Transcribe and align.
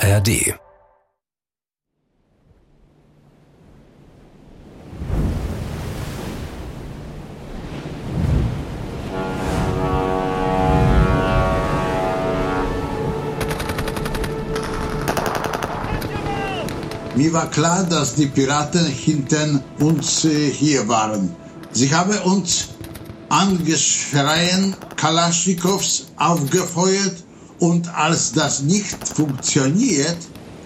ARD 0.00 0.28
Mir 17.16 17.32
war 17.32 17.50
klar, 17.50 17.82
dass 17.82 18.14
die 18.14 18.26
Piraten 18.26 18.86
hinter 18.86 19.60
uns 19.80 20.22
hier 20.22 20.86
waren. 20.86 21.34
Sie 21.72 21.92
haben 21.92 22.16
uns 22.20 22.68
angeschreien 23.30 24.76
Kalaschnikows 24.94 26.06
aufgefeuert 26.16 27.24
und 27.58 27.88
als 27.94 28.32
das 28.32 28.62
nicht 28.62 28.96
funktioniert, 29.08 30.18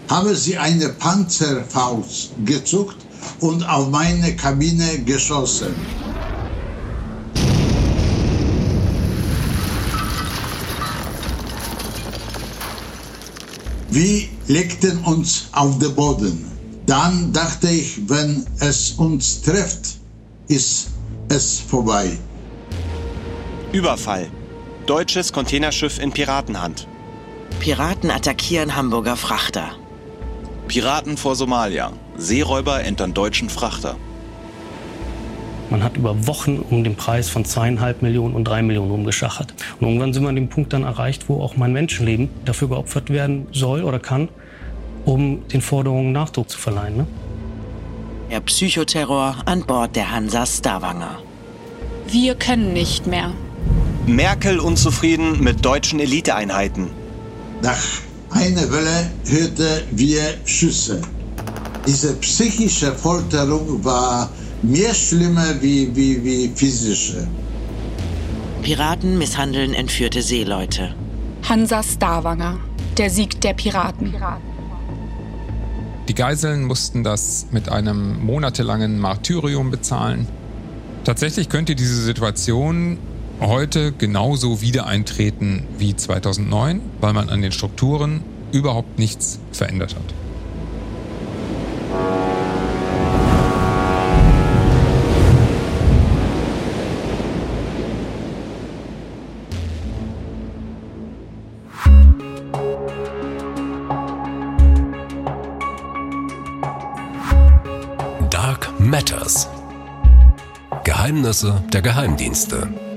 haben 0.09 0.35
sie 0.35 0.59
eine 0.59 0.89
Panzerfaust 0.91 2.33
gezuckt 2.45 2.97
und 3.41 3.63
auf 3.69 3.89
meine 3.91 4.37
Kabine 4.37 4.99
geschossen. 5.05 5.75
Wir 13.91 14.29
legten 14.49 14.99
uns 15.05 15.49
auf 15.53 15.79
den 15.79 15.95
Boden. 15.95 16.47
Dann 16.87 17.33
dachte 17.33 17.69
ich, 17.69 18.01
wenn 18.09 18.45
es 18.61 18.93
uns 18.93 19.43
trifft, 19.43 19.99
ist 20.49 20.89
es 21.29 21.61
vorbei. 21.61 22.19
Überfall. 23.73 24.29
Deutsches 24.87 25.33
Containerschiff 25.33 26.01
in 26.01 26.11
Piratenhand. 26.11 26.89
Piraten 27.61 28.11
attackieren 28.11 28.75
Hamburger 28.75 29.17
Frachter. 29.17 29.77
Piraten 30.67 31.17
vor 31.17 31.37
Somalia. 31.37 31.93
Seeräuber 32.17 32.83
entern 32.83 33.15
deutschen 33.15 33.49
Frachter. 33.49 33.95
Man 35.71 35.85
hat 35.85 35.97
über 35.97 36.27
Wochen 36.27 36.59
um 36.59 36.83
den 36.83 36.97
Preis 36.97 37.29
von 37.31 37.45
zweieinhalb 37.45 38.03
Millionen 38.03 38.35
und 38.35 38.43
drei 38.43 38.61
Millionen 38.63 38.91
rumgeschachert. 38.91 39.55
Und 39.79 39.87
irgendwann 39.87 40.13
sind 40.13 40.25
wir 40.25 40.31
an 40.31 40.35
dem 40.35 40.49
Punkt 40.49 40.73
dann 40.73 40.83
erreicht, 40.83 41.29
wo 41.29 41.41
auch 41.41 41.57
mein 41.57 41.73
Menschenleben 41.73 42.29
dafür 42.45 42.69
geopfert 42.69 43.09
werden 43.09 43.47
soll 43.53 43.85
oder 43.85 44.01
kann, 44.01 44.31
um 45.05 45.47
den 45.47 45.61
Forderungen 45.61 46.11
Nachdruck 46.11 46.51
zu 46.51 46.59
verleihen. 46.59 46.97
Ne? 46.97 47.07
Der 48.33 48.41
Psychoterror 48.41 49.37
an 49.45 49.65
Bord 49.65 49.95
der 49.95 50.11
Hansa 50.11 50.45
Stavanger. 50.45 51.21
Wir 52.09 52.35
können 52.35 52.73
nicht 52.73 53.07
mehr. 53.07 53.31
Merkel 54.07 54.59
unzufrieden 54.59 55.41
mit 55.43 55.65
deutschen 55.65 56.01
Eliteeinheiten. 56.01 56.89
Nach 57.63 57.79
einer 58.31 58.71
Welle 58.73 59.11
hörten 59.27 59.83
wir 59.93 60.23
Schüsse. 60.45 61.01
Diese 61.87 62.15
psychische 62.17 62.93
Folterung 62.93 63.85
war 63.85 64.29
mehr 64.63 64.93
schlimmer 64.93 65.55
wie, 65.61 65.95
wie, 65.95 66.25
wie 66.25 66.53
physische. 66.53 67.29
Piraten 68.63 69.19
misshandeln 69.19 69.73
entführte 69.73 70.23
Seeleute. 70.23 70.95
Hansa 71.49 71.83
Stavanger. 71.85 72.59
Der 72.99 73.09
Sieg 73.09 73.41
der 73.41 73.55
Piraten. 73.55 74.15
Die 76.09 76.15
Geiseln 76.15 76.65
mussten 76.65 77.05
das 77.05 77.47
mit 77.53 77.69
einem 77.69 78.25
monatelangen 78.25 78.99
Martyrium 78.99 79.71
bezahlen. 79.71 80.27
Tatsächlich 81.05 81.49
könnte 81.49 81.75
diese 81.75 82.03
Situation 82.03 82.99
heute 83.49 83.93
genauso 83.93 84.61
wieder 84.61 84.87
eintreten 84.87 85.67
wie 85.79 85.97
2009, 85.97 86.81
weil 87.01 87.13
man 87.13 87.29
an 87.29 87.43
den 87.43 87.53
Strukturen 87.53 88.23
überhaupt 88.53 88.99
nichts 88.99 89.41
verändert 89.53 89.97
hat. 89.97 90.03
Dark 108.31 108.69
Matters. 108.79 109.49
Geheimnisse 110.85 111.63
der 111.73 111.83
Geheimdienste. 111.83 112.92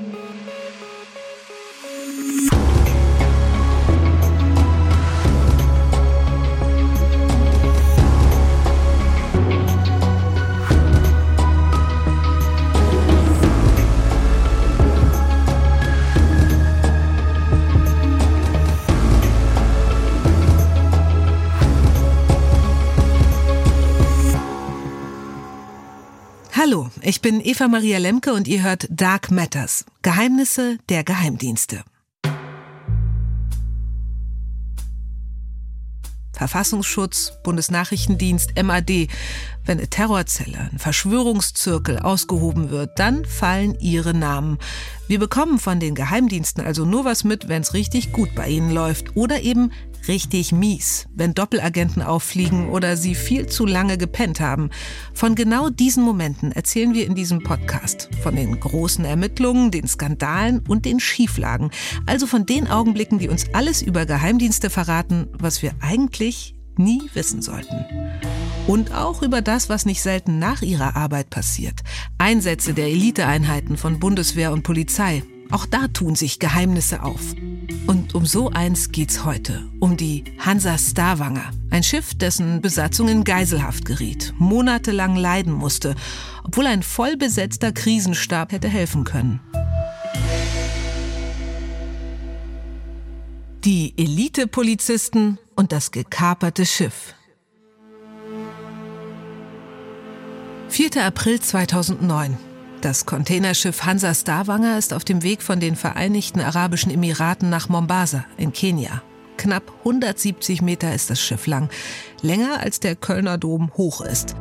Bin 27.25 27.41
Eva 27.41 27.67
Maria 27.67 27.97
Lemke 27.97 28.33
und 28.33 28.47
ihr 28.47 28.61
hört 28.61 28.85
Dark 28.91 29.31
Matters, 29.31 29.83
Geheimnisse 30.03 30.77
der 30.89 31.03
Geheimdienste. 31.03 31.83
Verfassungsschutz, 36.33 37.33
Bundesnachrichtendienst, 37.43 38.51
MAD. 38.61 39.07
Wenn 39.65 39.79
eine 39.79 39.87
Terrorzelle, 39.87 40.69
ein 40.71 40.77
Verschwörungszirkel 40.77 41.97
ausgehoben 41.97 42.69
wird, 42.69 42.99
dann 42.99 43.25
fallen 43.25 43.75
ihre 43.79 44.13
Namen. 44.13 44.59
Wir 45.07 45.17
bekommen 45.17 45.57
von 45.57 45.79
den 45.79 45.95
Geheimdiensten 45.95 46.63
also 46.63 46.85
nur 46.85 47.05
was 47.05 47.23
mit, 47.23 47.47
wenn 47.47 47.63
es 47.63 47.73
richtig 47.73 48.11
gut 48.11 48.35
bei 48.35 48.49
ihnen 48.49 48.69
läuft 48.69 49.15
oder 49.15 49.41
eben 49.41 49.71
richtig 50.07 50.51
mies, 50.51 51.07
wenn 51.13 51.33
Doppelagenten 51.33 52.01
auffliegen 52.01 52.69
oder 52.69 52.97
sie 52.97 53.15
viel 53.15 53.47
zu 53.47 53.65
lange 53.65 53.97
gepennt 53.97 54.39
haben. 54.39 54.69
Von 55.13 55.35
genau 55.35 55.69
diesen 55.69 56.03
Momenten 56.03 56.51
erzählen 56.51 56.93
wir 56.93 57.05
in 57.05 57.15
diesem 57.15 57.43
Podcast. 57.43 58.09
Von 58.21 58.35
den 58.35 58.59
großen 58.59 59.05
Ermittlungen, 59.05 59.71
den 59.71 59.87
Skandalen 59.87 60.59
und 60.67 60.85
den 60.85 60.99
Schieflagen. 60.99 61.71
Also 62.05 62.27
von 62.27 62.45
den 62.45 62.67
Augenblicken, 62.67 63.19
die 63.19 63.29
uns 63.29 63.45
alles 63.53 63.81
über 63.81 64.05
Geheimdienste 64.05 64.69
verraten, 64.69 65.27
was 65.33 65.61
wir 65.61 65.73
eigentlich 65.81 66.55
nie 66.77 67.01
wissen 67.13 67.41
sollten. 67.41 67.85
Und 68.67 68.93
auch 68.93 69.21
über 69.21 69.41
das, 69.41 69.69
was 69.69 69.85
nicht 69.85 70.01
selten 70.01 70.39
nach 70.39 70.61
ihrer 70.61 70.95
Arbeit 70.95 71.29
passiert. 71.29 71.81
Einsätze 72.17 72.73
der 72.73 72.87
Eliteeinheiten 72.87 73.77
von 73.77 73.99
Bundeswehr 73.99 74.51
und 74.51 74.63
Polizei. 74.63 75.23
Auch 75.51 75.65
da 75.65 75.87
tun 75.87 76.15
sich 76.15 76.39
Geheimnisse 76.39 77.03
auf. 77.03 77.21
Und 77.87 78.15
um 78.15 78.25
so 78.25 78.49
eins 78.49 78.91
geht's 78.91 79.25
heute. 79.25 79.69
Um 79.79 79.95
die 79.95 80.23
Hansa 80.39 80.77
Stavanger. 80.77 81.51
Ein 81.69 81.83
Schiff, 81.83 82.15
dessen 82.15 82.61
Besatzung 82.61 83.07
in 83.07 83.23
Geiselhaft 83.23 83.85
geriet, 83.85 84.33
monatelang 84.37 85.15
leiden 85.15 85.53
musste, 85.53 85.95
obwohl 86.43 86.67
ein 86.67 86.83
vollbesetzter 86.83 87.71
Krisenstab 87.71 88.51
hätte 88.51 88.67
helfen 88.67 89.03
können. 89.03 89.39
Die 93.63 93.93
Elite-Polizisten 93.97 95.39
und 95.55 95.71
das 95.71 95.91
gekaperte 95.91 96.65
Schiff. 96.65 97.15
4. 100.69 101.03
April 101.05 101.39
2009. 101.39 102.37
Das 102.85 103.07
Containerschiff 103.07 103.83
Hansa 103.83 104.13
Stavanger 104.13 104.77
ist 104.77 104.93
auf 104.93 105.03
dem 105.03 105.23
Weg 105.23 105.41
von 105.41 105.59
den 105.59 105.75
Vereinigten 105.75 106.39
Arabischen 106.39 106.91
Emiraten 106.91 107.49
nach 107.49 107.67
Mombasa 107.67 108.25
in 108.37 108.53
Kenia. 108.53 109.01
Knapp 109.37 109.73
170 109.79 110.61
Meter 110.61 110.93
ist 110.93 111.09
das 111.09 111.19
Schiff 111.19 111.47
lang, 111.47 111.71
länger 112.21 112.59
als 112.59 112.79
der 112.79 112.95
Kölner 112.95 113.39
Dom 113.39 113.71
hoch 113.73 114.01
ist. 114.01 114.35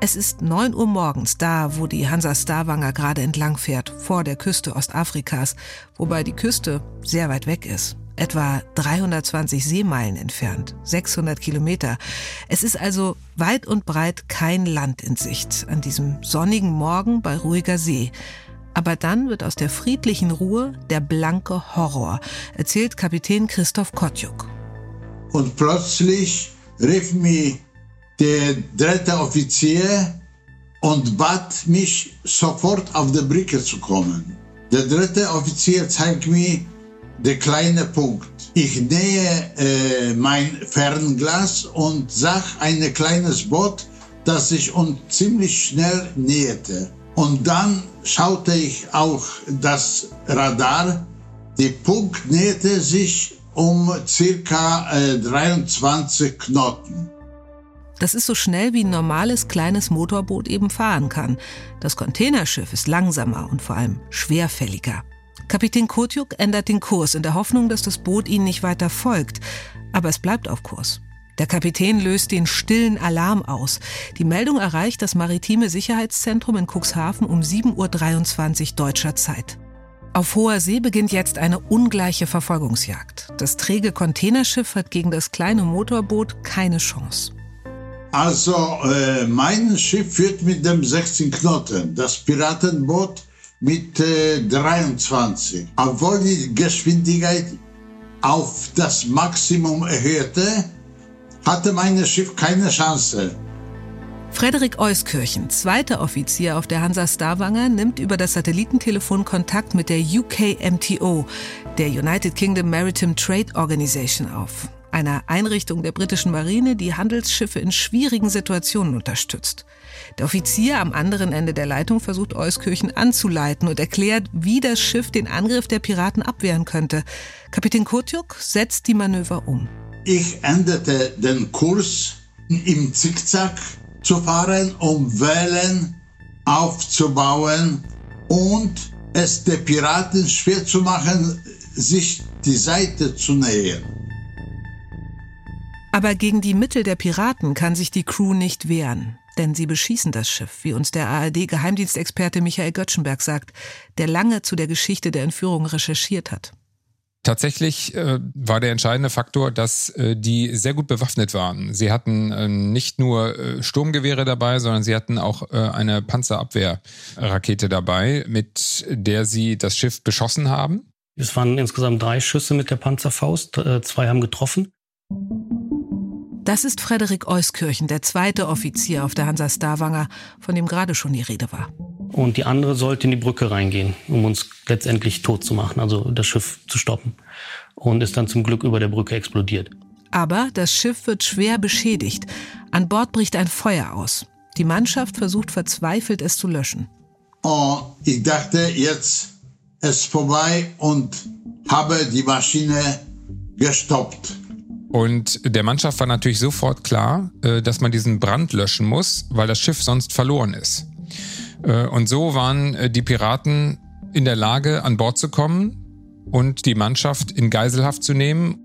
Es 0.00 0.16
ist 0.16 0.40
9 0.40 0.74
Uhr 0.74 0.86
morgens 0.86 1.36
da, 1.36 1.76
wo 1.76 1.86
die 1.86 2.08
Hansa 2.08 2.34
Stavanger 2.34 2.94
gerade 2.94 3.20
entlang 3.20 3.58
fährt, 3.58 3.90
vor 3.90 4.24
der 4.24 4.36
Küste 4.36 4.74
Ostafrikas, 4.74 5.54
wobei 5.98 6.24
die 6.24 6.32
Küste 6.32 6.80
sehr 7.02 7.28
weit 7.28 7.46
weg 7.46 7.66
ist 7.66 7.98
etwa 8.16 8.62
320 8.74 9.64
Seemeilen 9.64 10.16
entfernt, 10.16 10.74
600 10.84 11.40
Kilometer. 11.40 11.98
Es 12.48 12.62
ist 12.62 12.80
also 12.80 13.16
weit 13.36 13.66
und 13.66 13.86
breit 13.86 14.28
kein 14.28 14.66
Land 14.66 15.02
in 15.02 15.16
Sicht 15.16 15.66
an 15.68 15.80
diesem 15.80 16.22
sonnigen 16.22 16.70
Morgen 16.70 17.22
bei 17.22 17.36
ruhiger 17.36 17.78
See. 17.78 18.10
Aber 18.74 18.96
dann 18.96 19.28
wird 19.28 19.42
aus 19.42 19.54
der 19.54 19.70
friedlichen 19.70 20.30
Ruhe 20.30 20.72
der 20.90 21.00
blanke 21.00 21.76
Horror, 21.76 22.20
erzählt 22.54 22.96
Kapitän 22.96 23.46
Christoph 23.46 23.92
Kotjuk. 23.92 24.48
Und 25.32 25.56
plötzlich 25.56 26.52
rief 26.80 27.14
mich 27.14 27.58
der 28.18 28.56
dritte 28.76 29.18
Offizier 29.18 30.20
und 30.80 31.16
bat 31.16 31.66
mich 31.66 32.14
sofort 32.24 32.94
auf 32.94 33.12
die 33.12 33.22
Brücke 33.22 33.62
zu 33.62 33.78
kommen. 33.78 34.36
Der 34.72 34.82
dritte 34.82 35.30
Offizier 35.30 35.88
zeigt 35.88 36.26
mir 36.26 36.60
der 37.18 37.38
kleine 37.38 37.84
Punkt. 37.84 38.28
Ich 38.54 38.80
nähe 38.80 39.50
äh, 39.58 40.14
mein 40.14 40.50
Fernglas 40.66 41.66
und 41.66 42.10
sah 42.10 42.42
ein 42.60 42.92
kleines 42.94 43.48
Boot, 43.48 43.86
das 44.24 44.48
sich 44.48 44.74
uns 44.74 44.98
ziemlich 45.08 45.64
schnell 45.64 46.08
näherte. 46.16 46.90
Und 47.14 47.46
dann 47.46 47.82
schaute 48.02 48.54
ich 48.54 48.86
auch 48.92 49.24
das 49.60 50.08
Radar. 50.26 51.06
Der 51.58 51.70
Punkt 51.70 52.30
näherte 52.30 52.80
sich 52.80 53.38
um 53.54 53.90
circa 54.06 54.90
äh, 54.92 55.18
23 55.18 56.38
Knoten. 56.38 57.10
Das 57.98 58.14
ist 58.14 58.26
so 58.26 58.34
schnell 58.34 58.74
wie 58.74 58.84
ein 58.84 58.90
normales 58.90 59.48
kleines 59.48 59.88
Motorboot 59.90 60.48
eben 60.48 60.68
fahren 60.68 61.08
kann. 61.08 61.38
Das 61.80 61.96
Containerschiff 61.96 62.74
ist 62.74 62.88
langsamer 62.88 63.48
und 63.50 63.62
vor 63.62 63.76
allem 63.76 64.00
schwerfälliger. 64.10 65.02
Kapitän 65.48 65.86
Kotjuk 65.86 66.34
ändert 66.38 66.68
den 66.68 66.80
Kurs 66.80 67.14
in 67.14 67.22
der 67.22 67.34
Hoffnung, 67.34 67.68
dass 67.68 67.82
das 67.82 67.98
Boot 67.98 68.28
ihnen 68.28 68.44
nicht 68.44 68.62
weiter 68.62 68.90
folgt. 68.90 69.40
Aber 69.92 70.08
es 70.08 70.18
bleibt 70.18 70.48
auf 70.48 70.62
Kurs. 70.62 71.00
Der 71.38 71.46
Kapitän 71.46 72.00
löst 72.00 72.32
den 72.32 72.46
stillen 72.46 72.98
Alarm 72.98 73.42
aus. 73.42 73.78
Die 74.18 74.24
Meldung 74.24 74.58
erreicht 74.58 75.02
das 75.02 75.14
maritime 75.14 75.68
Sicherheitszentrum 75.68 76.56
in 76.56 76.66
Cuxhaven 76.66 77.26
um 77.26 77.40
7.23 77.40 78.70
Uhr 78.70 78.76
deutscher 78.76 79.14
Zeit. 79.14 79.58
Auf 80.14 80.34
hoher 80.34 80.60
See 80.60 80.80
beginnt 80.80 81.12
jetzt 81.12 81.36
eine 81.36 81.58
ungleiche 81.58 82.26
Verfolgungsjagd. 82.26 83.34
Das 83.36 83.58
träge 83.58 83.92
Containerschiff 83.92 84.74
hat 84.74 84.90
gegen 84.90 85.10
das 85.10 85.30
kleine 85.30 85.62
Motorboot 85.62 86.42
keine 86.42 86.78
Chance. 86.78 87.32
Also, 88.12 88.56
äh, 88.84 89.26
mein 89.26 89.76
Schiff 89.76 90.14
führt 90.14 90.42
mit 90.42 90.64
dem 90.64 90.82
16 90.82 91.30
Knoten, 91.30 91.94
das 91.94 92.16
Piratenboot 92.16 93.24
mit 93.60 93.98
äh, 94.00 94.42
23. 94.42 95.66
Obwohl 95.76 96.20
die 96.20 96.54
Geschwindigkeit 96.54 97.46
auf 98.20 98.70
das 98.74 99.06
Maximum 99.06 99.82
erhöhte, 99.86 100.64
hatte 101.44 101.72
mein 101.72 102.04
Schiff 102.04 102.34
keine 102.36 102.68
Chance. 102.68 103.34
Frederik 104.32 104.78
Euskirchen, 104.78 105.48
zweiter 105.48 106.02
Offizier 106.02 106.58
auf 106.58 106.66
der 106.66 106.82
Hansa 106.82 107.06
Stavanger, 107.06 107.70
nimmt 107.70 107.98
über 107.98 108.18
das 108.18 108.34
Satellitentelefon 108.34 109.24
Kontakt 109.24 109.74
mit 109.74 109.88
der 109.88 110.00
UKMTO, 110.00 111.24
der 111.78 111.88
United 111.88 112.34
Kingdom 112.34 112.68
Maritime 112.68 113.14
Trade 113.14 113.54
Organization, 113.54 114.30
auf. 114.30 114.68
Einer 114.96 115.24
Einrichtung 115.26 115.82
der 115.82 115.92
britischen 115.92 116.32
Marine, 116.32 116.74
die 116.74 116.94
Handelsschiffe 116.94 117.58
in 117.58 117.70
schwierigen 117.70 118.30
Situationen 118.30 118.94
unterstützt. 118.94 119.66
Der 120.16 120.24
Offizier 120.24 120.80
am 120.80 120.94
anderen 120.94 121.34
Ende 121.34 121.52
der 121.52 121.66
Leitung 121.66 122.00
versucht 122.00 122.32
Euskirchen 122.32 122.96
anzuleiten 122.96 123.68
und 123.68 123.78
erklärt, 123.78 124.30
wie 124.32 124.58
das 124.58 124.80
Schiff 124.80 125.10
den 125.10 125.28
Angriff 125.28 125.68
der 125.68 125.80
Piraten 125.80 126.22
abwehren 126.22 126.64
könnte. 126.64 127.04
Kapitän 127.50 127.84
Kotjuk 127.84 128.36
setzt 128.40 128.86
die 128.86 128.94
Manöver 128.94 129.46
um. 129.46 129.68
Ich 130.06 130.42
änderte 130.42 131.12
den 131.18 131.52
Kurs 131.52 132.14
im 132.48 132.94
Zickzack 132.94 133.60
zu 134.02 134.22
fahren, 134.22 134.74
um 134.78 135.20
Wellen 135.20 135.94
aufzubauen 136.46 137.84
und 138.28 138.72
es 139.12 139.44
den 139.44 139.62
Piraten 139.62 140.26
schwer 140.26 140.64
zu 140.64 140.80
machen, 140.80 141.38
sich 141.74 142.22
die 142.46 142.56
Seite 142.56 143.14
zu 143.14 143.34
nähern. 143.34 144.05
Aber 145.96 146.14
gegen 146.14 146.42
die 146.42 146.52
Mittel 146.52 146.82
der 146.82 146.94
Piraten 146.94 147.54
kann 147.54 147.74
sich 147.74 147.90
die 147.90 148.02
Crew 148.02 148.34
nicht 148.34 148.68
wehren, 148.68 149.18
denn 149.38 149.54
sie 149.54 149.64
beschießen 149.64 150.12
das 150.12 150.28
Schiff, 150.28 150.58
wie 150.62 150.74
uns 150.74 150.90
der 150.90 151.08
ARD-Geheimdienstexperte 151.08 152.42
Michael 152.42 152.72
Göttschenberg 152.72 153.22
sagt, 153.22 153.54
der 153.96 154.06
lange 154.06 154.42
zu 154.42 154.56
der 154.56 154.66
Geschichte 154.66 155.10
der 155.10 155.22
Entführung 155.22 155.64
recherchiert 155.64 156.32
hat. 156.32 156.52
Tatsächlich 157.22 157.94
äh, 157.94 158.18
war 158.34 158.60
der 158.60 158.72
entscheidende 158.72 159.08
Faktor, 159.08 159.50
dass 159.50 159.88
äh, 159.88 160.14
die 160.14 160.54
sehr 160.54 160.74
gut 160.74 160.86
bewaffnet 160.86 161.32
waren. 161.32 161.72
Sie 161.72 161.90
hatten 161.90 162.30
äh, 162.30 162.46
nicht 162.46 162.98
nur 162.98 163.38
äh, 163.38 163.62
Sturmgewehre 163.62 164.26
dabei, 164.26 164.58
sondern 164.58 164.82
sie 164.82 164.94
hatten 164.94 165.16
auch 165.16 165.50
äh, 165.50 165.56
eine 165.56 166.02
Panzerabwehrrakete 166.02 167.70
dabei, 167.70 168.26
mit 168.28 168.84
der 168.90 169.24
sie 169.24 169.56
das 169.56 169.78
Schiff 169.78 170.04
beschossen 170.04 170.50
haben. 170.50 170.90
Es 171.18 171.34
waren 171.36 171.56
insgesamt 171.56 172.02
drei 172.02 172.20
Schüsse 172.20 172.52
mit 172.52 172.70
der 172.70 172.76
Panzerfaust, 172.76 173.56
äh, 173.56 173.80
zwei 173.80 174.08
haben 174.08 174.20
getroffen. 174.20 174.70
Das 176.46 176.64
ist 176.64 176.80
Frederik 176.80 177.26
Euskirchen, 177.26 177.88
der 177.88 178.02
zweite 178.02 178.46
Offizier 178.46 179.04
auf 179.04 179.16
der 179.16 179.26
Hansa 179.26 179.48
Stavanger, 179.48 180.06
von 180.38 180.54
dem 180.54 180.66
gerade 180.66 180.94
schon 180.94 181.12
die 181.12 181.22
Rede 181.22 181.50
war. 181.50 181.70
Und 182.12 182.36
die 182.36 182.44
andere 182.44 182.76
sollte 182.76 183.08
in 183.08 183.10
die 183.10 183.16
Brücke 183.16 183.50
reingehen, 183.50 183.96
um 184.06 184.24
uns 184.24 184.48
letztendlich 184.68 185.22
tot 185.22 185.42
zu 185.42 185.54
machen, 185.54 185.80
also 185.80 186.08
das 186.08 186.24
Schiff 186.28 186.60
zu 186.68 186.78
stoppen. 186.78 187.14
Und 187.74 188.00
ist 188.00 188.16
dann 188.16 188.28
zum 188.28 188.44
Glück 188.44 188.62
über 188.62 188.78
der 188.78 188.86
Brücke 188.86 189.16
explodiert. 189.16 189.70
Aber 190.12 190.50
das 190.54 190.72
Schiff 190.72 191.08
wird 191.08 191.24
schwer 191.24 191.58
beschädigt. 191.58 192.26
An 192.70 192.88
Bord 192.88 193.10
bricht 193.10 193.34
ein 193.34 193.48
Feuer 193.48 193.94
aus. 193.94 194.26
Die 194.56 194.64
Mannschaft 194.64 195.16
versucht 195.16 195.50
verzweifelt, 195.50 196.22
es 196.22 196.36
zu 196.36 196.46
löschen. 196.46 196.88
Oh, 197.42 197.80
ich 198.04 198.22
dachte, 198.22 198.68
jetzt 198.72 199.30
ist 199.80 200.06
vorbei 200.06 200.70
und 200.78 201.10
habe 201.68 202.06
die 202.12 202.22
Maschine 202.22 203.00
gestoppt. 203.56 204.45
Und 204.96 205.40
der 205.44 205.62
Mannschaft 205.62 206.00
war 206.00 206.06
natürlich 206.06 206.38
sofort 206.38 206.82
klar, 206.82 207.30
äh, 207.42 207.60
dass 207.60 207.82
man 207.82 207.92
diesen 207.92 208.18
Brand 208.18 208.54
löschen 208.54 208.86
muss, 208.86 209.26
weil 209.28 209.46
das 209.46 209.58
Schiff 209.58 209.82
sonst 209.82 210.14
verloren 210.14 210.54
ist. 210.54 210.86
Äh, 211.64 211.86
und 211.88 212.08
so 212.08 212.34
waren 212.34 212.74
äh, 212.74 212.88
die 212.88 213.02
Piraten 213.02 213.76
in 214.14 214.24
der 214.24 214.36
Lage, 214.36 214.84
an 214.84 214.96
Bord 214.96 215.18
zu 215.18 215.28
kommen 215.28 216.24
und 216.30 216.64
die 216.64 216.74
Mannschaft 216.74 217.30
in 217.30 217.50
Geiselhaft 217.50 218.04
zu 218.04 218.14
nehmen. 218.14 218.56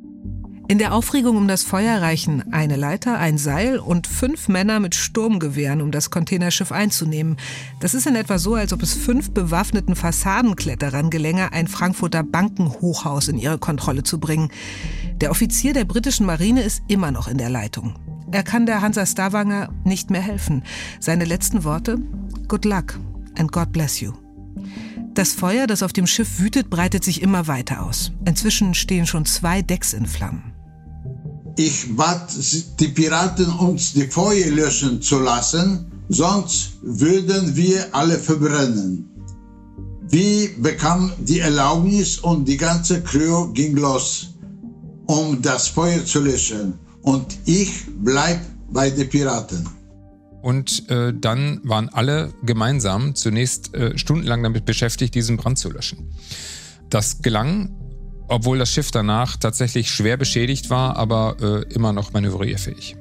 In 0.72 0.78
der 0.78 0.94
Aufregung 0.94 1.36
um 1.36 1.50
das 1.50 1.64
Feuer 1.64 2.02
reichen 2.02 2.54
eine 2.54 2.78
Leiter, 2.78 3.18
ein 3.18 3.38
Seil 3.38 3.78
und 3.78 4.08
fünf 4.08 4.48
Männer 4.48 4.80
mit 4.80 4.96
Sturmgewehren, 4.96 5.82
um 5.82 5.92
das 5.92 6.12
Containerschiff 6.12 6.72
einzunehmen. 6.72 7.36
Das 7.82 7.94
ist 7.94 8.08
in 8.08 8.16
etwa 8.16 8.40
so, 8.40 8.56
als 8.56 8.72
ob 8.72 8.82
es 8.82 8.94
fünf 8.94 9.32
bewaffneten 9.32 9.98
Fassadenkletterern 9.98 11.10
gelänge, 11.10 11.52
ein 11.52 11.68
Frankfurter 11.68 12.24
Bankenhochhaus 12.24 13.28
in 13.28 13.38
ihre 13.38 13.58
Kontrolle 13.58 14.04
zu 14.04 14.18
bringen. 14.18 14.50
Der 15.20 15.32
Offizier 15.32 15.74
der 15.74 15.84
britischen 15.84 16.26
Marine 16.26 16.64
ist 16.64 16.84
immer 16.88 17.12
noch 17.12 17.28
in 17.28 17.38
der 17.38 17.50
Leitung. 17.50 17.96
Er 18.32 18.44
kann 18.44 18.66
der 18.66 18.80
Hansa 18.80 19.06
Stavanger 19.06 19.74
nicht 19.84 20.10
mehr 20.10 20.22
helfen. 20.22 20.64
Seine 21.02 21.26
letzten 21.26 21.66
Worte? 21.66 21.98
Good 22.48 22.64
luck 22.64 22.98
and 23.38 23.52
God 23.52 23.74
bless 23.74 24.00
you. 24.00 24.14
Das 25.16 25.34
Feuer, 25.34 25.68
das 25.68 25.84
auf 25.84 25.92
dem 25.92 26.08
Schiff 26.08 26.40
wütet, 26.40 26.70
breitet 26.70 27.04
sich 27.04 27.22
immer 27.22 27.48
weiter 27.48 27.84
aus. 27.84 28.14
Inzwischen 28.24 28.74
stehen 28.74 29.06
schon 29.06 29.26
zwei 29.26 29.62
Decks 29.62 29.92
in 29.92 30.06
Flammen. 30.06 30.51
Ich 31.58 31.96
bat 31.96 32.34
die 32.80 32.88
Piraten, 32.88 33.48
uns 33.60 33.94
die 33.94 34.08
Feuer 34.08 34.50
löschen 34.52 35.02
zu 35.02 35.20
lassen, 35.20 35.92
sonst 36.10 36.72
würden 36.82 37.56
wir 37.56 37.94
alle 37.94 38.18
verbrennen. 38.18 39.10
Wir 40.10 40.50
bekamen 40.58 41.12
die 41.20 41.40
Erlaubnis 41.40 42.20
und 42.20 42.48
die 42.48 42.58
ganze 42.58 43.02
Crew 43.02 43.52
ging 43.54 43.78
los, 43.78 44.34
um 45.06 45.42
das 45.42 45.70
Feuer 45.70 46.04
zu 46.06 46.20
löschen. 46.22 46.74
Und 47.02 47.38
ich 47.46 47.86
bleib 48.02 48.42
bei 48.72 48.90
den 48.90 49.10
Piraten. 49.10 49.68
Und 50.42 50.90
äh, 50.90 51.14
dann 51.14 51.62
waren 51.64 51.90
alle 51.90 52.34
gemeinsam 52.44 53.16
zunächst 53.16 53.74
äh, 53.74 53.98
stundenlang 53.98 54.42
damit 54.44 54.66
beschäftigt, 54.66 55.14
diesen 55.14 55.38
Brand 55.38 55.60
zu 55.60 55.70
löschen. 55.70 56.12
Das 56.90 57.22
gelang, 57.22 57.81
obwohl 58.32 58.58
das 58.58 58.72
Schiff 58.72 58.92
danach 58.92 59.36
tatsächlich 59.36 59.92
schwer 59.92 60.16
beschädigt 60.16 60.70
war, 60.70 60.96
aber 60.96 61.36
äh, 61.42 61.74
immer 61.74 61.92
noch 61.92 62.14
manövrierfähig. 62.14 62.96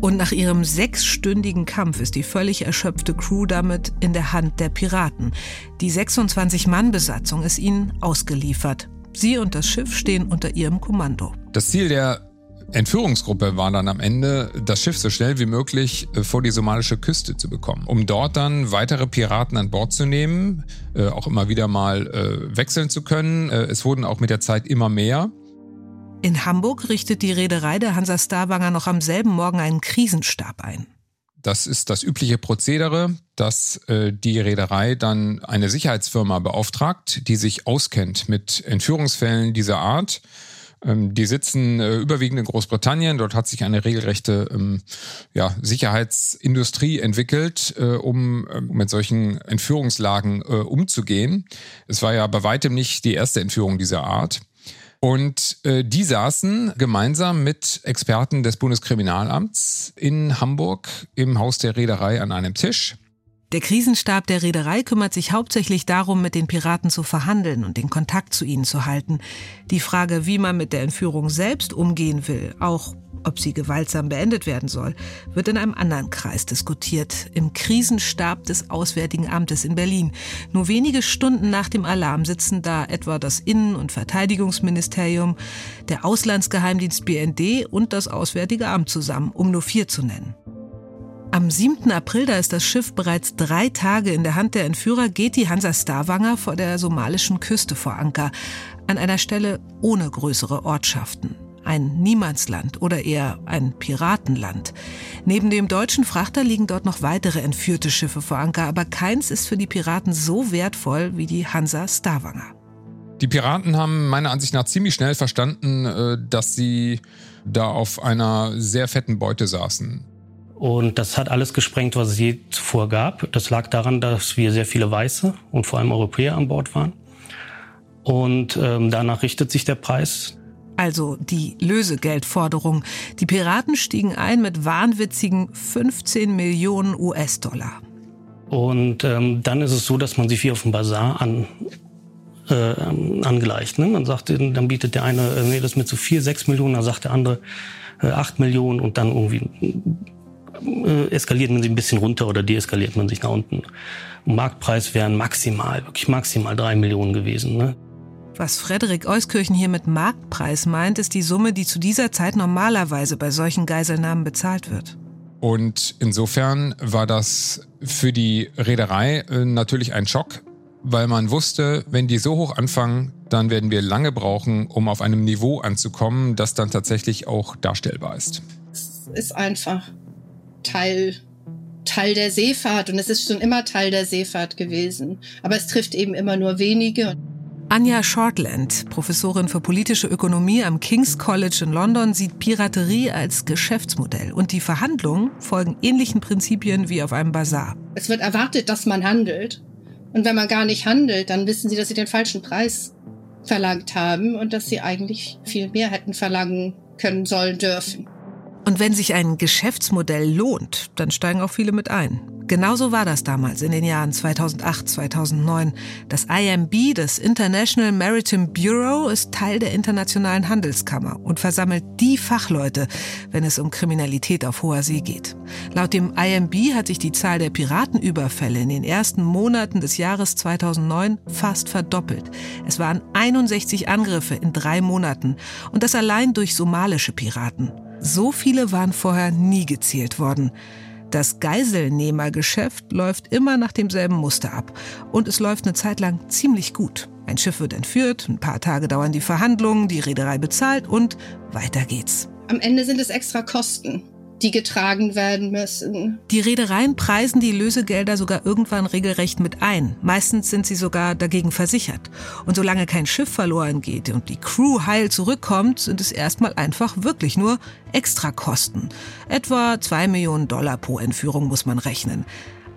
Und 0.00 0.16
nach 0.16 0.32
ihrem 0.32 0.64
sechsstündigen 0.64 1.64
Kampf 1.64 2.00
ist 2.00 2.14
die 2.14 2.22
völlig 2.22 2.64
erschöpfte 2.64 3.14
Crew 3.14 3.46
damit 3.46 3.92
in 4.00 4.12
der 4.12 4.32
Hand 4.32 4.60
der 4.60 4.68
Piraten. 4.68 5.32
Die 5.80 5.90
26-Mann-Besatzung 5.90 7.42
ist 7.42 7.58
ihnen 7.58 7.94
ausgeliefert. 8.00 8.88
Sie 9.12 9.38
und 9.38 9.54
das 9.54 9.66
Schiff 9.66 9.96
stehen 9.96 10.24
unter 10.24 10.54
ihrem 10.54 10.80
Kommando. 10.80 11.32
Das 11.52 11.70
Ziel 11.70 11.88
der 11.88 12.33
Entführungsgruppe 12.74 13.56
war 13.56 13.70
dann 13.70 13.86
am 13.86 14.00
Ende, 14.00 14.50
das 14.64 14.82
Schiff 14.82 14.98
so 14.98 15.08
schnell 15.08 15.38
wie 15.38 15.46
möglich 15.46 16.08
äh, 16.14 16.24
vor 16.24 16.42
die 16.42 16.50
somalische 16.50 16.96
Küste 16.96 17.36
zu 17.36 17.48
bekommen, 17.48 17.84
um 17.86 18.04
dort 18.04 18.36
dann 18.36 18.72
weitere 18.72 19.06
Piraten 19.06 19.56
an 19.56 19.70
Bord 19.70 19.92
zu 19.92 20.06
nehmen, 20.06 20.64
äh, 20.94 21.06
auch 21.06 21.28
immer 21.28 21.48
wieder 21.48 21.68
mal 21.68 22.08
äh, 22.08 22.56
wechseln 22.56 22.90
zu 22.90 23.02
können. 23.02 23.48
Es 23.50 23.84
wurden 23.84 24.04
auch 24.04 24.20
mit 24.20 24.30
der 24.30 24.40
Zeit 24.40 24.66
immer 24.66 24.88
mehr. 24.88 25.30
In 26.22 26.44
Hamburg 26.44 26.88
richtet 26.88 27.22
die 27.22 27.32
Reederei 27.32 27.78
der 27.78 27.94
Hansa 27.94 28.18
Starwanger 28.18 28.70
noch 28.70 28.86
am 28.86 29.00
selben 29.00 29.30
Morgen 29.30 29.60
einen 29.60 29.80
Krisenstab 29.80 30.62
ein. 30.62 30.86
Das 31.42 31.66
ist 31.66 31.90
das 31.90 32.02
übliche 32.02 32.38
Prozedere, 32.38 33.14
dass 33.36 33.80
die 33.86 34.40
Reederei 34.40 34.94
dann 34.94 35.44
eine 35.44 35.68
Sicherheitsfirma 35.68 36.38
beauftragt, 36.38 37.28
die 37.28 37.36
sich 37.36 37.66
auskennt 37.66 38.30
mit 38.30 38.64
Entführungsfällen 38.64 39.52
dieser 39.52 39.78
Art 39.78 40.22
die 40.86 41.26
sitzen 41.26 41.80
äh, 41.80 41.96
überwiegend 41.96 42.38
in 42.38 42.44
Großbritannien. 42.44 43.16
Dort 43.18 43.34
hat 43.34 43.46
sich 43.46 43.64
eine 43.64 43.84
regelrechte 43.84 44.48
ähm, 44.50 44.82
ja, 45.32 45.54
Sicherheitsindustrie 45.62 47.00
entwickelt, 47.00 47.74
äh, 47.78 47.94
um 47.94 48.46
äh, 48.48 48.60
mit 48.60 48.90
solchen 48.90 49.40
Entführungslagen 49.40 50.42
äh, 50.42 50.44
umzugehen. 50.44 51.46
Es 51.88 52.02
war 52.02 52.12
ja 52.12 52.26
bei 52.26 52.42
weitem 52.42 52.74
nicht 52.74 53.04
die 53.04 53.14
erste 53.14 53.40
Entführung 53.40 53.78
dieser 53.78 54.04
Art. 54.04 54.40
Und 55.00 55.58
die 55.66 56.02
saßen 56.02 56.72
gemeinsam 56.78 57.44
mit 57.44 57.80
Experten 57.82 58.42
des 58.42 58.56
Bundeskriminalamts 58.56 59.92
in 59.96 60.40
Hamburg 60.40 60.88
im 61.14 61.38
Haus 61.38 61.58
der 61.58 61.76
Reederei 61.76 62.22
an 62.22 62.32
einem 62.32 62.54
Tisch. 62.54 62.96
Der 63.52 63.60
Krisenstab 63.60 64.26
der 64.26 64.42
Reederei 64.42 64.82
kümmert 64.82 65.14
sich 65.14 65.32
hauptsächlich 65.32 65.86
darum, 65.86 66.22
mit 66.22 66.34
den 66.34 66.46
Piraten 66.46 66.90
zu 66.90 67.02
verhandeln 67.02 67.64
und 67.64 67.76
den 67.76 67.88
Kontakt 67.88 68.34
zu 68.34 68.44
ihnen 68.44 68.64
zu 68.64 68.84
halten. 68.86 69.20
Die 69.70 69.80
Frage, 69.80 70.26
wie 70.26 70.38
man 70.38 70.56
mit 70.56 70.72
der 70.72 70.82
Entführung 70.82 71.30
selbst 71.30 71.72
umgehen 71.72 72.26
will, 72.26 72.54
auch 72.58 72.94
ob 73.24 73.38
sie 73.38 73.54
gewaltsam 73.54 74.08
beendet 74.08 74.46
werden 74.46 74.68
soll, 74.68 74.94
wird 75.32 75.48
in 75.48 75.56
einem 75.56 75.74
anderen 75.74 76.10
Kreis 76.10 76.46
diskutiert, 76.46 77.30
im 77.34 77.52
Krisenstab 77.52 78.44
des 78.44 78.70
Auswärtigen 78.70 79.28
Amtes 79.28 79.64
in 79.64 79.74
Berlin. 79.74 80.12
Nur 80.52 80.68
wenige 80.68 81.02
Stunden 81.02 81.50
nach 81.50 81.68
dem 81.68 81.84
Alarm 81.84 82.24
sitzen 82.24 82.62
da 82.62 82.84
etwa 82.84 83.18
das 83.18 83.40
Innen- 83.40 83.76
und 83.76 83.92
Verteidigungsministerium, 83.92 85.36
der 85.88 86.04
Auslandsgeheimdienst 86.04 87.04
BND 87.04 87.66
und 87.70 87.92
das 87.92 88.08
Auswärtige 88.08 88.68
Amt 88.68 88.88
zusammen, 88.88 89.30
um 89.30 89.50
nur 89.50 89.62
vier 89.62 89.88
zu 89.88 90.02
nennen. 90.02 90.34
Am 91.34 91.50
7. 91.50 91.90
April, 91.90 92.26
da 92.26 92.36
ist 92.36 92.52
das 92.52 92.62
Schiff 92.62 92.92
bereits 92.92 93.34
drei 93.34 93.68
Tage 93.68 94.12
in 94.12 94.22
der 94.22 94.36
Hand 94.36 94.54
der 94.54 94.66
Entführer, 94.66 95.08
geht 95.08 95.34
die 95.34 95.48
Hansa 95.48 95.72
Stavanger 95.72 96.36
vor 96.36 96.54
der 96.54 96.78
somalischen 96.78 97.40
Küste 97.40 97.74
vor 97.74 97.96
Anker, 97.96 98.30
an 98.86 98.98
einer 98.98 99.18
Stelle 99.18 99.58
ohne 99.80 100.08
größere 100.08 100.64
Ortschaften 100.64 101.34
ein 101.64 101.96
Niemandsland 102.00 102.82
oder 102.82 103.04
eher 103.04 103.40
ein 103.46 103.76
Piratenland. 103.76 104.74
Neben 105.24 105.50
dem 105.50 105.66
deutschen 105.66 106.04
Frachter 106.04 106.44
liegen 106.44 106.68
dort 106.68 106.84
noch 106.84 107.02
weitere 107.02 107.40
entführte 107.40 107.90
Schiffe 107.90 108.22
vor 108.22 108.38
Anker, 108.38 108.66
aber 108.66 108.84
keins 108.84 109.32
ist 109.32 109.48
für 109.48 109.56
die 109.56 109.66
Piraten 109.66 110.12
so 110.12 110.52
wertvoll 110.52 111.16
wie 111.16 111.26
die 111.26 111.48
Hansa 111.48 111.88
Stavanger. 111.88 112.54
Die 113.20 113.26
Piraten 113.26 113.76
haben 113.76 114.06
meiner 114.06 114.30
Ansicht 114.30 114.54
nach 114.54 114.66
ziemlich 114.66 114.94
schnell 114.94 115.16
verstanden, 115.16 115.84
äh, 115.84 116.16
dass 116.30 116.54
sie 116.54 117.00
da 117.44 117.66
auf 117.66 118.00
einer 118.00 118.52
sehr 118.60 118.86
fetten 118.86 119.18
Beute 119.18 119.48
saßen. 119.48 120.13
Und 120.54 120.98
das 120.98 121.18
hat 121.18 121.30
alles 121.30 121.52
gesprengt, 121.52 121.96
was 121.96 122.08
es 122.08 122.18
je 122.18 122.38
zuvor 122.50 122.88
gab. 122.88 123.30
Das 123.32 123.50
lag 123.50 123.68
daran, 123.68 124.00
dass 124.00 124.36
wir 124.36 124.52
sehr 124.52 124.66
viele 124.66 124.90
Weiße 124.90 125.34
und 125.50 125.66
vor 125.66 125.78
allem 125.78 125.92
Europäer 125.92 126.36
an 126.36 126.48
Bord 126.48 126.74
waren. 126.74 126.92
Und 128.04 128.56
ähm, 128.62 128.90
danach 128.90 129.22
richtet 129.22 129.50
sich 129.50 129.64
der 129.64 129.74
Preis 129.74 130.38
also 130.76 131.16
die 131.16 131.56
Lösegeldforderung. 131.60 132.84
Die 133.20 133.26
Piraten 133.26 133.76
stiegen 133.76 134.14
ein 134.14 134.42
mit 134.42 134.64
wahnwitzigen 134.64 135.48
15 135.52 136.34
Millionen 136.34 136.98
US-Dollar. 136.98 137.80
Und 138.50 139.04
ähm, 139.04 139.42
dann 139.42 139.62
ist 139.62 139.72
es 139.72 139.86
so, 139.86 139.96
dass 139.96 140.16
man 140.16 140.28
sich 140.28 140.42
wie 140.44 140.50
auf 140.50 140.62
dem 140.62 140.72
Bazar 140.72 141.20
an, 141.20 141.46
äh, 142.48 142.54
angleicht. 143.24 143.78
Ne? 143.78 143.86
Man 143.86 144.04
sagt, 144.04 144.30
dann 144.30 144.68
bietet 144.68 144.94
der 144.94 145.04
eine, 145.04 145.22
äh, 145.36 145.42
nee, 145.42 145.60
das 145.60 145.72
ist 145.72 145.76
mir 145.76 145.84
zu 145.84 145.96
viel, 145.96 146.20
6 146.20 146.48
Millionen, 146.48 146.74
dann 146.74 146.82
sagt 146.82 147.04
der 147.04 147.12
andere 147.12 147.40
äh, 148.02 148.08
8 148.08 148.38
Millionen 148.38 148.80
und 148.80 148.98
dann 148.98 149.08
irgendwie 149.08 149.48
äh, 150.62 151.08
eskaliert 151.10 151.50
man 151.50 151.62
sich 151.62 151.70
ein 151.70 151.74
bisschen 151.74 151.98
runter 151.98 152.26
oder 152.26 152.42
deeskaliert 152.42 152.96
man 152.96 153.08
sich 153.08 153.22
nach 153.22 153.30
unten. 153.30 153.62
Marktpreis 154.24 154.94
wären 154.94 155.16
maximal, 155.16 155.84
wirklich 155.84 156.08
maximal 156.08 156.56
3 156.56 156.76
Millionen 156.76 157.12
gewesen. 157.12 157.56
Ne? 157.56 157.76
Was 158.36 158.58
Frederik 158.58 159.06
Euskirchen 159.06 159.54
hier 159.54 159.68
mit 159.68 159.86
Marktpreis 159.86 160.66
meint, 160.66 160.98
ist 160.98 161.14
die 161.14 161.22
Summe, 161.22 161.52
die 161.52 161.64
zu 161.64 161.78
dieser 161.78 162.10
Zeit 162.10 162.36
normalerweise 162.36 163.16
bei 163.16 163.30
solchen 163.30 163.66
Geiselnahmen 163.66 164.24
bezahlt 164.24 164.70
wird. 164.70 164.96
Und 165.40 165.94
insofern 165.98 166.74
war 166.80 167.06
das 167.06 167.68
für 167.82 168.12
die 168.12 168.50
Reederei 168.56 169.20
äh, 169.30 169.44
natürlich 169.44 169.92
ein 169.92 170.06
Schock, 170.06 170.42
weil 170.82 171.06
man 171.06 171.30
wusste, 171.30 171.84
wenn 171.88 172.08
die 172.08 172.18
so 172.18 172.36
hoch 172.36 172.56
anfangen, 172.56 173.12
dann 173.28 173.50
werden 173.50 173.70
wir 173.70 173.82
lange 173.82 174.10
brauchen, 174.10 174.66
um 174.66 174.88
auf 174.88 175.00
einem 175.00 175.24
Niveau 175.24 175.60
anzukommen, 175.60 176.34
das 176.34 176.54
dann 176.54 176.70
tatsächlich 176.70 177.26
auch 177.26 177.56
darstellbar 177.56 178.16
ist. 178.16 178.42
Es 178.72 179.08
ist 179.12 179.36
einfach 179.36 179.90
Teil, 180.64 181.16
Teil 181.84 182.14
der 182.14 182.30
Seefahrt 182.30 182.90
und 182.90 182.98
es 182.98 183.08
ist 183.08 183.28
schon 183.28 183.40
immer 183.40 183.64
Teil 183.64 183.90
der 183.90 184.06
Seefahrt 184.06 184.56
gewesen. 184.56 185.18
Aber 185.42 185.56
es 185.56 185.68
trifft 185.68 185.94
eben 185.94 186.14
immer 186.14 186.36
nur 186.36 186.58
wenige. 186.58 187.16
Anja 187.68 188.02
Shortland, 188.02 188.88
Professorin 188.90 189.48
für 189.48 189.60
politische 189.60 190.06
Ökonomie 190.06 190.62
am 190.62 190.80
King's 190.80 191.18
College 191.18 191.62
in 191.64 191.72
London, 191.72 192.14
sieht 192.14 192.38
Piraterie 192.38 193.10
als 193.10 193.46
Geschäftsmodell 193.46 194.32
und 194.32 194.52
die 194.52 194.60
Verhandlungen 194.60 195.30
folgen 195.40 195.76
ähnlichen 195.82 196.20
Prinzipien 196.20 196.88
wie 196.88 197.02
auf 197.02 197.12
einem 197.12 197.32
Bazar. 197.32 197.76
Es 197.94 198.08
wird 198.08 198.20
erwartet, 198.20 198.68
dass 198.68 198.86
man 198.86 199.04
handelt. 199.04 199.62
Und 200.12 200.24
wenn 200.24 200.36
man 200.36 200.46
gar 200.46 200.64
nicht 200.64 200.86
handelt, 200.86 201.30
dann 201.30 201.46
wissen 201.46 201.68
sie, 201.68 201.76
dass 201.76 201.88
sie 201.88 201.94
den 201.94 202.06
falschen 202.06 202.42
Preis 202.42 202.94
verlangt 203.42 203.94
haben 203.94 204.36
und 204.36 204.52
dass 204.52 204.66
sie 204.66 204.80
eigentlich 204.80 205.38
viel 205.44 205.68
mehr 205.68 205.88
hätten 205.88 206.14
verlangen 206.14 206.74
können 206.98 207.26
sollen 207.26 207.58
dürfen. 207.58 208.06
Und 208.66 208.78
wenn 208.78 208.94
sich 208.94 209.14
ein 209.14 209.36
Geschäftsmodell 209.36 210.32
lohnt, 210.34 210.90
dann 210.96 211.10
steigen 211.10 211.40
auch 211.40 211.50
viele 211.50 211.72
mit 211.72 211.90
ein. 211.90 212.20
Genauso 212.46 212.92
war 212.92 213.06
das 213.06 213.24
damals 213.24 213.62
in 213.62 213.72
den 213.72 213.84
Jahren 213.84 214.12
2008, 214.12 214.86
2009. 214.86 215.72
Das 216.10 216.26
IMB, 216.26 216.94
das 216.94 217.18
International 217.18 217.90
Maritime 217.90 218.48
Bureau, 218.48 219.08
ist 219.08 219.32
Teil 219.32 219.58
der 219.58 219.72
Internationalen 219.72 220.50
Handelskammer 220.50 221.18
und 221.22 221.40
versammelt 221.40 221.82
die 222.00 222.18
Fachleute, 222.18 222.86
wenn 223.30 223.44
es 223.44 223.58
um 223.58 223.70
Kriminalität 223.70 224.44
auf 224.44 224.62
hoher 224.62 224.82
See 224.82 225.00
geht. 225.00 225.36
Laut 225.72 225.94
dem 225.94 226.12
IMB 226.18 226.74
hat 226.74 226.88
sich 226.88 226.98
die 226.98 227.12
Zahl 227.12 227.38
der 227.38 227.48
Piratenüberfälle 227.48 228.60
in 228.60 228.68
den 228.68 228.84
ersten 228.84 229.22
Monaten 229.22 229.80
des 229.80 229.96
Jahres 229.96 230.36
2009 230.36 231.18
fast 231.26 231.70
verdoppelt. 231.70 232.30
Es 232.66 232.78
waren 232.78 233.00
61 233.14 233.88
Angriffe 233.88 234.34
in 234.34 234.52
drei 234.52 234.82
Monaten 234.82 235.36
und 235.72 235.82
das 235.82 235.94
allein 235.94 236.34
durch 236.34 236.54
somalische 236.54 237.12
Piraten. 237.12 237.72
So 238.06 238.32
viele 238.32 238.70
waren 238.70 238.92
vorher 238.92 239.30
nie 239.30 239.64
gezählt 239.64 240.18
worden. 240.18 240.50
Das 241.10 241.40
Geiselnehmergeschäft 241.40 242.92
läuft 242.92 243.32
immer 243.32 243.56
nach 243.56 243.72
demselben 243.72 244.16
Muster 244.16 244.52
ab. 244.52 244.78
Und 245.10 245.26
es 245.26 245.40
läuft 245.40 245.64
eine 245.64 245.72
Zeit 245.72 246.00
lang 246.00 246.20
ziemlich 246.28 246.74
gut. 246.74 247.08
Ein 247.26 247.38
Schiff 247.38 247.60
wird 247.60 247.72
entführt, 247.72 248.28
ein 248.28 248.38
paar 248.38 248.60
Tage 248.60 248.88
dauern 248.88 249.12
die 249.12 249.22
Verhandlungen, 249.22 249.88
die 249.88 250.00
Reederei 250.00 250.36
bezahlt 250.36 250.86
und 250.86 251.16
weiter 251.50 251.86
geht's. 251.86 252.28
Am 252.48 252.60
Ende 252.60 252.84
sind 252.84 253.00
es 253.00 253.08
extra 253.08 253.40
Kosten 253.40 254.02
die 254.44 254.50
getragen 254.50 255.14
werden 255.14 255.50
müssen. 255.50 256.18
Die 256.30 256.40
Reedereien 256.40 256.96
preisen 256.96 257.40
die 257.40 257.50
Lösegelder 257.50 258.18
sogar 258.18 258.44
irgendwann 258.44 258.84
regelrecht 258.84 259.40
mit 259.40 259.62
ein. 259.62 259.96
Meistens 260.02 260.50
sind 260.50 260.66
sie 260.66 260.74
sogar 260.74 261.14
dagegen 261.14 261.50
versichert. 261.50 262.10
Und 262.44 262.54
solange 262.54 262.84
kein 262.84 263.06
Schiff 263.06 263.30
verloren 263.30 263.80
geht 263.80 264.10
und 264.10 264.28
die 264.28 264.36
Crew 264.36 264.82
heil 264.84 265.10
zurückkommt, 265.10 265.80
sind 265.80 266.00
es 266.00 266.12
erstmal 266.12 266.52
einfach 266.54 266.94
wirklich 266.98 267.38
nur 267.38 267.58
Extrakosten. 267.92 268.90
Etwa 269.28 269.80
zwei 269.80 270.08
Millionen 270.08 270.46
Dollar 270.46 270.76
pro 270.76 270.98
Entführung 270.98 271.48
muss 271.48 271.64
man 271.64 271.78
rechnen. 271.78 272.26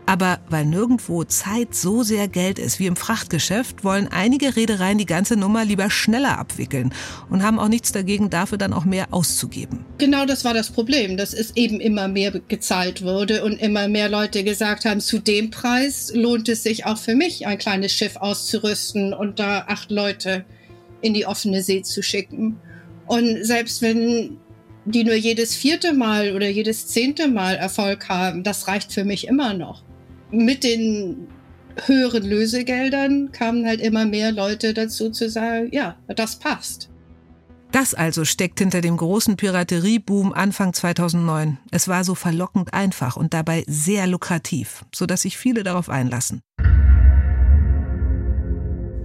Aber 0.07 0.39
weil 0.49 0.63
nirgendwo 0.63 1.25
Zeit 1.25 1.75
so 1.75 2.01
sehr 2.01 2.29
Geld 2.29 2.59
ist 2.59 2.79
wie 2.79 2.85
im 2.85 2.95
Frachtgeschäft, 2.95 3.83
wollen 3.83 4.07
einige 4.07 4.55
Reedereien 4.55 4.97
die 4.97 5.05
ganze 5.05 5.35
Nummer 5.35 5.65
lieber 5.65 5.89
schneller 5.89 6.39
abwickeln 6.39 6.93
und 7.29 7.43
haben 7.43 7.59
auch 7.59 7.67
nichts 7.67 7.91
dagegen, 7.91 8.29
dafür 8.29 8.57
dann 8.57 8.71
auch 8.71 8.85
mehr 8.85 9.07
auszugeben. 9.11 9.83
Genau 9.97 10.25
das 10.25 10.45
war 10.45 10.53
das 10.53 10.69
Problem, 10.69 11.17
dass 11.17 11.33
es 11.33 11.57
eben 11.57 11.81
immer 11.81 12.07
mehr 12.07 12.31
gezahlt 12.47 13.01
wurde 13.01 13.43
und 13.43 13.61
immer 13.61 13.89
mehr 13.89 14.07
Leute 14.07 14.45
gesagt 14.45 14.85
haben, 14.85 15.01
zu 15.01 15.19
dem 15.19 15.51
Preis 15.51 16.13
lohnt 16.15 16.47
es 16.47 16.63
sich 16.63 16.85
auch 16.85 16.97
für 16.97 17.13
mich, 17.13 17.45
ein 17.45 17.57
kleines 17.57 17.91
Schiff 17.91 18.15
auszurüsten 18.15 19.13
und 19.13 19.39
da 19.39 19.65
acht 19.67 19.91
Leute 19.91 20.45
in 21.01 21.13
die 21.13 21.25
offene 21.25 21.61
See 21.61 21.81
zu 21.81 22.01
schicken. 22.01 22.61
Und 23.07 23.43
selbst 23.45 23.81
wenn 23.81 24.37
die 24.85 25.03
nur 25.03 25.15
jedes 25.15 25.53
vierte 25.53 25.91
Mal 25.91 26.33
oder 26.33 26.47
jedes 26.47 26.87
zehnte 26.87 27.27
Mal 27.27 27.55
Erfolg 27.55 28.07
haben, 28.07 28.43
das 28.43 28.69
reicht 28.69 28.93
für 28.93 29.03
mich 29.03 29.27
immer 29.27 29.53
noch 29.53 29.83
mit 30.31 30.63
den 30.63 31.27
höheren 31.85 32.23
Lösegeldern 32.23 33.31
kamen 33.31 33.65
halt 33.65 33.81
immer 33.81 34.05
mehr 34.05 34.31
Leute 34.31 34.73
dazu 34.73 35.11
zu 35.11 35.29
sagen, 35.29 35.69
ja, 35.71 35.95
das 36.07 36.37
passt. 36.37 36.89
Das 37.71 37.93
also 37.93 38.23
steckt 38.23 38.59
hinter 38.59 38.81
dem 38.81 38.97
großen 38.97 39.35
Piraterieboom 39.35 40.33
Anfang 40.33 40.73
2009. 40.73 41.57
Es 41.69 41.87
war 41.87 42.03
so 42.03 42.15
verlockend 42.15 42.73
einfach 42.73 43.17
und 43.17 43.33
dabei 43.33 43.65
sehr 43.67 44.07
lukrativ, 44.07 44.85
sodass 44.95 45.23
sich 45.23 45.37
viele 45.37 45.63
darauf 45.63 45.89
einlassen. 45.89 46.41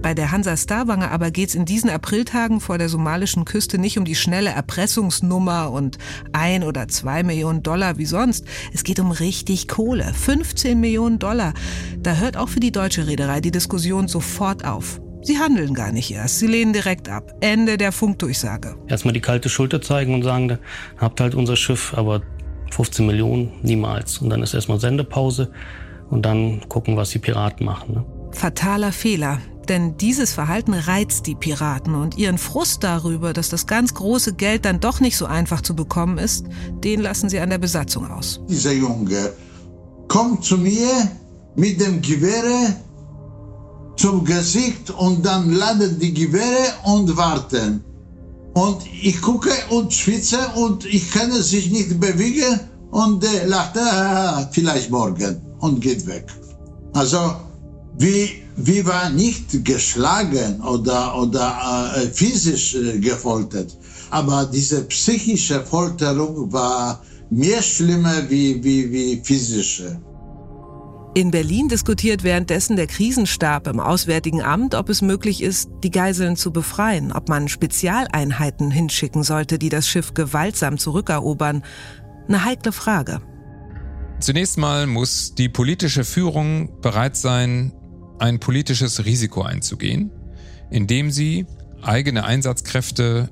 Bei 0.03 0.13
der 0.13 0.31
Hansa 0.31 0.57
Starwanger 0.57 1.11
aber 1.11 1.31
geht 1.31 1.47
es 1.47 1.55
in 1.55 1.63
diesen 1.63 1.89
Apriltagen 1.89 2.59
vor 2.59 2.77
der 2.77 2.89
somalischen 2.89 3.45
Küste 3.45 3.77
nicht 3.77 3.97
um 3.97 4.03
die 4.03 4.15
schnelle 4.15 4.49
Erpressungsnummer 4.49 5.71
und 5.71 5.97
ein 6.33 6.63
oder 6.63 6.89
zwei 6.89 7.23
Millionen 7.23 7.63
Dollar 7.63 7.97
wie 7.97 8.05
sonst. 8.05 8.43
Es 8.73 8.83
geht 8.83 8.99
um 8.99 9.11
richtig 9.11 9.69
Kohle. 9.69 10.13
15 10.13 10.77
Millionen 10.77 11.19
Dollar. 11.19 11.53
Da 11.99 12.15
hört 12.15 12.35
auch 12.35 12.49
für 12.49 12.59
die 12.59 12.73
deutsche 12.73 13.07
Reederei 13.07 13.39
die 13.39 13.51
Diskussion 13.51 14.09
sofort 14.09 14.65
auf. 14.65 14.99
Sie 15.21 15.39
handeln 15.39 15.73
gar 15.73 15.93
nicht 15.93 16.11
erst. 16.11 16.39
Sie 16.39 16.47
lehnen 16.47 16.73
direkt 16.73 17.07
ab. 17.07 17.31
Ende 17.39 17.77
der 17.77 17.93
Funkdurchsage. 17.93 18.75
Erstmal 18.89 19.13
die 19.13 19.21
kalte 19.21 19.47
Schulter 19.47 19.81
zeigen 19.81 20.15
und 20.15 20.23
sagen, 20.23 20.59
habt 20.97 21.21
halt 21.21 21.33
unser 21.33 21.55
Schiff, 21.55 21.93
aber 21.95 22.21
15 22.71 23.07
Millionen 23.07 23.53
niemals. 23.61 24.17
Und 24.17 24.31
dann 24.31 24.43
ist 24.43 24.53
erstmal 24.53 24.81
Sendepause 24.81 25.49
und 26.09 26.25
dann 26.25 26.67
gucken, 26.67 26.97
was 26.97 27.11
die 27.11 27.19
Piraten 27.19 27.65
machen. 27.65 27.93
Ne? 27.93 28.05
Fataler 28.31 28.91
Fehler. 28.91 29.39
Denn 29.69 29.97
dieses 29.97 30.33
Verhalten 30.33 30.73
reizt 30.73 31.25
die 31.25 31.35
Piraten 31.35 31.95
und 31.95 32.17
ihren 32.17 32.37
Frust 32.37 32.83
darüber, 32.83 33.33
dass 33.33 33.49
das 33.49 33.67
ganz 33.67 33.93
große 33.93 34.33
Geld 34.33 34.65
dann 34.65 34.79
doch 34.79 34.99
nicht 34.99 35.17
so 35.17 35.25
einfach 35.25 35.61
zu 35.61 35.75
bekommen 35.75 36.17
ist, 36.17 36.45
den 36.83 37.01
lassen 37.01 37.29
sie 37.29 37.39
an 37.39 37.49
der 37.49 37.57
Besatzung 37.57 38.09
aus. 38.11 38.41
Dieser 38.49 38.73
Junge 38.73 39.33
kommt 40.07 40.43
zu 40.43 40.57
mir 40.57 41.09
mit 41.55 41.79
dem 41.79 42.01
Gewehre 42.01 42.75
zum 43.95 44.25
Gesicht 44.25 44.89
und 44.89 45.25
dann 45.25 45.51
laden 45.53 45.99
die 45.99 46.13
Gewehre 46.13 46.73
und 46.83 47.15
warten. 47.15 47.83
Und 48.53 48.81
ich 49.01 49.19
gucke 49.21 49.51
und 49.69 49.93
schwitze 49.93 50.37
und 50.55 50.85
ich 50.85 51.09
kann 51.11 51.31
sich 51.31 51.71
nicht 51.71 51.99
bewegen 51.99 52.59
und 52.91 53.23
der 53.23 53.47
lacht, 53.47 53.77
ah, 53.77 54.47
vielleicht 54.51 54.91
morgen 54.91 55.41
und 55.59 55.81
geht 55.81 56.05
weg. 56.05 56.27
Also 56.93 57.17
wie, 57.97 58.43
wie 58.55 58.85
war 58.85 59.09
nicht 59.09 59.63
geschlagen 59.63 60.61
oder, 60.61 61.15
oder 61.17 61.93
äh, 61.95 62.07
physisch 62.07 62.75
äh, 62.75 62.99
gefoltert, 62.99 63.77
aber 64.09 64.45
diese 64.45 64.83
psychische 64.85 65.63
Folterung 65.63 66.51
war 66.51 67.01
mehr 67.29 67.61
schlimmer 67.61 68.29
wie, 68.29 68.63
wie, 68.63 68.91
wie 68.91 69.21
physische. 69.23 69.99
In 71.15 71.29
Berlin 71.29 71.67
diskutiert 71.67 72.23
währenddessen 72.23 72.75
der 72.75 72.87
Krisenstab 72.87 73.67
im 73.67 73.79
Auswärtigen 73.79 74.41
Amt, 74.41 74.73
ob 74.73 74.89
es 74.89 75.03
möglich 75.03 75.43
ist, 75.43 75.69
die 75.83 75.91
Geiseln 75.91 76.35
zu 76.35 76.51
befreien, 76.51 77.11
ob 77.11 77.29
man 77.29 77.47
Spezialeinheiten 77.47 78.71
hinschicken 78.71 79.21
sollte, 79.21 79.59
die 79.59 79.69
das 79.69 79.87
Schiff 79.87 80.15
gewaltsam 80.15 80.79
zurückerobern. 80.79 81.63
Eine 82.27 82.43
heikle 82.45 82.71
Frage. 82.71 83.21
Zunächst 84.19 84.57
mal 84.57 84.87
muss 84.87 85.35
die 85.35 85.49
politische 85.49 86.03
Führung 86.03 86.81
bereit 86.81 87.15
sein, 87.15 87.73
ein 88.19 88.39
politisches 88.39 89.05
Risiko 89.05 89.41
einzugehen, 89.41 90.11
indem 90.69 91.11
sie 91.11 91.45
eigene 91.81 92.23
Einsatzkräfte 92.23 93.29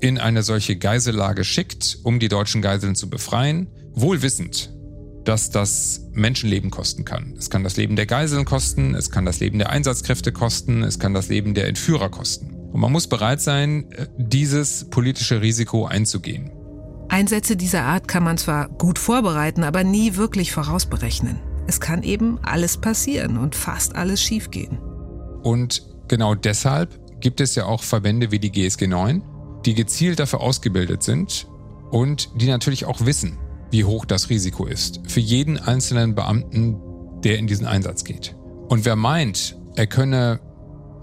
in 0.00 0.18
eine 0.18 0.42
solche 0.42 0.76
Geisellage 0.76 1.44
schickt, 1.44 1.98
um 2.02 2.18
die 2.18 2.28
deutschen 2.28 2.62
Geiseln 2.62 2.94
zu 2.94 3.08
befreien, 3.08 3.68
wohl 3.94 4.22
wissend, 4.22 4.70
dass 5.24 5.50
das 5.50 6.02
Menschenleben 6.12 6.70
kosten 6.70 7.04
kann. 7.04 7.34
Es 7.38 7.48
kann 7.48 7.64
das 7.64 7.76
Leben 7.76 7.96
der 7.96 8.06
Geiseln 8.06 8.44
kosten, 8.44 8.94
es 8.94 9.10
kann 9.10 9.24
das 9.24 9.40
Leben 9.40 9.58
der 9.58 9.70
Einsatzkräfte 9.70 10.32
kosten, 10.32 10.82
es 10.82 10.98
kann 10.98 11.14
das 11.14 11.28
Leben 11.28 11.54
der 11.54 11.68
Entführer 11.68 12.10
kosten. 12.10 12.54
Und 12.72 12.80
man 12.80 12.92
muss 12.92 13.06
bereit 13.06 13.40
sein, 13.40 13.88
dieses 14.18 14.90
politische 14.90 15.40
Risiko 15.40 15.86
einzugehen. 15.86 16.50
Einsätze 17.08 17.56
dieser 17.56 17.84
Art 17.84 18.08
kann 18.08 18.24
man 18.24 18.36
zwar 18.36 18.68
gut 18.68 18.98
vorbereiten, 18.98 19.62
aber 19.62 19.84
nie 19.84 20.16
wirklich 20.16 20.52
vorausberechnen. 20.52 21.40
Es 21.66 21.80
kann 21.80 22.02
eben 22.02 22.38
alles 22.42 22.76
passieren 22.76 23.38
und 23.38 23.54
fast 23.54 23.96
alles 23.96 24.22
schiefgehen. 24.22 24.78
Und 25.42 25.82
genau 26.08 26.34
deshalb 26.34 27.20
gibt 27.20 27.40
es 27.40 27.54
ja 27.54 27.66
auch 27.66 27.82
Verbände 27.82 28.30
wie 28.30 28.38
die 28.38 28.50
GSG 28.50 28.86
9, 28.86 29.22
die 29.64 29.74
gezielt 29.74 30.18
dafür 30.18 30.40
ausgebildet 30.40 31.02
sind 31.02 31.48
und 31.90 32.30
die 32.40 32.48
natürlich 32.48 32.84
auch 32.84 33.06
wissen, 33.06 33.38
wie 33.70 33.84
hoch 33.84 34.04
das 34.04 34.30
Risiko 34.30 34.66
ist. 34.66 35.00
Für 35.06 35.20
jeden 35.20 35.58
einzelnen 35.58 36.14
Beamten, 36.14 36.80
der 37.24 37.38
in 37.38 37.46
diesen 37.46 37.66
Einsatz 37.66 38.04
geht. 38.04 38.36
Und 38.68 38.84
wer 38.84 38.96
meint, 38.96 39.56
er 39.76 39.86
könne 39.86 40.40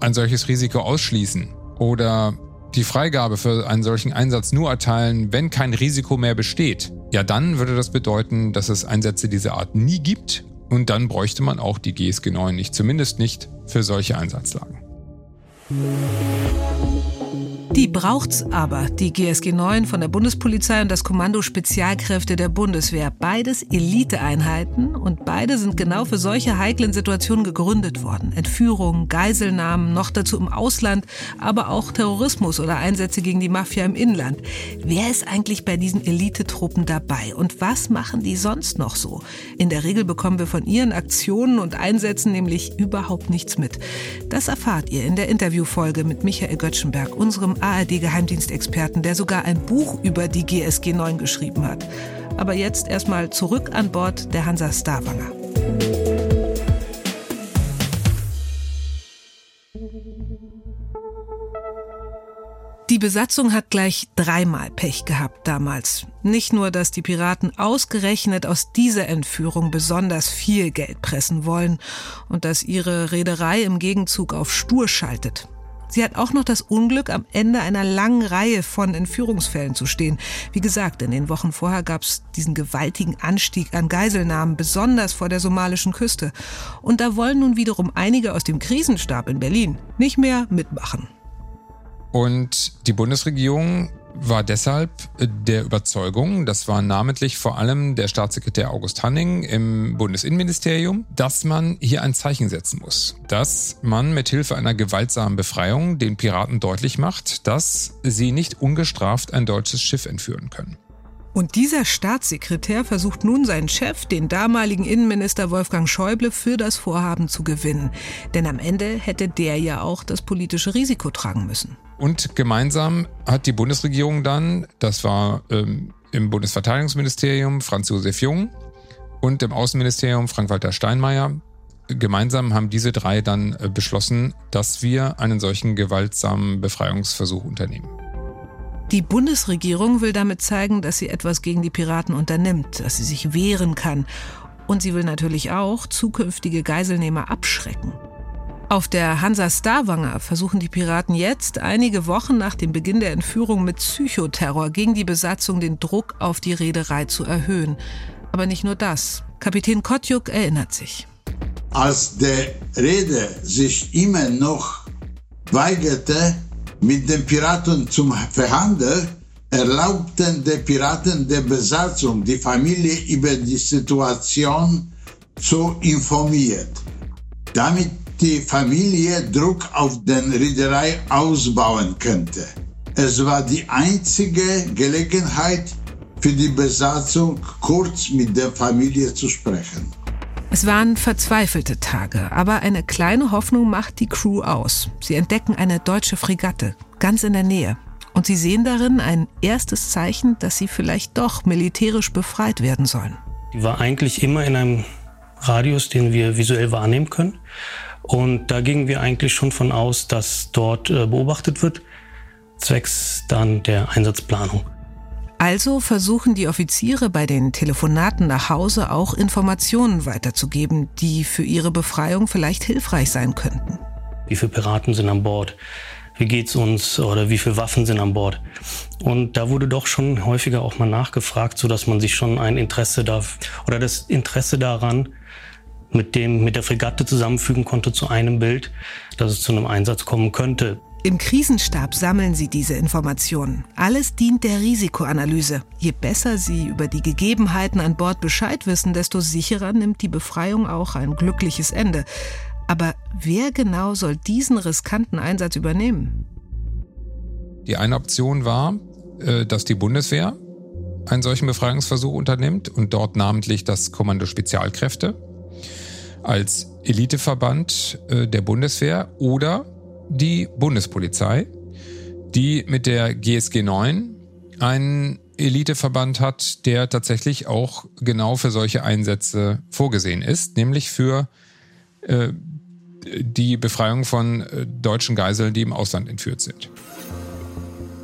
ein 0.00 0.14
solches 0.14 0.48
Risiko 0.48 0.80
ausschließen 0.80 1.54
oder 1.78 2.34
die 2.74 2.84
Freigabe 2.84 3.36
für 3.36 3.68
einen 3.68 3.82
solchen 3.82 4.12
Einsatz 4.12 4.52
nur 4.52 4.70
erteilen, 4.70 5.32
wenn 5.32 5.50
kein 5.50 5.74
Risiko 5.74 6.16
mehr 6.16 6.34
besteht, 6.34 6.92
ja 7.12 7.22
dann 7.22 7.58
würde 7.58 7.76
das 7.76 7.90
bedeuten, 7.90 8.52
dass 8.52 8.68
es 8.68 8.84
Einsätze 8.84 9.28
dieser 9.28 9.54
Art 9.54 9.74
nie 9.74 9.98
gibt 9.98 10.44
und 10.72 10.88
dann 10.88 11.06
bräuchte 11.06 11.42
man 11.42 11.60
auch 11.60 11.78
die 11.78 11.94
GSG 11.94 12.30
9 12.30 12.56
nicht, 12.56 12.74
zumindest 12.74 13.18
nicht 13.18 13.50
für 13.66 13.82
solche 13.82 14.16
Einsatzlagen. 14.16 14.78
Die 17.74 17.88
braucht's 17.88 18.44
aber, 18.50 18.90
die 18.90 19.14
GSG 19.14 19.50
9 19.52 19.86
von 19.86 20.02
der 20.02 20.08
Bundespolizei 20.08 20.82
und 20.82 20.90
das 20.90 21.04
Kommando 21.04 21.40
Spezialkräfte 21.40 22.36
der 22.36 22.50
Bundeswehr. 22.50 23.10
Beides 23.10 23.62
Eliteeinheiten 23.62 24.94
und 24.94 25.24
beide 25.24 25.56
sind 25.56 25.78
genau 25.78 26.04
für 26.04 26.18
solche 26.18 26.58
heiklen 26.58 26.92
Situationen 26.92 27.44
gegründet 27.44 28.02
worden. 28.02 28.34
Entführungen, 28.36 29.08
Geiselnahmen, 29.08 29.94
noch 29.94 30.10
dazu 30.10 30.36
im 30.36 30.48
Ausland, 30.48 31.06
aber 31.38 31.70
auch 31.70 31.92
Terrorismus 31.92 32.60
oder 32.60 32.76
Einsätze 32.76 33.22
gegen 33.22 33.40
die 33.40 33.48
Mafia 33.48 33.86
im 33.86 33.94
Inland. 33.94 34.42
Wer 34.84 35.10
ist 35.10 35.26
eigentlich 35.26 35.64
bei 35.64 35.78
diesen 35.78 36.04
Elitetruppen 36.04 36.84
dabei 36.84 37.34
und 37.34 37.62
was 37.62 37.88
machen 37.88 38.22
die 38.22 38.36
sonst 38.36 38.78
noch 38.78 38.96
so? 38.96 39.22
In 39.56 39.70
der 39.70 39.82
Regel 39.82 40.04
bekommen 40.04 40.38
wir 40.38 40.46
von 40.46 40.66
ihren 40.66 40.92
Aktionen 40.92 41.58
und 41.58 41.74
Einsätzen 41.74 42.32
nämlich 42.32 42.78
überhaupt 42.78 43.30
nichts 43.30 43.56
mit. 43.56 43.78
Das 44.28 44.48
erfahrt 44.48 44.90
ihr 44.90 45.06
in 45.06 45.16
der 45.16 45.30
Interviewfolge 45.30 46.04
mit 46.04 46.22
Michael 46.22 46.58
Göttschenberg, 46.58 47.16
unserem 47.16 47.61
ARD-Geheimdienstexperten, 47.62 49.02
der 49.02 49.14
sogar 49.14 49.44
ein 49.44 49.60
Buch 49.64 50.02
über 50.02 50.28
die 50.28 50.44
GSG 50.44 50.92
9 50.92 51.18
geschrieben 51.18 51.66
hat. 51.66 51.86
Aber 52.36 52.54
jetzt 52.54 52.88
erstmal 52.88 53.30
zurück 53.30 53.70
an 53.74 53.90
Bord 53.90 54.32
der 54.34 54.46
Hansa 54.46 54.72
Starwanger. 54.72 55.32
Die 62.92 62.98
Besatzung 62.98 63.54
hat 63.54 63.70
gleich 63.70 64.08
dreimal 64.16 64.68
Pech 64.70 65.06
gehabt 65.06 65.48
damals. 65.48 66.06
Nicht 66.22 66.52
nur, 66.52 66.70
dass 66.70 66.90
die 66.90 67.00
Piraten 67.00 67.58
ausgerechnet 67.58 68.44
aus 68.44 68.72
dieser 68.72 69.08
Entführung 69.08 69.70
besonders 69.70 70.28
viel 70.28 70.70
Geld 70.70 71.00
pressen 71.00 71.46
wollen 71.46 71.78
und 72.28 72.44
dass 72.44 72.62
ihre 72.62 73.10
Reederei 73.10 73.62
im 73.62 73.78
Gegenzug 73.78 74.34
auf 74.34 74.52
Stur 74.52 74.88
schaltet. 74.88 75.48
Sie 75.92 76.02
hat 76.02 76.16
auch 76.16 76.32
noch 76.32 76.44
das 76.44 76.62
Unglück, 76.62 77.10
am 77.10 77.26
Ende 77.32 77.60
einer 77.60 77.84
langen 77.84 78.22
Reihe 78.22 78.62
von 78.62 78.94
Entführungsfällen 78.94 79.74
zu 79.74 79.84
stehen. 79.84 80.16
Wie 80.52 80.62
gesagt, 80.62 81.02
in 81.02 81.10
den 81.10 81.28
Wochen 81.28 81.52
vorher 81.52 81.82
gab 81.82 82.02
es 82.02 82.22
diesen 82.34 82.54
gewaltigen 82.54 83.18
Anstieg 83.20 83.74
an 83.74 83.90
Geiselnahmen, 83.90 84.56
besonders 84.56 85.12
vor 85.12 85.28
der 85.28 85.38
somalischen 85.38 85.92
Küste. 85.92 86.32
Und 86.80 87.02
da 87.02 87.14
wollen 87.14 87.40
nun 87.40 87.56
wiederum 87.56 87.92
einige 87.94 88.32
aus 88.32 88.42
dem 88.42 88.58
Krisenstab 88.58 89.28
in 89.28 89.38
Berlin 89.38 89.76
nicht 89.98 90.16
mehr 90.16 90.46
mitmachen. 90.48 91.08
Und 92.10 92.86
die 92.86 92.94
Bundesregierung 92.94 93.90
war 94.14 94.42
deshalb 94.42 94.90
der 95.18 95.64
Überzeugung, 95.64 96.46
das 96.46 96.68
war 96.68 96.82
namentlich 96.82 97.38
vor 97.38 97.58
allem 97.58 97.94
der 97.94 98.08
Staatssekretär 98.08 98.70
August 98.70 99.02
Hanning 99.02 99.42
im 99.42 99.96
Bundesinnenministerium, 99.98 101.06
dass 101.14 101.44
man 101.44 101.76
hier 101.80 102.02
ein 102.02 102.14
Zeichen 102.14 102.48
setzen 102.48 102.80
muss, 102.80 103.16
dass 103.28 103.78
man 103.82 104.14
mit 104.14 104.28
Hilfe 104.28 104.56
einer 104.56 104.74
gewaltsamen 104.74 105.36
Befreiung 105.36 105.98
den 105.98 106.16
Piraten 106.16 106.60
deutlich 106.60 106.98
macht, 106.98 107.46
dass 107.46 107.94
sie 108.02 108.32
nicht 108.32 108.60
ungestraft 108.60 109.32
ein 109.32 109.46
deutsches 109.46 109.82
Schiff 109.82 110.06
entführen 110.06 110.50
können. 110.50 110.76
Und 111.34 111.54
dieser 111.54 111.84
Staatssekretär 111.84 112.84
versucht 112.84 113.24
nun 113.24 113.44
seinen 113.44 113.68
Chef, 113.68 114.04
den 114.04 114.28
damaligen 114.28 114.84
Innenminister 114.84 115.50
Wolfgang 115.50 115.88
Schäuble, 115.88 116.30
für 116.30 116.56
das 116.56 116.76
Vorhaben 116.76 117.28
zu 117.28 117.42
gewinnen. 117.42 117.90
Denn 118.34 118.46
am 118.46 118.58
Ende 118.58 118.96
hätte 118.98 119.28
der 119.28 119.58
ja 119.58 119.80
auch 119.80 120.04
das 120.04 120.20
politische 120.20 120.74
Risiko 120.74 121.10
tragen 121.10 121.46
müssen. 121.46 121.76
Und 121.98 122.36
gemeinsam 122.36 123.06
hat 123.26 123.46
die 123.46 123.52
Bundesregierung 123.52 124.24
dann, 124.24 124.66
das 124.78 125.04
war 125.04 125.42
ähm, 125.50 125.94
im 126.10 126.30
Bundesverteidigungsministerium 126.30 127.60
Franz 127.60 127.88
Josef 127.88 128.20
Jung 128.20 128.50
und 129.20 129.42
im 129.42 129.52
Außenministerium 129.52 130.28
Frank-Walter 130.28 130.72
Steinmeier, 130.72 131.40
gemeinsam 131.88 132.54
haben 132.54 132.70
diese 132.70 132.92
drei 132.92 133.22
dann 133.22 133.54
äh, 133.54 133.68
beschlossen, 133.68 134.34
dass 134.50 134.82
wir 134.82 135.18
einen 135.20 135.40
solchen 135.40 135.76
gewaltsamen 135.76 136.60
Befreiungsversuch 136.60 137.44
unternehmen. 137.44 137.88
Die 138.92 139.00
Bundesregierung 139.00 140.02
will 140.02 140.12
damit 140.12 140.42
zeigen, 140.42 140.82
dass 140.82 140.98
sie 140.98 141.08
etwas 141.08 141.40
gegen 141.40 141.62
die 141.62 141.70
Piraten 141.70 142.14
unternimmt, 142.14 142.80
dass 142.80 142.98
sie 142.98 143.04
sich 143.04 143.32
wehren 143.32 143.74
kann. 143.74 144.06
Und 144.66 144.82
sie 144.82 144.92
will 144.92 145.02
natürlich 145.02 145.50
auch 145.50 145.86
zukünftige 145.86 146.62
Geiselnehmer 146.62 147.30
abschrecken. 147.30 147.94
Auf 148.68 148.88
der 148.88 149.22
Hansa 149.22 149.48
Starwanger 149.48 150.20
versuchen 150.20 150.60
die 150.60 150.68
Piraten 150.68 151.14
jetzt, 151.14 151.56
einige 151.58 152.06
Wochen 152.06 152.36
nach 152.36 152.54
dem 152.54 152.72
Beginn 152.72 153.00
der 153.00 153.12
Entführung 153.12 153.64
mit 153.64 153.76
Psychoterror 153.76 154.68
gegen 154.68 154.92
die 154.92 155.04
Besatzung 155.04 155.58
den 155.58 155.80
Druck 155.80 156.16
auf 156.18 156.40
die 156.40 156.52
Reederei 156.52 157.06
zu 157.06 157.24
erhöhen. 157.24 157.78
Aber 158.30 158.44
nicht 158.44 158.62
nur 158.62 158.74
das. 158.74 159.24
Kapitän 159.40 159.82
Kotjuk 159.82 160.28
erinnert 160.28 160.74
sich. 160.74 161.06
Als 161.70 162.18
der 162.18 162.54
Reeder 162.76 163.26
sich 163.42 163.94
immer 163.94 164.28
noch 164.28 164.86
weigerte, 165.50 166.34
mit 166.82 167.08
den 167.08 167.24
Piraten 167.24 167.88
zum 167.88 168.12
Verhandeln 168.32 169.08
erlaubten 169.50 170.42
die 170.44 170.58
Piraten 170.58 171.28
der 171.28 171.42
Besatzung, 171.42 172.24
die 172.24 172.38
Familie 172.38 172.98
über 173.14 173.34
die 173.36 173.56
Situation 173.56 174.92
zu 175.40 175.76
informieren, 175.80 176.68
damit 177.54 177.90
die 178.20 178.40
Familie 178.40 179.22
Druck 179.30 179.68
auf 179.74 180.04
den 180.04 180.32
Reederei 180.32 180.98
ausbauen 181.08 181.94
könnte. 181.98 182.46
Es 182.94 183.24
war 183.24 183.42
die 183.42 183.68
einzige 183.68 184.66
Gelegenheit 184.74 185.72
für 186.20 186.32
die 186.32 186.48
Besatzung, 186.48 187.38
kurz 187.60 188.10
mit 188.10 188.36
der 188.36 188.50
Familie 188.52 189.12
zu 189.14 189.28
sprechen. 189.28 190.01
Es 190.52 190.66
waren 190.66 190.98
verzweifelte 190.98 191.80
Tage, 191.80 192.30
aber 192.30 192.60
eine 192.60 192.82
kleine 192.82 193.30
Hoffnung 193.30 193.70
macht 193.70 194.00
die 194.00 194.06
Crew 194.06 194.42
aus. 194.42 194.90
Sie 195.00 195.14
entdecken 195.14 195.54
eine 195.54 195.80
deutsche 195.80 196.18
Fregatte, 196.18 196.76
ganz 196.98 197.24
in 197.24 197.32
der 197.32 197.42
Nähe. 197.42 197.78
Und 198.12 198.26
sie 198.26 198.36
sehen 198.36 198.62
darin 198.62 199.00
ein 199.00 199.28
erstes 199.40 199.92
Zeichen, 199.92 200.36
dass 200.40 200.58
sie 200.58 200.68
vielleicht 200.68 201.16
doch 201.16 201.46
militärisch 201.46 202.12
befreit 202.12 202.60
werden 202.60 202.84
sollen. 202.84 203.16
Die 203.54 203.62
war 203.62 203.80
eigentlich 203.80 204.22
immer 204.22 204.44
in 204.44 204.54
einem 204.54 204.84
Radius, 205.38 205.88
den 205.88 206.12
wir 206.12 206.36
visuell 206.36 206.70
wahrnehmen 206.70 207.08
können. 207.08 207.38
Und 208.02 208.48
da 208.50 208.60
gingen 208.60 208.88
wir 208.88 209.00
eigentlich 209.00 209.32
schon 209.32 209.52
von 209.52 209.72
aus, 209.72 210.06
dass 210.06 210.50
dort 210.52 210.90
äh, 210.90 211.06
beobachtet 211.06 211.62
wird, 211.62 211.80
zwecks 212.58 213.24
dann 213.26 213.62
der 213.62 213.88
Einsatzplanung. 213.92 214.66
Also 215.42 215.80
versuchen 215.80 216.36
die 216.36 216.46
Offiziere 216.46 217.10
bei 217.10 217.26
den 217.26 217.50
Telefonaten 217.50 218.28
nach 218.28 218.48
Hause 218.48 218.92
auch 218.92 219.12
Informationen 219.12 220.06
weiterzugeben, 220.06 220.88
die 221.00 221.24
für 221.24 221.42
ihre 221.42 221.72
Befreiung 221.72 222.28
vielleicht 222.28 222.62
hilfreich 222.62 223.10
sein 223.10 223.34
könnten. 223.34 223.80
Wie 224.28 224.36
viele 224.36 224.52
Piraten 224.52 224.94
sind 224.94 225.08
an 225.08 225.24
Bord? 225.24 225.56
Wie 226.16 226.26
geht's 226.26 226.54
uns? 226.54 227.00
Oder 227.00 227.28
wie 227.28 227.38
viele 227.38 227.56
Waffen 227.56 227.86
sind 227.86 227.98
an 227.98 228.14
Bord? 228.14 228.40
Und 229.02 229.36
da 229.36 229.48
wurde 229.48 229.66
doch 229.66 229.88
schon 229.88 230.24
häufiger 230.24 230.62
auch 230.62 230.78
mal 230.78 230.88
nachgefragt, 230.88 231.58
so 231.58 231.66
dass 231.66 231.88
man 231.88 231.98
sich 231.98 232.14
schon 232.14 232.38
ein 232.38 232.56
Interesse 232.56 233.02
da 233.02 233.20
oder 233.66 233.80
das 233.80 234.02
Interesse 234.02 234.60
daran 234.60 235.08
mit 235.90 236.14
dem 236.14 236.44
mit 236.44 236.54
der 236.54 236.62
Fregatte 236.62 237.04
zusammenfügen 237.04 237.64
konnte 237.64 237.92
zu 237.92 238.08
einem 238.08 238.38
Bild, 238.38 238.70
dass 239.16 239.32
es 239.32 239.40
zu 239.40 239.50
einem 239.50 239.66
Einsatz 239.66 240.04
kommen 240.04 240.30
könnte. 240.30 240.80
Im 241.04 241.18
Krisenstab 241.18 241.96
sammeln 241.96 242.36
sie 242.36 242.46
diese 242.46 242.74
Informationen. 242.74 243.64
Alles 243.74 244.14
dient 244.14 244.44
der 244.44 244.60
Risikoanalyse. 244.60 245.62
Je 245.78 245.90
besser 245.90 246.38
sie 246.38 246.66
über 246.66 246.86
die 246.86 247.02
Gegebenheiten 247.02 247.80
an 247.80 247.96
Bord 247.96 248.20
Bescheid 248.20 248.68
wissen, 248.68 248.92
desto 248.92 249.20
sicherer 249.20 249.72
nimmt 249.72 250.00
die 250.02 250.08
Befreiung 250.08 250.68
auch 250.68 250.94
ein 250.94 251.16
glückliches 251.16 251.72
Ende. 251.72 252.04
Aber 252.68 252.94
wer 253.20 253.50
genau 253.50 253.94
soll 253.94 254.16
diesen 254.16 254.58
riskanten 254.58 255.18
Einsatz 255.18 255.56
übernehmen? 255.56 256.24
Die 257.66 257.76
eine 257.76 257.96
Option 257.96 258.44
war, 258.44 258.74
äh, 259.18 259.44
dass 259.44 259.64
die 259.64 259.74
Bundeswehr 259.74 260.36
einen 261.06 261.22
solchen 261.22 261.46
Befreiungsversuch 261.46 262.12
unternimmt 262.12 262.68
und 262.68 262.94
dort 262.94 263.16
namentlich 263.16 263.64
das 263.64 263.90
Kommando 263.90 264.24
Spezialkräfte 264.24 265.16
als 266.22 266.68
Eliteverband 266.84 267.98
äh, 268.08 268.28
der 268.28 268.42
Bundeswehr 268.42 269.12
oder 269.18 269.66
die 270.08 270.48
Bundespolizei, 270.56 271.46
die 272.34 272.64
mit 272.66 272.86
der 272.86 273.14
GSG 273.14 273.62
9 273.62 274.14
einen 274.58 275.18
Eliteverband 275.36 276.20
hat, 276.20 276.66
der 276.66 276.88
tatsächlich 276.88 277.46
auch 277.46 277.86
genau 278.00 278.36
für 278.36 278.50
solche 278.50 278.84
Einsätze 278.84 279.62
vorgesehen 279.70 280.22
ist, 280.22 280.56
nämlich 280.56 280.90
für 280.90 281.28
äh, 282.02 282.28
die 283.04 283.56
Befreiung 283.56 284.04
von 284.04 284.42
äh, 284.42 284.66
deutschen 284.66 285.16
Geiseln, 285.16 285.52
die 285.52 285.62
im 285.62 285.72
Ausland 285.72 286.08
entführt 286.08 286.40
sind. 286.40 286.70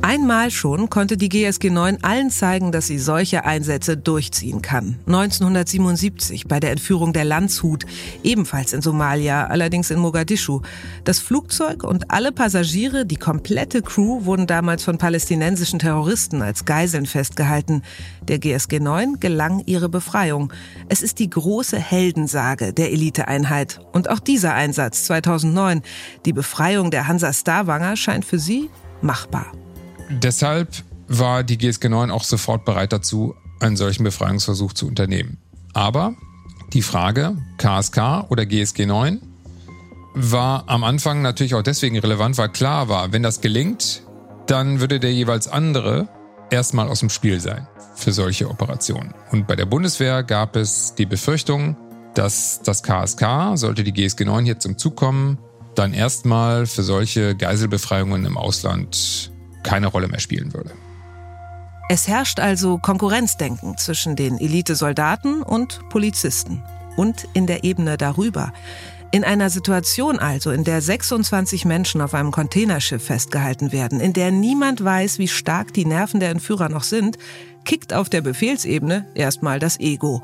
Einmal 0.01 0.53
schon 0.53 0.91
konnte 0.91 1.17
die 1.17 1.29
GSG 1.29 1.71
9 1.71 1.99
allen 2.03 2.31
zeigen, 2.31 2.71
dass 2.71 2.87
sie 2.87 2.99
solche 2.99 3.45
Einsätze 3.45 3.97
durchziehen 3.97 4.63
kann. 4.63 4.97
1977 5.07 6.47
bei 6.47 6.61
der 6.61 6.71
Entführung 6.71 7.13
der 7.13 7.25
Landshut, 7.25 7.85
ebenfalls 8.23 8.73
in 8.73 8.81
Somalia, 8.81 9.49
allerdings 9.49 9.91
in 9.91 9.99
Mogadischu. 9.99 10.61
Das 11.03 11.19
Flugzeug 11.19 11.83
und 11.83 12.13
alle 12.13 12.31
Passagiere, 12.31 13.07
die 13.07 13.17
komplette 13.17 13.83
Crew, 13.83 14.25
wurden 14.25 14.47
damals 14.47 14.85
von 14.85 14.99
palästinensischen 14.99 15.81
Terroristen 15.81 16.43
als 16.43 16.65
Geiseln 16.65 17.07
festgehalten. 17.07 17.83
Der 18.29 18.39
GSG 18.39 18.79
9 18.79 19.19
gelang 19.19 19.65
ihre 19.67 19.89
Befreiung. 19.89 20.53
Es 20.89 21.03
ist 21.03 21.19
die 21.19 21.29
große 21.29 21.79
Heldensage 21.79 22.73
der 22.73 22.93
Eliteeinheit. 22.93 23.81
Und 23.93 24.09
auch 24.11 24.21
dieser 24.21 24.55
Einsatz 24.55 25.05
2009, 25.05 25.83
die 26.25 26.33
Befreiung 26.33 26.93
der 26.93 27.09
Hansa 27.09 27.33
Starwanger, 27.33 27.97
scheint 27.97 28.25
für 28.25 28.39
sie 28.39 28.71
machbar. 29.03 29.47
Deshalb 30.11 30.69
war 31.07 31.43
die 31.43 31.59
GSG 31.59 31.89
9 31.89 32.11
auch 32.11 32.25
sofort 32.25 32.65
bereit 32.65 32.93
dazu, 32.93 33.35
einen 33.61 33.77
solchen 33.77 34.05
Befreiungsversuch 34.05 34.73
zu 34.73 34.87
unternehmen. 34.87 35.39
Aber 35.75 36.15
die 36.73 36.83
Frage 36.83 37.37
KSK 37.59 38.27
oder 38.29 38.47
GSG 38.47 38.87
9 38.87 39.21
war 40.15 40.65
am 40.67 40.85
Anfang 40.85 41.23
natürlich 41.23 41.55
auch 41.55 41.63
deswegen 41.63 41.99
relevant, 41.99 42.39
weil 42.39 42.49
klar 42.49 42.89
war, 42.89 43.13
wenn 43.13 43.23
das 43.23 43.41
gelingt, 43.41 44.03
dann 44.47 44.81
würde 44.81 45.01
der 45.01 45.13
jeweils 45.13 45.49
andere 45.49 46.09
erstmal 46.51 46.89
aus 46.89 47.01
dem 47.01 47.11
Spiel 47.11 47.41
sein 47.41 47.69
für 47.95 48.13
solche 48.13 48.49
Operationen. 48.49 49.15
Und 49.31 49.47
bei 49.47 49.57
der 49.57 49.67
Bundeswehr 49.67 50.23
gab 50.23 50.57
es 50.57 50.95
die 50.95 51.07
Befürchtung, 51.07 51.77
dass 52.15 52.61
das 52.63 52.83
KSK, 52.83 53.57
sollte 53.57 53.85
die 53.85 53.93
GSG 53.93 54.25
9 54.25 54.45
hier 54.45 54.59
zum 54.59 54.79
Zug 54.79 54.97
kommen, 54.97 55.39
dann 55.75 55.93
erstmal 55.93 56.67
für 56.67 56.83
solche 56.83 57.37
Geiselbefreiungen 57.37 58.25
im 58.25 58.37
Ausland 58.37 59.31
keine 59.63 59.89
Rolle 59.89 60.09
mehr 60.09 60.21
spielen 60.21 60.55
würde. 60.55 60.71
Es 61.91 62.07
herrscht 62.07 62.39
also 62.39 62.79
Konkurrenzdenken 62.79 63.79
zwischen 63.79 64.15
den 64.15 64.39
Elitesoldaten 64.39 65.43
und 65.43 65.81
Polizisten 65.89 66.63
und 66.97 67.27
in 67.33 67.47
der 67.47 67.65
Ebene 67.65 67.97
darüber. 67.97 68.53
In 69.11 69.25
einer 69.25 69.49
Situation 69.49 70.19
also, 70.19 70.51
in 70.51 70.65
der 70.65 70.83
26 70.83 71.65
Menschen 71.65 72.03
auf 72.03 72.13
einem 72.13 72.31
Containerschiff 72.31 73.03
festgehalten 73.03 73.73
werden, 73.73 74.01
in 74.01 74.13
der 74.13 74.31
niemand 74.31 74.85
weiß, 74.85 75.19
wie 75.19 75.29
stark 75.29 75.73
die 75.73 75.87
Nerven 75.87 76.21
der 76.21 76.29
Entführer 76.29 76.69
noch 76.69 76.83
sind, 76.83 77.17
kickt 77.65 77.95
auf 77.95 78.11
der 78.11 78.21
Befehlsebene 78.21 79.07
erstmal 79.15 79.61
das 79.61 79.81
Ego 79.81 80.21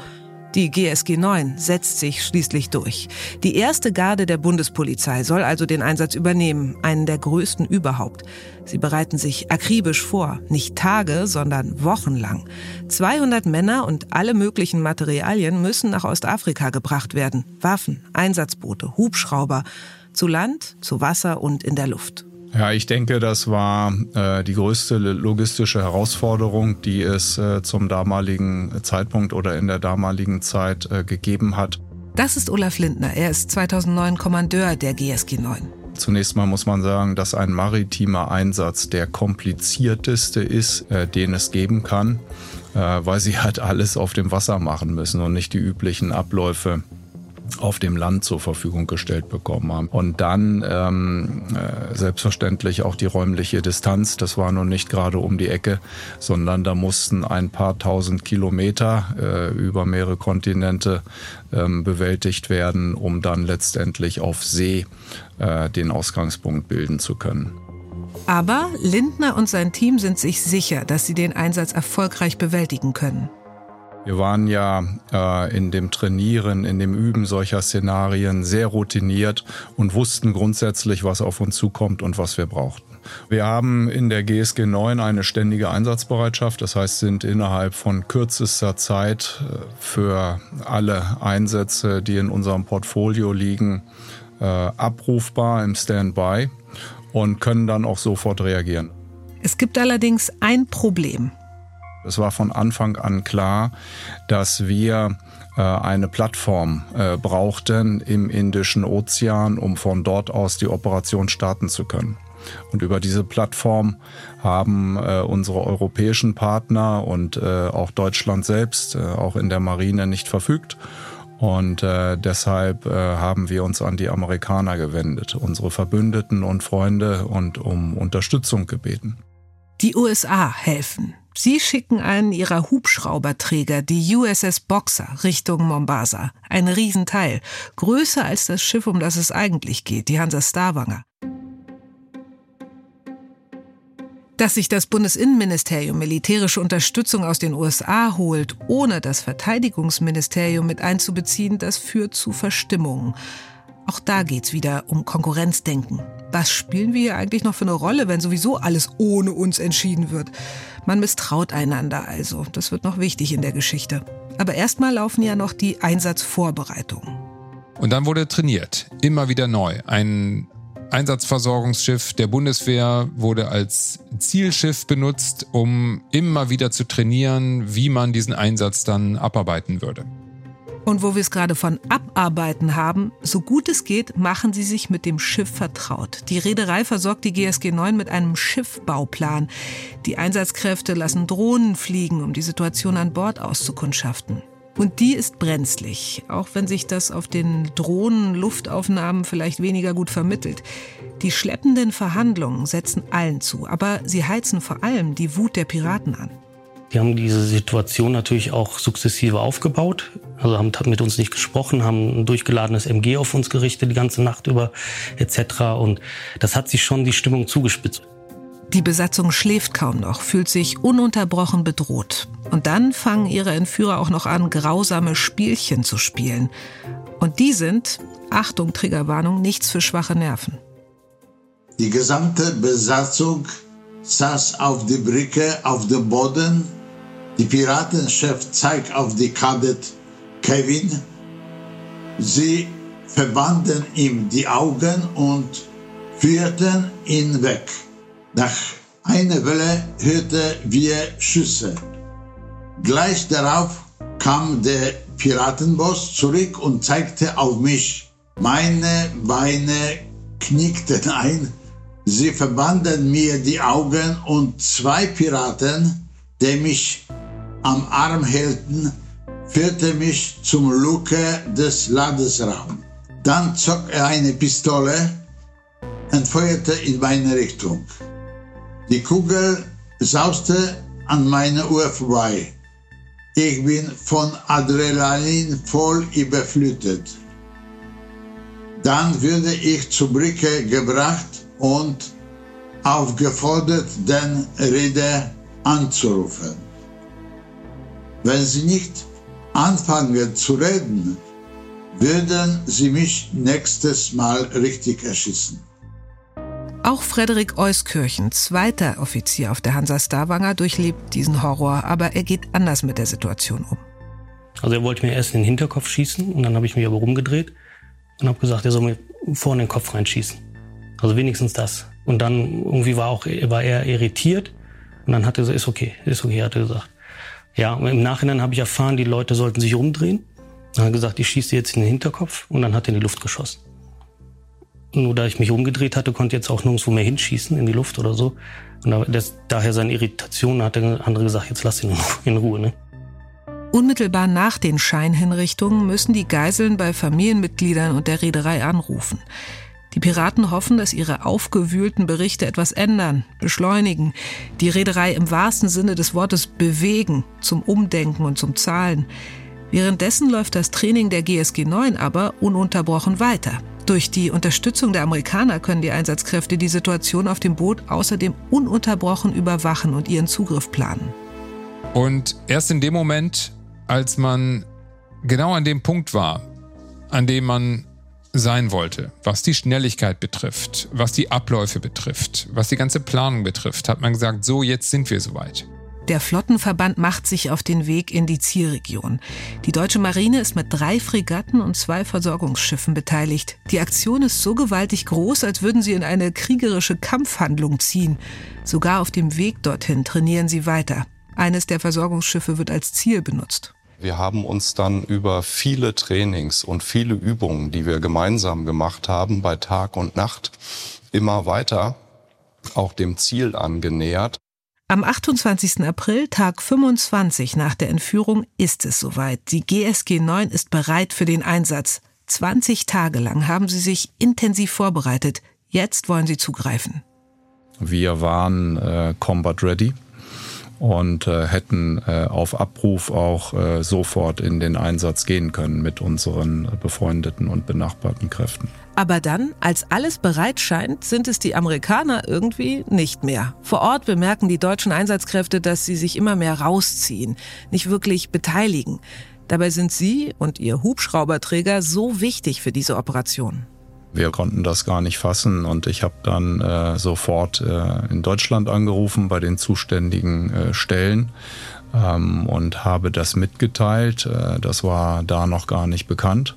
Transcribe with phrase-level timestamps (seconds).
[0.54, 3.08] die GSG 9 setzt sich schließlich durch.
[3.42, 8.22] Die erste Garde der Bundespolizei soll also den Einsatz übernehmen, einen der größten überhaupt.
[8.64, 12.48] Sie bereiten sich akribisch vor, nicht Tage, sondern wochenlang.
[12.88, 17.44] 200 Männer und alle möglichen Materialien müssen nach Ostafrika gebracht werden.
[17.60, 19.64] Waffen, Einsatzboote, Hubschrauber,
[20.12, 22.24] zu Land, zu Wasser und in der Luft.
[22.56, 28.72] Ja, ich denke, das war äh, die größte logistische Herausforderung, die es äh, zum damaligen
[28.82, 31.80] Zeitpunkt oder in der damaligen Zeit äh, gegeben hat.
[32.14, 33.12] Das ist Olaf Lindner.
[33.14, 35.62] Er ist 2009 Kommandeur der GSG 9.
[35.94, 41.50] Zunächst mal muss man sagen, dass ein maritimer Einsatz der komplizierteste ist, äh, den es
[41.50, 42.20] geben kann,
[42.74, 46.84] äh, weil sie halt alles auf dem Wasser machen müssen und nicht die üblichen Abläufe
[47.58, 49.88] auf dem Land zur Verfügung gestellt bekommen haben.
[49.88, 54.16] Und dann ähm, äh, selbstverständlich auch die räumliche Distanz.
[54.16, 55.80] Das war nun nicht gerade um die Ecke,
[56.18, 61.02] sondern da mussten ein paar tausend Kilometer äh, über mehrere Kontinente
[61.52, 64.86] ähm, bewältigt werden, um dann letztendlich auf See
[65.38, 67.52] äh, den Ausgangspunkt bilden zu können.
[68.26, 73.28] Aber Lindner und sein Team sind sich sicher, dass sie den Einsatz erfolgreich bewältigen können.
[74.04, 79.44] Wir waren ja äh, in dem Trainieren, in dem Üben solcher Szenarien sehr routiniert
[79.76, 82.94] und wussten grundsätzlich, was auf uns zukommt und was wir brauchten.
[83.28, 88.76] Wir haben in der GSG 9 eine ständige Einsatzbereitschaft, das heißt, sind innerhalb von kürzester
[88.76, 93.82] Zeit äh, für alle Einsätze, die in unserem Portfolio liegen,
[94.40, 96.50] äh, abrufbar im Standby
[97.12, 98.90] und können dann auch sofort reagieren.
[99.42, 101.30] Es gibt allerdings ein Problem.
[102.06, 103.72] Es war von Anfang an klar,
[104.28, 105.16] dass wir
[105.56, 111.68] äh, eine Plattform äh, brauchten im Indischen Ozean, um von dort aus die Operation starten
[111.68, 112.16] zu können.
[112.72, 113.96] Und über diese Plattform
[114.42, 120.76] haben äh, unsere europäischen Partner und auch Deutschland selbst auch in der Marine nicht verfügt.
[121.38, 127.26] Und äh, deshalb äh, haben wir uns an die Amerikaner gewendet, unsere Verbündeten und Freunde
[127.26, 129.18] und um Unterstützung gebeten.
[129.80, 131.14] Die USA helfen.
[131.36, 136.30] Sie schicken einen ihrer Hubschrauberträger, die USS Boxer, Richtung Mombasa.
[136.48, 137.40] Ein Riesenteil,
[137.74, 141.02] größer als das Schiff, um das es eigentlich geht, die Hansa Starwanger.
[144.36, 151.58] Dass sich das Bundesinnenministerium militärische Unterstützung aus den USA holt, ohne das Verteidigungsministerium mit einzubeziehen,
[151.58, 153.14] das führt zu Verstimmungen.
[153.86, 156.00] Auch da geht's wieder um Konkurrenzdenken.
[156.32, 160.10] Was spielen wir hier eigentlich noch für eine Rolle, wenn sowieso alles ohne uns entschieden
[160.10, 160.30] wird?
[160.86, 162.44] Man misstraut einander also.
[162.50, 164.04] Das wird noch wichtig in der Geschichte.
[164.38, 167.16] Aber erstmal laufen ja noch die Einsatzvorbereitungen.
[167.80, 168.88] Und dann wurde trainiert.
[169.02, 169.78] Immer wieder neu.
[169.86, 170.48] Ein
[170.90, 178.32] Einsatzversorgungsschiff der Bundeswehr wurde als Zielschiff benutzt, um immer wieder zu trainieren, wie man diesen
[178.32, 180.04] Einsatz dann abarbeiten würde.
[180.84, 184.90] Und wo wir es gerade von Abarbeiten haben, so gut es geht, machen sie sich
[184.90, 186.24] mit dem Schiff vertraut.
[186.28, 189.48] Die Reederei versorgt die GSG 9 mit einem Schiffbauplan.
[190.04, 194.42] Die Einsatzkräfte lassen Drohnen fliegen, um die Situation an Bord auszukundschaften.
[194.76, 200.62] Und die ist brenzlig, auch wenn sich das auf den Drohnen-Luftaufnahmen vielleicht weniger gut vermittelt.
[201.22, 206.14] Die schleppenden Verhandlungen setzen allen zu, aber sie heizen vor allem die Wut der Piraten
[206.16, 206.30] an.
[206.94, 210.12] Die haben diese Situation natürlich auch sukzessive aufgebaut.
[210.38, 214.22] Also haben mit uns nicht gesprochen, haben ein durchgeladenes MG auf uns gerichtet die ganze
[214.22, 214.70] Nacht über
[215.16, 215.60] etc.
[215.76, 216.00] Und
[216.38, 218.02] das hat sich schon die Stimmung zugespitzt.
[218.72, 222.28] Die Besatzung schläft kaum noch, fühlt sich ununterbrochen bedroht.
[222.52, 226.48] Und dann fangen ihre Entführer auch noch an, grausame Spielchen zu spielen.
[227.18, 227.98] Und die sind,
[228.30, 230.58] Achtung, Triggerwarnung, nichts für schwache Nerven.
[231.80, 233.46] Die gesamte Besatzung
[234.02, 236.64] saß auf die Brücke auf dem Boden.
[237.38, 239.92] Die Piratenchef zeigt auf die Kadett
[240.42, 240.88] Kevin.
[242.18, 242.68] Sie
[243.08, 245.48] verbanden ihm die Augen und
[246.18, 247.68] führten ihn weg.
[248.34, 248.54] Nach
[249.02, 251.74] einer Welle hörten wir Schüsse.
[252.82, 253.78] Gleich darauf
[254.18, 258.12] kam der Piratenboss zurück und zeigte auf mich.
[258.40, 259.98] Meine Beine
[260.38, 261.52] knickten ein.
[262.04, 266.08] Sie verbanden mir die Augen und zwei Piraten,
[266.40, 267.03] die mich
[267.64, 268.92] am Arm hielten,
[269.46, 272.84] führte mich zum Luke des Ladesraums.
[273.22, 275.10] Dann zog er eine Pistole
[276.12, 277.84] und feuerte in meine Richtung.
[278.90, 279.64] Die Kugel
[279.98, 282.52] sauste an meiner Uhr vorbei.
[283.34, 287.08] Ich bin von Adrenalin voll überflutet.
[288.82, 292.12] Dann würde ich zur Brücke gebracht und
[292.82, 295.30] aufgefordert, den Reeder
[295.64, 296.54] anzurufen.
[298.24, 299.04] Wenn sie nicht
[299.52, 301.18] anfangen zu reden,
[302.00, 305.60] würden sie mich nächstes Mal richtig erschießen.
[306.82, 312.48] Auch Frederik Euskirchen, zweiter Offizier auf der Hansa Starwanger, durchlebt diesen Horror, aber er geht
[312.52, 313.78] anders mit der Situation um.
[314.62, 316.96] Also er wollte mir erst in den Hinterkopf schießen und dann habe ich mich aber
[316.96, 317.52] rumgedreht
[318.20, 318.98] und habe gesagt, er soll mir
[319.34, 320.38] vorne in den Kopf reinschießen.
[321.00, 321.86] Also wenigstens das.
[322.06, 324.52] Und dann irgendwie war, auch, war er irritiert
[325.06, 326.88] und dann hat er gesagt, ist okay, ist okay, hat er gesagt.
[327.56, 330.24] Ja, und im Nachhinein habe ich erfahren, die Leute sollten sich rumdrehen.
[330.74, 333.02] Dann hat gesagt, ich schieße jetzt in den Hinterkopf und dann hat er in die
[333.02, 333.60] Luft geschossen.
[334.92, 337.98] Nur da ich mich umgedreht hatte, konnte jetzt auch nirgendwo mehr hinschießen in die Luft
[337.98, 338.36] oder so.
[338.84, 342.58] Und das, daher seine Irritation hat der andere gesagt, jetzt lass ihn in Ruhe.
[342.58, 342.72] Ne?
[343.72, 349.18] Unmittelbar nach den Scheinhinrichtungen müssen die Geiseln bei Familienmitgliedern und der Reederei anrufen.
[349.94, 354.12] Die Piraten hoffen, dass ihre aufgewühlten Berichte etwas ändern, beschleunigen,
[354.60, 359.06] die Reederei im wahrsten Sinne des Wortes bewegen, zum Umdenken und zum Zahlen.
[359.70, 363.58] Währenddessen läuft das Training der GSG 9 aber ununterbrochen weiter.
[363.86, 369.34] Durch die Unterstützung der Amerikaner können die Einsatzkräfte die Situation auf dem Boot außerdem ununterbrochen
[369.34, 371.12] überwachen und ihren Zugriff planen.
[371.92, 373.52] Und erst in dem Moment,
[373.86, 374.64] als man
[375.22, 376.40] genau an dem Punkt war,
[377.10, 377.84] an dem man
[378.34, 383.88] sein wollte, was die Schnelligkeit betrifft, was die Abläufe betrifft, was die ganze Planung betrifft,
[383.88, 385.66] hat man gesagt, so jetzt sind wir soweit.
[386.08, 389.20] Der Flottenverband macht sich auf den Weg in die Zielregion.
[389.64, 393.56] Die deutsche Marine ist mit drei Fregatten und zwei Versorgungsschiffen beteiligt.
[393.70, 398.18] Die Aktion ist so gewaltig groß, als würden sie in eine kriegerische Kampfhandlung ziehen.
[398.64, 401.06] Sogar auf dem Weg dorthin trainieren sie weiter.
[401.36, 403.74] Eines der Versorgungsschiffe wird als Ziel benutzt.
[404.04, 409.40] Wir haben uns dann über viele Trainings und viele Übungen, die wir gemeinsam gemacht haben,
[409.40, 410.52] bei Tag und Nacht,
[411.10, 411.96] immer weiter
[412.74, 414.36] auch dem Ziel angenähert.
[414.88, 415.80] Am 28.
[415.80, 419.40] April, Tag 25 nach der Entführung, ist es soweit.
[419.50, 422.02] Die GSG 9 ist bereit für den Einsatz.
[422.26, 425.40] 20 Tage lang haben sie sich intensiv vorbereitet.
[425.68, 427.02] Jetzt wollen sie zugreifen.
[427.80, 429.94] Wir waren äh, combat ready
[430.78, 436.00] und äh, hätten äh, auf Abruf auch äh, sofort in den Einsatz gehen können mit
[436.00, 438.68] unseren befreundeten und benachbarten Kräften.
[438.96, 443.54] Aber dann, als alles bereit scheint, sind es die Amerikaner irgendwie nicht mehr.
[443.62, 447.36] Vor Ort bemerken die deutschen Einsatzkräfte, dass sie sich immer mehr rausziehen,
[447.70, 449.00] nicht wirklich beteiligen.
[449.48, 453.66] Dabei sind sie und ihr Hubschrauberträger so wichtig für diese Operation.
[454.14, 458.68] Wir konnten das gar nicht fassen und ich habe dann äh, sofort äh, in Deutschland
[458.68, 461.30] angerufen bei den zuständigen äh, Stellen
[461.92, 464.26] ähm, und habe das mitgeteilt.
[464.26, 466.56] Äh, das war da noch gar nicht bekannt.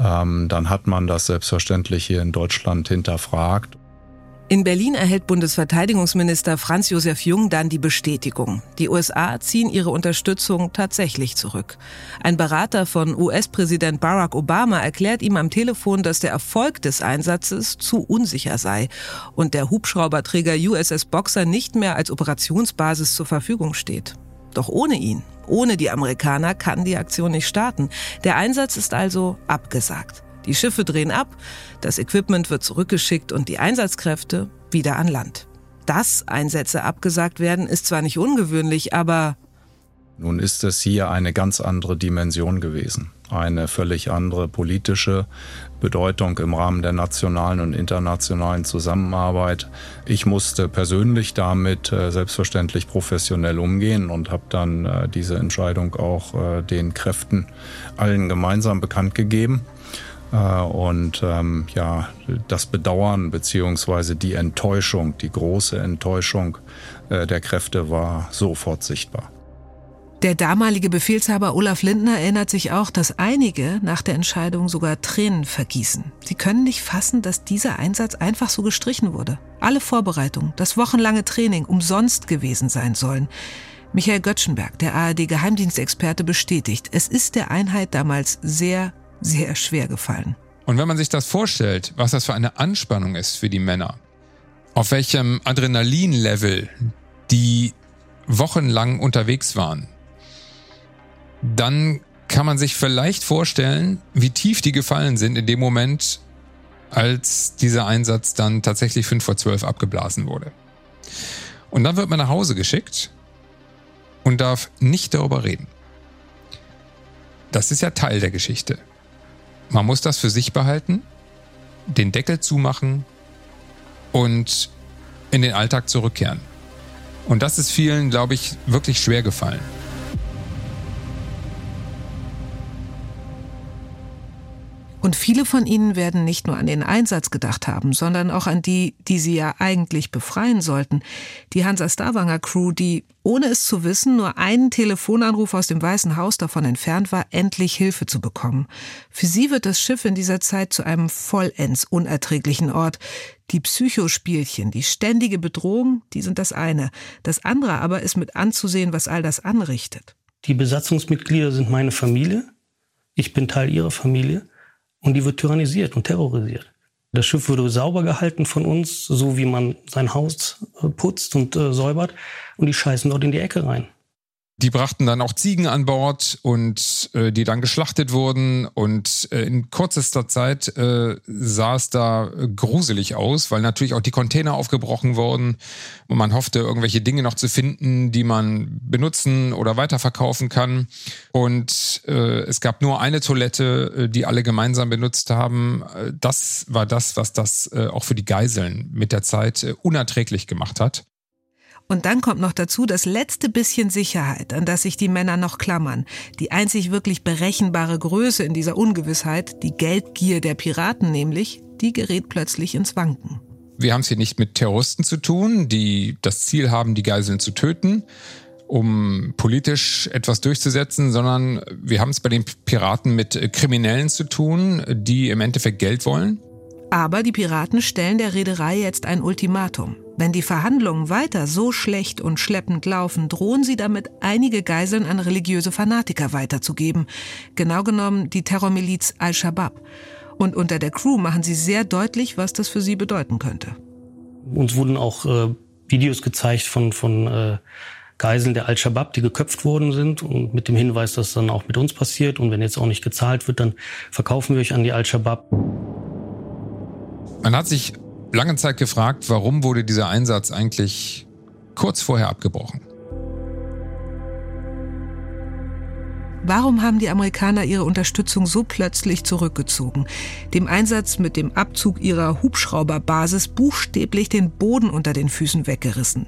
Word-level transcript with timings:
Ähm, 0.00 0.48
dann 0.48 0.70
hat 0.70 0.86
man 0.86 1.06
das 1.06 1.26
selbstverständlich 1.26 2.06
hier 2.06 2.22
in 2.22 2.32
Deutschland 2.32 2.88
hinterfragt. 2.88 3.76
In 4.48 4.62
Berlin 4.62 4.94
erhält 4.94 5.26
Bundesverteidigungsminister 5.26 6.56
Franz 6.56 6.88
Josef 6.90 7.22
Jung 7.22 7.50
dann 7.50 7.68
die 7.68 7.80
Bestätigung. 7.80 8.62
Die 8.78 8.88
USA 8.88 9.40
ziehen 9.40 9.68
ihre 9.68 9.90
Unterstützung 9.90 10.72
tatsächlich 10.72 11.34
zurück. 11.34 11.78
Ein 12.22 12.36
Berater 12.36 12.86
von 12.86 13.20
US-Präsident 13.20 13.98
Barack 13.98 14.36
Obama 14.36 14.78
erklärt 14.78 15.22
ihm 15.22 15.36
am 15.36 15.50
Telefon, 15.50 16.04
dass 16.04 16.20
der 16.20 16.30
Erfolg 16.30 16.80
des 16.80 17.02
Einsatzes 17.02 17.76
zu 17.76 18.04
unsicher 18.04 18.56
sei 18.56 18.88
und 19.34 19.52
der 19.52 19.68
Hubschrauberträger 19.68 20.54
USS 20.54 21.06
Boxer 21.06 21.44
nicht 21.44 21.74
mehr 21.74 21.96
als 21.96 22.12
Operationsbasis 22.12 23.16
zur 23.16 23.26
Verfügung 23.26 23.74
steht. 23.74 24.14
Doch 24.54 24.68
ohne 24.68 24.94
ihn, 24.94 25.24
ohne 25.48 25.76
die 25.76 25.90
Amerikaner 25.90 26.54
kann 26.54 26.84
die 26.84 26.96
Aktion 26.96 27.32
nicht 27.32 27.48
starten. 27.48 27.90
Der 28.22 28.36
Einsatz 28.36 28.76
ist 28.76 28.94
also 28.94 29.38
abgesagt. 29.48 30.22
Die 30.46 30.54
Schiffe 30.54 30.84
drehen 30.84 31.10
ab, 31.10 31.36
das 31.80 31.98
Equipment 31.98 32.50
wird 32.50 32.62
zurückgeschickt 32.62 33.32
und 33.32 33.48
die 33.48 33.58
Einsatzkräfte 33.58 34.48
wieder 34.70 34.96
an 34.96 35.08
Land. 35.08 35.48
Dass 35.86 36.26
Einsätze 36.26 36.82
abgesagt 36.82 37.40
werden, 37.40 37.66
ist 37.66 37.86
zwar 37.86 38.02
nicht 38.02 38.18
ungewöhnlich, 38.18 38.94
aber 38.94 39.36
nun 40.18 40.38
ist 40.38 40.64
es 40.64 40.80
hier 40.80 41.10
eine 41.10 41.34
ganz 41.34 41.60
andere 41.60 41.94
Dimension 41.94 42.60
gewesen. 42.60 43.10
Eine 43.28 43.68
völlig 43.68 44.10
andere 44.10 44.48
politische 44.48 45.26
Bedeutung 45.78 46.38
im 46.38 46.54
Rahmen 46.54 46.80
der 46.80 46.92
nationalen 46.92 47.60
und 47.60 47.74
internationalen 47.74 48.64
Zusammenarbeit. 48.64 49.68
Ich 50.06 50.24
musste 50.24 50.68
persönlich 50.68 51.34
damit 51.34 51.92
äh, 51.92 52.10
selbstverständlich 52.10 52.88
professionell 52.88 53.58
umgehen 53.58 54.08
und 54.08 54.30
habe 54.30 54.44
dann 54.48 54.86
äh, 54.86 55.08
diese 55.08 55.36
Entscheidung 55.36 55.96
auch 55.96 56.34
äh, 56.34 56.62
den 56.62 56.94
Kräften 56.94 57.46
allen 57.98 58.30
gemeinsam 58.30 58.80
bekannt 58.80 59.14
gegeben. 59.14 59.62
Äh, 60.32 60.36
und 60.36 61.22
ähm, 61.22 61.66
ja, 61.74 62.08
das 62.48 62.66
Bedauern 62.66 63.30
beziehungsweise 63.30 64.16
die 64.16 64.34
Enttäuschung, 64.34 65.16
die 65.18 65.30
große 65.30 65.78
Enttäuschung 65.78 66.58
äh, 67.08 67.26
der 67.26 67.40
Kräfte 67.40 67.90
war 67.90 68.28
sofort 68.30 68.82
sichtbar. 68.82 69.30
Der 70.22 70.34
damalige 70.34 70.88
Befehlshaber 70.88 71.54
Olaf 71.54 71.82
Lindner 71.82 72.18
erinnert 72.18 72.48
sich 72.48 72.72
auch, 72.72 72.90
dass 72.90 73.18
einige 73.18 73.80
nach 73.82 74.00
der 74.00 74.14
Entscheidung 74.14 74.70
sogar 74.70 75.00
Tränen 75.02 75.44
vergießen. 75.44 76.10
Sie 76.24 76.34
können 76.34 76.64
nicht 76.64 76.80
fassen, 76.80 77.20
dass 77.20 77.44
dieser 77.44 77.78
Einsatz 77.78 78.14
einfach 78.14 78.48
so 78.48 78.62
gestrichen 78.62 79.12
wurde. 79.12 79.38
Alle 79.60 79.78
Vorbereitungen, 79.78 80.54
das 80.56 80.78
wochenlange 80.78 81.24
Training 81.24 81.66
umsonst 81.66 82.28
gewesen 82.28 82.70
sein 82.70 82.94
sollen. 82.94 83.28
Michael 83.92 84.20
Göttschenberg, 84.20 84.78
der 84.78 84.94
ARD-Geheimdienstexperte, 84.94 86.24
bestätigt, 86.24 86.88
es 86.92 87.08
ist 87.08 87.34
der 87.34 87.50
Einheit 87.50 87.94
damals 87.94 88.38
sehr 88.42 88.94
sehr 89.20 89.54
schwer 89.54 89.88
gefallen. 89.88 90.36
Und 90.66 90.78
wenn 90.78 90.88
man 90.88 90.96
sich 90.96 91.08
das 91.08 91.26
vorstellt, 91.26 91.92
was 91.96 92.10
das 92.10 92.24
für 92.24 92.34
eine 92.34 92.58
Anspannung 92.58 93.14
ist 93.14 93.36
für 93.36 93.48
die 93.48 93.58
Männer, 93.58 93.98
auf 94.74 94.90
welchem 94.90 95.40
Adrenalinlevel 95.44 96.68
die 97.30 97.72
wochenlang 98.26 99.00
unterwegs 99.00 99.56
waren, 99.56 99.88
dann 101.42 102.00
kann 102.28 102.46
man 102.46 102.58
sich 102.58 102.74
vielleicht 102.74 103.22
vorstellen, 103.22 104.02
wie 104.12 104.30
tief 104.30 104.60
die 104.60 104.72
gefallen 104.72 105.16
sind 105.16 105.36
in 105.36 105.46
dem 105.46 105.60
Moment, 105.60 106.20
als 106.90 107.56
dieser 107.56 107.86
Einsatz 107.86 108.34
dann 108.34 108.62
tatsächlich 108.62 109.06
5 109.06 109.22
vor 109.24 109.36
12 109.36 109.64
abgeblasen 109.64 110.26
wurde. 110.26 110.52
Und 111.70 111.84
dann 111.84 111.96
wird 111.96 112.08
man 112.08 112.18
nach 112.18 112.28
Hause 112.28 112.54
geschickt 112.54 113.10
und 114.24 114.40
darf 114.40 114.70
nicht 114.80 115.14
darüber 115.14 115.44
reden. 115.44 115.68
Das 117.52 117.70
ist 117.70 117.82
ja 117.82 117.90
Teil 117.90 118.20
der 118.20 118.30
Geschichte. 118.30 118.78
Man 119.68 119.86
muss 119.86 120.00
das 120.00 120.18
für 120.18 120.30
sich 120.30 120.52
behalten, 120.52 121.02
den 121.86 122.12
Deckel 122.12 122.40
zumachen 122.40 123.04
und 124.12 124.70
in 125.30 125.42
den 125.42 125.52
Alltag 125.52 125.88
zurückkehren. 125.88 126.40
Und 127.26 127.42
das 127.42 127.58
ist 127.58 127.70
vielen, 127.70 128.10
glaube 128.10 128.34
ich, 128.34 128.56
wirklich 128.66 129.00
schwer 129.00 129.22
gefallen. 129.22 129.60
Und 135.06 135.14
viele 135.14 135.44
von 135.44 135.66
ihnen 135.66 135.94
werden 135.94 136.24
nicht 136.24 136.48
nur 136.48 136.56
an 136.56 136.66
den 136.66 136.82
Einsatz 136.82 137.30
gedacht 137.30 137.68
haben, 137.68 137.92
sondern 137.92 138.32
auch 138.32 138.48
an 138.48 138.60
die, 138.60 138.96
die 139.06 139.20
sie 139.20 139.36
ja 139.36 139.54
eigentlich 139.60 140.10
befreien 140.10 140.60
sollten. 140.60 141.00
Die 141.52 141.64
Hansa 141.64 141.88
Stavanger 141.88 142.40
Crew, 142.40 142.72
die, 142.72 143.04
ohne 143.22 143.46
es 143.46 143.66
zu 143.66 143.84
wissen, 143.84 144.16
nur 144.16 144.36
einen 144.36 144.72
Telefonanruf 144.72 145.54
aus 145.54 145.68
dem 145.68 145.80
Weißen 145.80 146.16
Haus 146.16 146.38
davon 146.38 146.64
entfernt 146.64 147.12
war, 147.12 147.24
endlich 147.30 147.76
Hilfe 147.76 148.06
zu 148.06 148.20
bekommen. 148.20 148.66
Für 149.08 149.26
sie 149.26 149.52
wird 149.52 149.64
das 149.64 149.80
Schiff 149.80 150.04
in 150.04 150.16
dieser 150.16 150.40
Zeit 150.40 150.72
zu 150.72 150.82
einem 150.82 151.08
vollends 151.08 151.84
unerträglichen 151.84 152.72
Ort. 152.72 152.98
Die 153.52 153.60
Psychospielchen, 153.60 154.72
die 154.72 154.82
ständige 154.82 155.38
Bedrohung, 155.38 156.02
die 156.14 156.22
sind 156.22 156.40
das 156.40 156.52
eine. 156.52 156.90
Das 157.22 157.44
andere 157.44 157.74
aber 157.74 158.02
ist 158.02 158.16
mit 158.16 158.34
anzusehen, 158.34 158.92
was 158.92 159.06
all 159.06 159.22
das 159.22 159.38
anrichtet. 159.38 160.16
Die 160.46 160.54
Besatzungsmitglieder 160.54 161.52
sind 161.52 161.70
meine 161.70 161.92
Familie. 161.92 162.48
Ich 163.14 163.34
bin 163.34 163.46
Teil 163.46 163.72
ihrer 163.72 163.92
Familie 163.92 164.48
und 165.00 165.14
die 165.14 165.24
wird 165.24 165.38
tyrannisiert 165.38 165.96
und 165.96 166.04
terrorisiert. 166.04 166.72
Das 167.12 167.24
Schiff 167.24 167.48
wurde 167.48 167.70
sauber 167.70 168.02
gehalten 168.02 168.44
von 168.44 168.66
uns, 168.66 169.06
so 169.06 169.38
wie 169.38 169.46
man 169.46 169.76
sein 169.88 170.12
Haus 170.12 170.66
äh, 170.82 170.88
putzt 170.88 171.34
und 171.34 171.56
äh, 171.56 171.72
säubert. 171.72 172.14
Und 172.56 172.66
die 172.66 172.74
scheißen 172.74 173.10
dort 173.10 173.24
in 173.24 173.32
die 173.32 173.40
Ecke 173.40 173.64
rein. 173.64 173.88
Die 174.58 174.70
brachten 174.70 175.04
dann 175.04 175.20
auch 175.20 175.34
Ziegen 175.34 175.66
an 175.66 175.84
Bord 175.84 176.38
und 176.40 177.10
äh, 177.12 177.30
die 177.30 177.44
dann 177.44 177.60
geschlachtet 177.60 178.10
wurden. 178.10 178.66
Und 178.66 179.28
äh, 179.30 179.42
in 179.42 179.70
kürzester 179.70 180.28
Zeit 180.28 180.74
äh, 180.78 181.16
sah 181.26 181.74
es 181.74 181.90
da 181.90 182.30
gruselig 182.56 183.16
aus, 183.16 183.50
weil 183.50 183.60
natürlich 183.60 183.92
auch 183.92 184.00
die 184.00 184.10
Container 184.10 184.54
aufgebrochen 184.54 185.14
wurden. 185.14 185.58
Und 186.06 186.16
man 186.16 186.32
hoffte, 186.32 186.60
irgendwelche 186.60 187.02
Dinge 187.02 187.22
noch 187.22 187.34
zu 187.34 187.50
finden, 187.50 188.12
die 188.12 188.24
man 188.24 188.80
benutzen 188.82 189.52
oder 189.52 189.76
weiterverkaufen 189.76 190.48
kann. 190.48 190.88
Und 191.32 192.00
äh, 192.06 192.40
es 192.44 192.62
gab 192.62 192.80
nur 192.80 192.98
eine 193.02 193.20
Toilette, 193.20 193.92
äh, 193.94 194.08
die 194.08 194.24
alle 194.24 194.42
gemeinsam 194.42 194.88
benutzt 194.88 195.28
haben. 195.28 195.82
Äh, 195.94 196.12
das 196.18 196.64
war 196.70 196.86
das, 196.86 197.18
was 197.18 197.34
das 197.34 197.70
äh, 197.74 197.88
auch 197.88 198.04
für 198.04 198.14
die 198.14 198.24
Geiseln 198.24 198.88
mit 198.90 199.12
der 199.12 199.20
Zeit 199.20 199.64
äh, 199.64 199.74
unerträglich 199.82 200.46
gemacht 200.46 200.80
hat. 200.80 201.04
Und 201.88 202.04
dann 202.04 202.20
kommt 202.20 202.40
noch 202.40 202.52
dazu 202.52 202.84
das 202.84 203.06
letzte 203.06 203.48
bisschen 203.48 203.90
Sicherheit, 203.90 204.52
an 204.52 204.64
das 204.64 204.82
sich 204.82 204.96
die 204.96 205.08
Männer 205.08 205.36
noch 205.36 205.58
klammern. 205.58 206.04
Die 206.40 206.50
einzig 206.50 206.90
wirklich 206.90 207.22
berechenbare 207.22 207.98
Größe 207.98 208.42
in 208.42 208.54
dieser 208.54 208.76
Ungewissheit, 208.76 209.62
die 209.62 209.70
Geldgier 209.70 210.40
der 210.40 210.54
Piraten 210.54 211.12
nämlich, 211.12 211.62
die 211.80 211.92
gerät 211.92 212.28
plötzlich 212.28 212.74
ins 212.74 212.96
Wanken. 212.96 213.40
Wir 213.78 213.92
haben 213.92 214.00
es 214.00 214.08
hier 214.08 214.16
nicht 214.16 214.38
mit 214.38 214.54
Terroristen 214.54 215.04
zu 215.04 215.18
tun, 215.18 215.68
die 215.68 216.16
das 216.22 216.46
Ziel 216.46 216.70
haben, 216.70 216.94
die 216.94 217.02
Geiseln 217.02 217.38
zu 217.38 217.52
töten, 217.52 218.04
um 218.66 219.34
politisch 219.36 220.08
etwas 220.12 220.40
durchzusetzen, 220.40 221.12
sondern 221.12 221.60
wir 221.80 222.00
haben 222.00 222.10
es 222.10 222.20
bei 222.20 222.30
den 222.30 222.44
Piraten 222.64 223.14
mit 223.14 223.52
Kriminellen 223.52 224.08
zu 224.08 224.24
tun, 224.24 224.82
die 224.88 225.30
im 225.30 225.40
Endeffekt 225.40 225.78
Geld 225.78 226.06
wollen. 226.06 226.40
Aber 226.90 227.22
die 227.22 227.32
Piraten 227.32 227.82
stellen 227.82 228.18
der 228.18 228.34
Reederei 228.34 228.78
jetzt 228.78 229.06
ein 229.06 229.20
Ultimatum. 229.20 229.96
Wenn 230.18 230.32
die 230.32 230.42
Verhandlungen 230.42 231.10
weiter 231.10 231.46
so 231.46 231.72
schlecht 231.72 232.22
und 232.22 232.40
schleppend 232.40 232.86
laufen, 232.86 233.28
drohen 233.28 233.64
sie 233.64 233.76
damit, 233.76 234.10
einige 234.20 234.62
Geiseln 234.62 235.04
an 235.04 235.20
religiöse 235.20 235.72
Fanatiker 235.72 236.32
weiterzugeben. 236.32 237.06
Genau 237.54 237.82
genommen 237.82 238.30
die 238.30 238.42
Terrormiliz 238.42 239.14
Al-Shabaab. 239.18 239.82
Und 240.38 240.56
unter 240.56 240.78
der 240.78 240.90
Crew 240.90 241.18
machen 241.18 241.42
sie 241.42 241.54
sehr 241.54 241.84
deutlich, 241.84 242.38
was 242.38 242.54
das 242.54 242.68
für 242.68 242.80
sie 242.80 242.96
bedeuten 242.96 243.38
könnte. 243.38 243.76
Uns 244.54 244.74
wurden 244.74 244.96
auch 244.96 245.26
äh, 245.26 245.54
Videos 245.88 246.22
gezeigt 246.22 246.62
von, 246.62 246.92
von 246.92 247.26
äh, 247.26 247.58
Geiseln 248.16 248.54
der 248.54 248.68
Al-Shabaab, 248.68 249.12
die 249.12 249.20
geköpft 249.20 249.66
worden 249.66 249.92
sind 249.92 250.22
und 250.22 250.54
mit 250.54 250.68
dem 250.68 250.76
Hinweis, 250.76 251.12
dass 251.12 251.34
dann 251.34 251.50
auch 251.50 251.68
mit 251.68 251.76
uns 251.76 251.92
passiert 251.92 252.40
und 252.40 252.50
wenn 252.50 252.62
jetzt 252.62 252.78
auch 252.78 252.86
nicht 252.86 253.04
gezahlt 253.04 253.48
wird, 253.48 253.60
dann 253.60 253.74
verkaufen 254.10 254.54
wir 254.54 254.60
euch 254.60 254.72
an 254.72 254.82
die 254.84 254.92
Al-Shabaab. 254.92 255.50
Man 257.42 257.54
hat 257.54 257.66
sich 257.66 257.92
lange 258.36 258.56
Zeit 258.56 258.76
gefragt, 258.76 259.28
warum 259.28 259.64
wurde 259.64 259.84
dieser 259.84 260.08
Einsatz 260.08 260.50
eigentlich 260.50 261.26
kurz 261.74 262.02
vorher 262.02 262.28
abgebrochen. 262.28 262.80
Warum 266.48 266.80
haben 266.80 267.00
die 267.00 267.08
Amerikaner 267.08 267.64
ihre 267.64 267.82
Unterstützung 267.82 268.46
so 268.46 268.62
plötzlich 268.62 269.24
zurückgezogen? 269.24 270.06
Dem 270.54 270.68
Einsatz 270.68 271.18
mit 271.18 271.36
dem 271.36 271.52
Abzug 271.52 272.00
ihrer 272.00 272.40
Hubschrauberbasis 272.40 273.48
buchstäblich 273.48 274.28
den 274.28 274.52
Boden 274.52 274.88
unter 274.88 275.12
den 275.12 275.28
Füßen 275.28 275.66
weggerissen. 275.66 276.26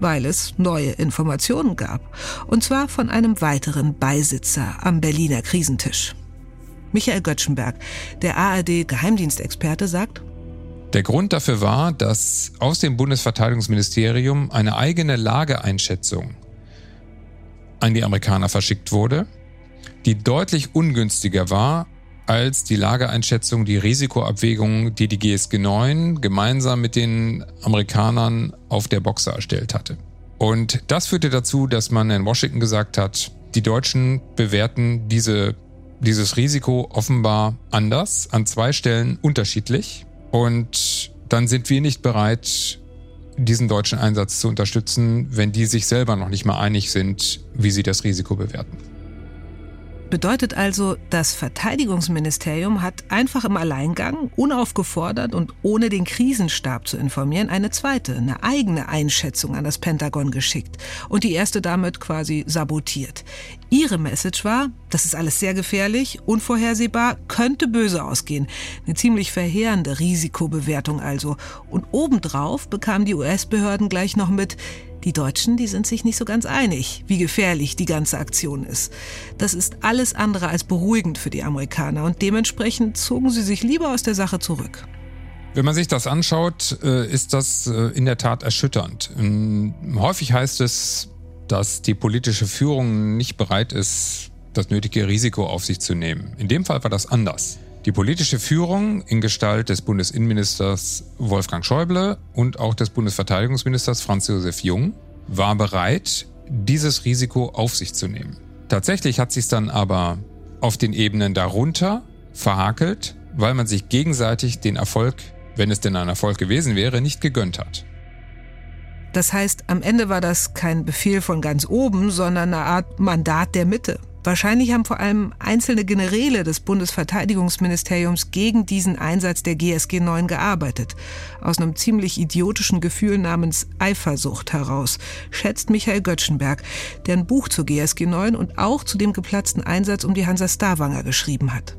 Weil 0.00 0.24
es 0.24 0.54
neue 0.56 0.92
Informationen 0.92 1.76
gab. 1.76 2.00
Und 2.46 2.64
zwar 2.64 2.88
von 2.88 3.10
einem 3.10 3.42
weiteren 3.42 3.98
Beisitzer 3.98 4.76
am 4.80 5.02
Berliner 5.02 5.42
Krisentisch. 5.42 6.14
Michael 6.92 7.20
Göttschenberg, 7.20 7.76
der 8.22 8.38
ARD-Geheimdienstexperte, 8.38 9.86
sagt, 9.86 10.22
der 10.94 11.02
Grund 11.02 11.32
dafür 11.32 11.60
war, 11.60 11.92
dass 11.92 12.52
aus 12.58 12.78
dem 12.78 12.96
Bundesverteidigungsministerium 12.96 14.50
eine 14.50 14.76
eigene 14.76 15.16
Lageeinschätzung 15.16 16.34
an 17.80 17.94
die 17.94 18.04
Amerikaner 18.04 18.48
verschickt 18.48 18.92
wurde, 18.92 19.26
die 20.04 20.22
deutlich 20.22 20.74
ungünstiger 20.74 21.50
war 21.50 21.86
als 22.26 22.64
die 22.64 22.76
Lageeinschätzung, 22.76 23.64
die 23.64 23.76
Risikoabwägung, 23.76 24.94
die 24.94 25.08
die 25.08 25.18
GSG 25.18 25.58
9 25.58 26.20
gemeinsam 26.20 26.80
mit 26.80 26.94
den 26.94 27.44
Amerikanern 27.62 28.52
auf 28.68 28.88
der 28.88 29.00
Boxer 29.00 29.32
erstellt 29.32 29.74
hatte. 29.74 29.98
Und 30.38 30.82
das 30.86 31.06
führte 31.06 31.30
dazu, 31.30 31.66
dass 31.66 31.90
man 31.90 32.10
in 32.10 32.24
Washington 32.24 32.60
gesagt 32.60 32.98
hat, 32.98 33.32
die 33.54 33.62
Deutschen 33.62 34.22
bewerten 34.34 35.08
diese, 35.08 35.54
dieses 36.00 36.36
Risiko 36.36 36.88
offenbar 36.92 37.54
anders, 37.70 38.28
an 38.32 38.46
zwei 38.46 38.72
Stellen 38.72 39.18
unterschiedlich. 39.20 40.06
Und 40.32 41.12
dann 41.28 41.46
sind 41.46 41.70
wir 41.70 41.80
nicht 41.80 42.02
bereit, 42.02 42.80
diesen 43.36 43.68
deutschen 43.68 43.98
Einsatz 43.98 44.40
zu 44.40 44.48
unterstützen, 44.48 45.28
wenn 45.30 45.52
die 45.52 45.66
sich 45.66 45.86
selber 45.86 46.16
noch 46.16 46.28
nicht 46.28 46.44
mal 46.44 46.58
einig 46.58 46.90
sind, 46.90 47.40
wie 47.54 47.70
sie 47.70 47.82
das 47.82 48.02
Risiko 48.02 48.34
bewerten. 48.34 48.76
Bedeutet 50.12 50.52
also, 50.52 50.98
das 51.08 51.32
Verteidigungsministerium 51.32 52.82
hat 52.82 53.04
einfach 53.08 53.46
im 53.46 53.56
Alleingang, 53.56 54.30
unaufgefordert 54.36 55.34
und 55.34 55.54
ohne 55.62 55.88
den 55.88 56.04
Krisenstab 56.04 56.86
zu 56.86 56.98
informieren, 56.98 57.48
eine 57.48 57.70
zweite, 57.70 58.14
eine 58.14 58.42
eigene 58.42 58.90
Einschätzung 58.90 59.56
an 59.56 59.64
das 59.64 59.78
Pentagon 59.78 60.30
geschickt 60.30 60.76
und 61.08 61.24
die 61.24 61.32
erste 61.32 61.62
damit 61.62 61.98
quasi 61.98 62.44
sabotiert. 62.46 63.24
Ihre 63.70 63.96
Message 63.96 64.44
war, 64.44 64.68
das 64.90 65.06
ist 65.06 65.16
alles 65.16 65.40
sehr 65.40 65.54
gefährlich, 65.54 66.18
unvorhersehbar, 66.26 67.16
könnte 67.28 67.66
böse 67.66 68.04
ausgehen. 68.04 68.48
Eine 68.84 68.96
ziemlich 68.96 69.32
verheerende 69.32 69.98
Risikobewertung 69.98 71.00
also. 71.00 71.38
Und 71.70 71.86
obendrauf 71.90 72.68
bekamen 72.68 73.06
die 73.06 73.14
US-Behörden 73.14 73.88
gleich 73.88 74.14
noch 74.14 74.28
mit, 74.28 74.58
die 75.04 75.12
Deutschen, 75.12 75.56
die 75.56 75.66
sind 75.66 75.86
sich 75.86 76.04
nicht 76.04 76.16
so 76.16 76.24
ganz 76.24 76.46
einig, 76.46 77.04
wie 77.06 77.18
gefährlich 77.18 77.76
die 77.76 77.84
ganze 77.84 78.18
Aktion 78.18 78.64
ist. 78.64 78.92
Das 79.38 79.54
ist 79.54 79.78
alles 79.82 80.14
andere 80.14 80.48
als 80.48 80.64
beruhigend 80.64 81.18
für 81.18 81.30
die 81.30 81.42
Amerikaner 81.42 82.04
und 82.04 82.22
dementsprechend 82.22 82.96
zogen 82.96 83.30
sie 83.30 83.42
sich 83.42 83.62
lieber 83.62 83.92
aus 83.92 84.02
der 84.02 84.14
Sache 84.14 84.38
zurück. 84.38 84.86
Wenn 85.54 85.64
man 85.64 85.74
sich 85.74 85.88
das 85.88 86.06
anschaut, 86.06 86.78
äh, 86.82 87.06
ist 87.06 87.34
das 87.34 87.66
äh, 87.66 87.88
in 87.88 88.06
der 88.06 88.16
Tat 88.16 88.42
erschütternd. 88.42 89.10
Ähm, 89.18 89.74
häufig 89.96 90.32
heißt 90.32 90.62
es, 90.62 91.10
dass 91.46 91.82
die 91.82 91.94
politische 91.94 92.46
Führung 92.46 93.18
nicht 93.18 93.36
bereit 93.36 93.72
ist, 93.72 94.30
das 94.54 94.70
nötige 94.70 95.08
Risiko 95.08 95.46
auf 95.46 95.64
sich 95.64 95.80
zu 95.80 95.94
nehmen. 95.94 96.34
In 96.38 96.48
dem 96.48 96.64
Fall 96.64 96.82
war 96.82 96.90
das 96.90 97.06
anders. 97.06 97.58
Die 97.84 97.90
politische 97.90 98.38
Führung 98.38 99.02
in 99.02 99.20
Gestalt 99.20 99.68
des 99.68 99.82
Bundesinnenministers 99.82 101.04
Wolfgang 101.18 101.64
Schäuble 101.64 102.16
und 102.32 102.60
auch 102.60 102.74
des 102.74 102.90
Bundesverteidigungsministers 102.90 104.02
Franz 104.02 104.28
Josef 104.28 104.60
Jung 104.60 104.94
war 105.26 105.56
bereit, 105.56 106.26
dieses 106.48 107.04
Risiko 107.04 107.48
auf 107.48 107.74
sich 107.74 107.92
zu 107.92 108.06
nehmen. 108.06 108.36
Tatsächlich 108.68 109.18
hat 109.18 109.32
sich 109.32 109.48
dann 109.48 109.68
aber 109.68 110.18
auf 110.60 110.76
den 110.76 110.92
Ebenen 110.92 111.34
darunter 111.34 112.02
verhakelt, 112.32 113.16
weil 113.36 113.54
man 113.54 113.66
sich 113.66 113.88
gegenseitig 113.88 114.60
den 114.60 114.76
Erfolg, 114.76 115.16
wenn 115.56 115.72
es 115.72 115.80
denn 115.80 115.96
ein 115.96 116.08
Erfolg 116.08 116.38
gewesen 116.38 116.76
wäre, 116.76 117.00
nicht 117.00 117.20
gegönnt 117.20 117.58
hat. 117.58 117.84
Das 119.12 119.32
heißt, 119.32 119.64
am 119.66 119.82
Ende 119.82 120.08
war 120.08 120.20
das 120.20 120.54
kein 120.54 120.84
Befehl 120.84 121.20
von 121.20 121.40
ganz 121.40 121.66
oben, 121.66 122.12
sondern 122.12 122.54
eine 122.54 122.64
Art 122.64 123.00
Mandat 123.00 123.56
der 123.56 123.66
Mitte. 123.66 123.98
Wahrscheinlich 124.24 124.72
haben 124.72 124.84
vor 124.84 125.00
allem 125.00 125.34
einzelne 125.40 125.84
Generäle 125.84 126.44
des 126.44 126.60
Bundesverteidigungsministeriums 126.60 128.30
gegen 128.30 128.66
diesen 128.66 128.96
Einsatz 128.96 129.42
der 129.42 129.56
GSG 129.56 129.98
9 129.98 130.28
gearbeitet. 130.28 130.94
Aus 131.40 131.58
einem 131.58 131.74
ziemlich 131.74 132.18
idiotischen 132.20 132.80
Gefühl 132.80 133.18
namens 133.18 133.66
Eifersucht 133.80 134.52
heraus, 134.52 134.98
schätzt 135.32 135.70
Michael 135.70 136.02
Göttschenberg, 136.02 136.62
der 137.06 137.16
ein 137.16 137.26
Buch 137.26 137.48
zur 137.48 137.66
GSG 137.66 138.06
9 138.06 138.36
und 138.36 138.58
auch 138.58 138.84
zu 138.84 138.96
dem 138.96 139.12
geplatzten 139.12 139.62
Einsatz 139.64 140.04
um 140.04 140.14
die 140.14 140.26
Hansa 140.26 140.46
Starwanger 140.46 141.02
geschrieben 141.02 141.52
hat. 141.52 141.76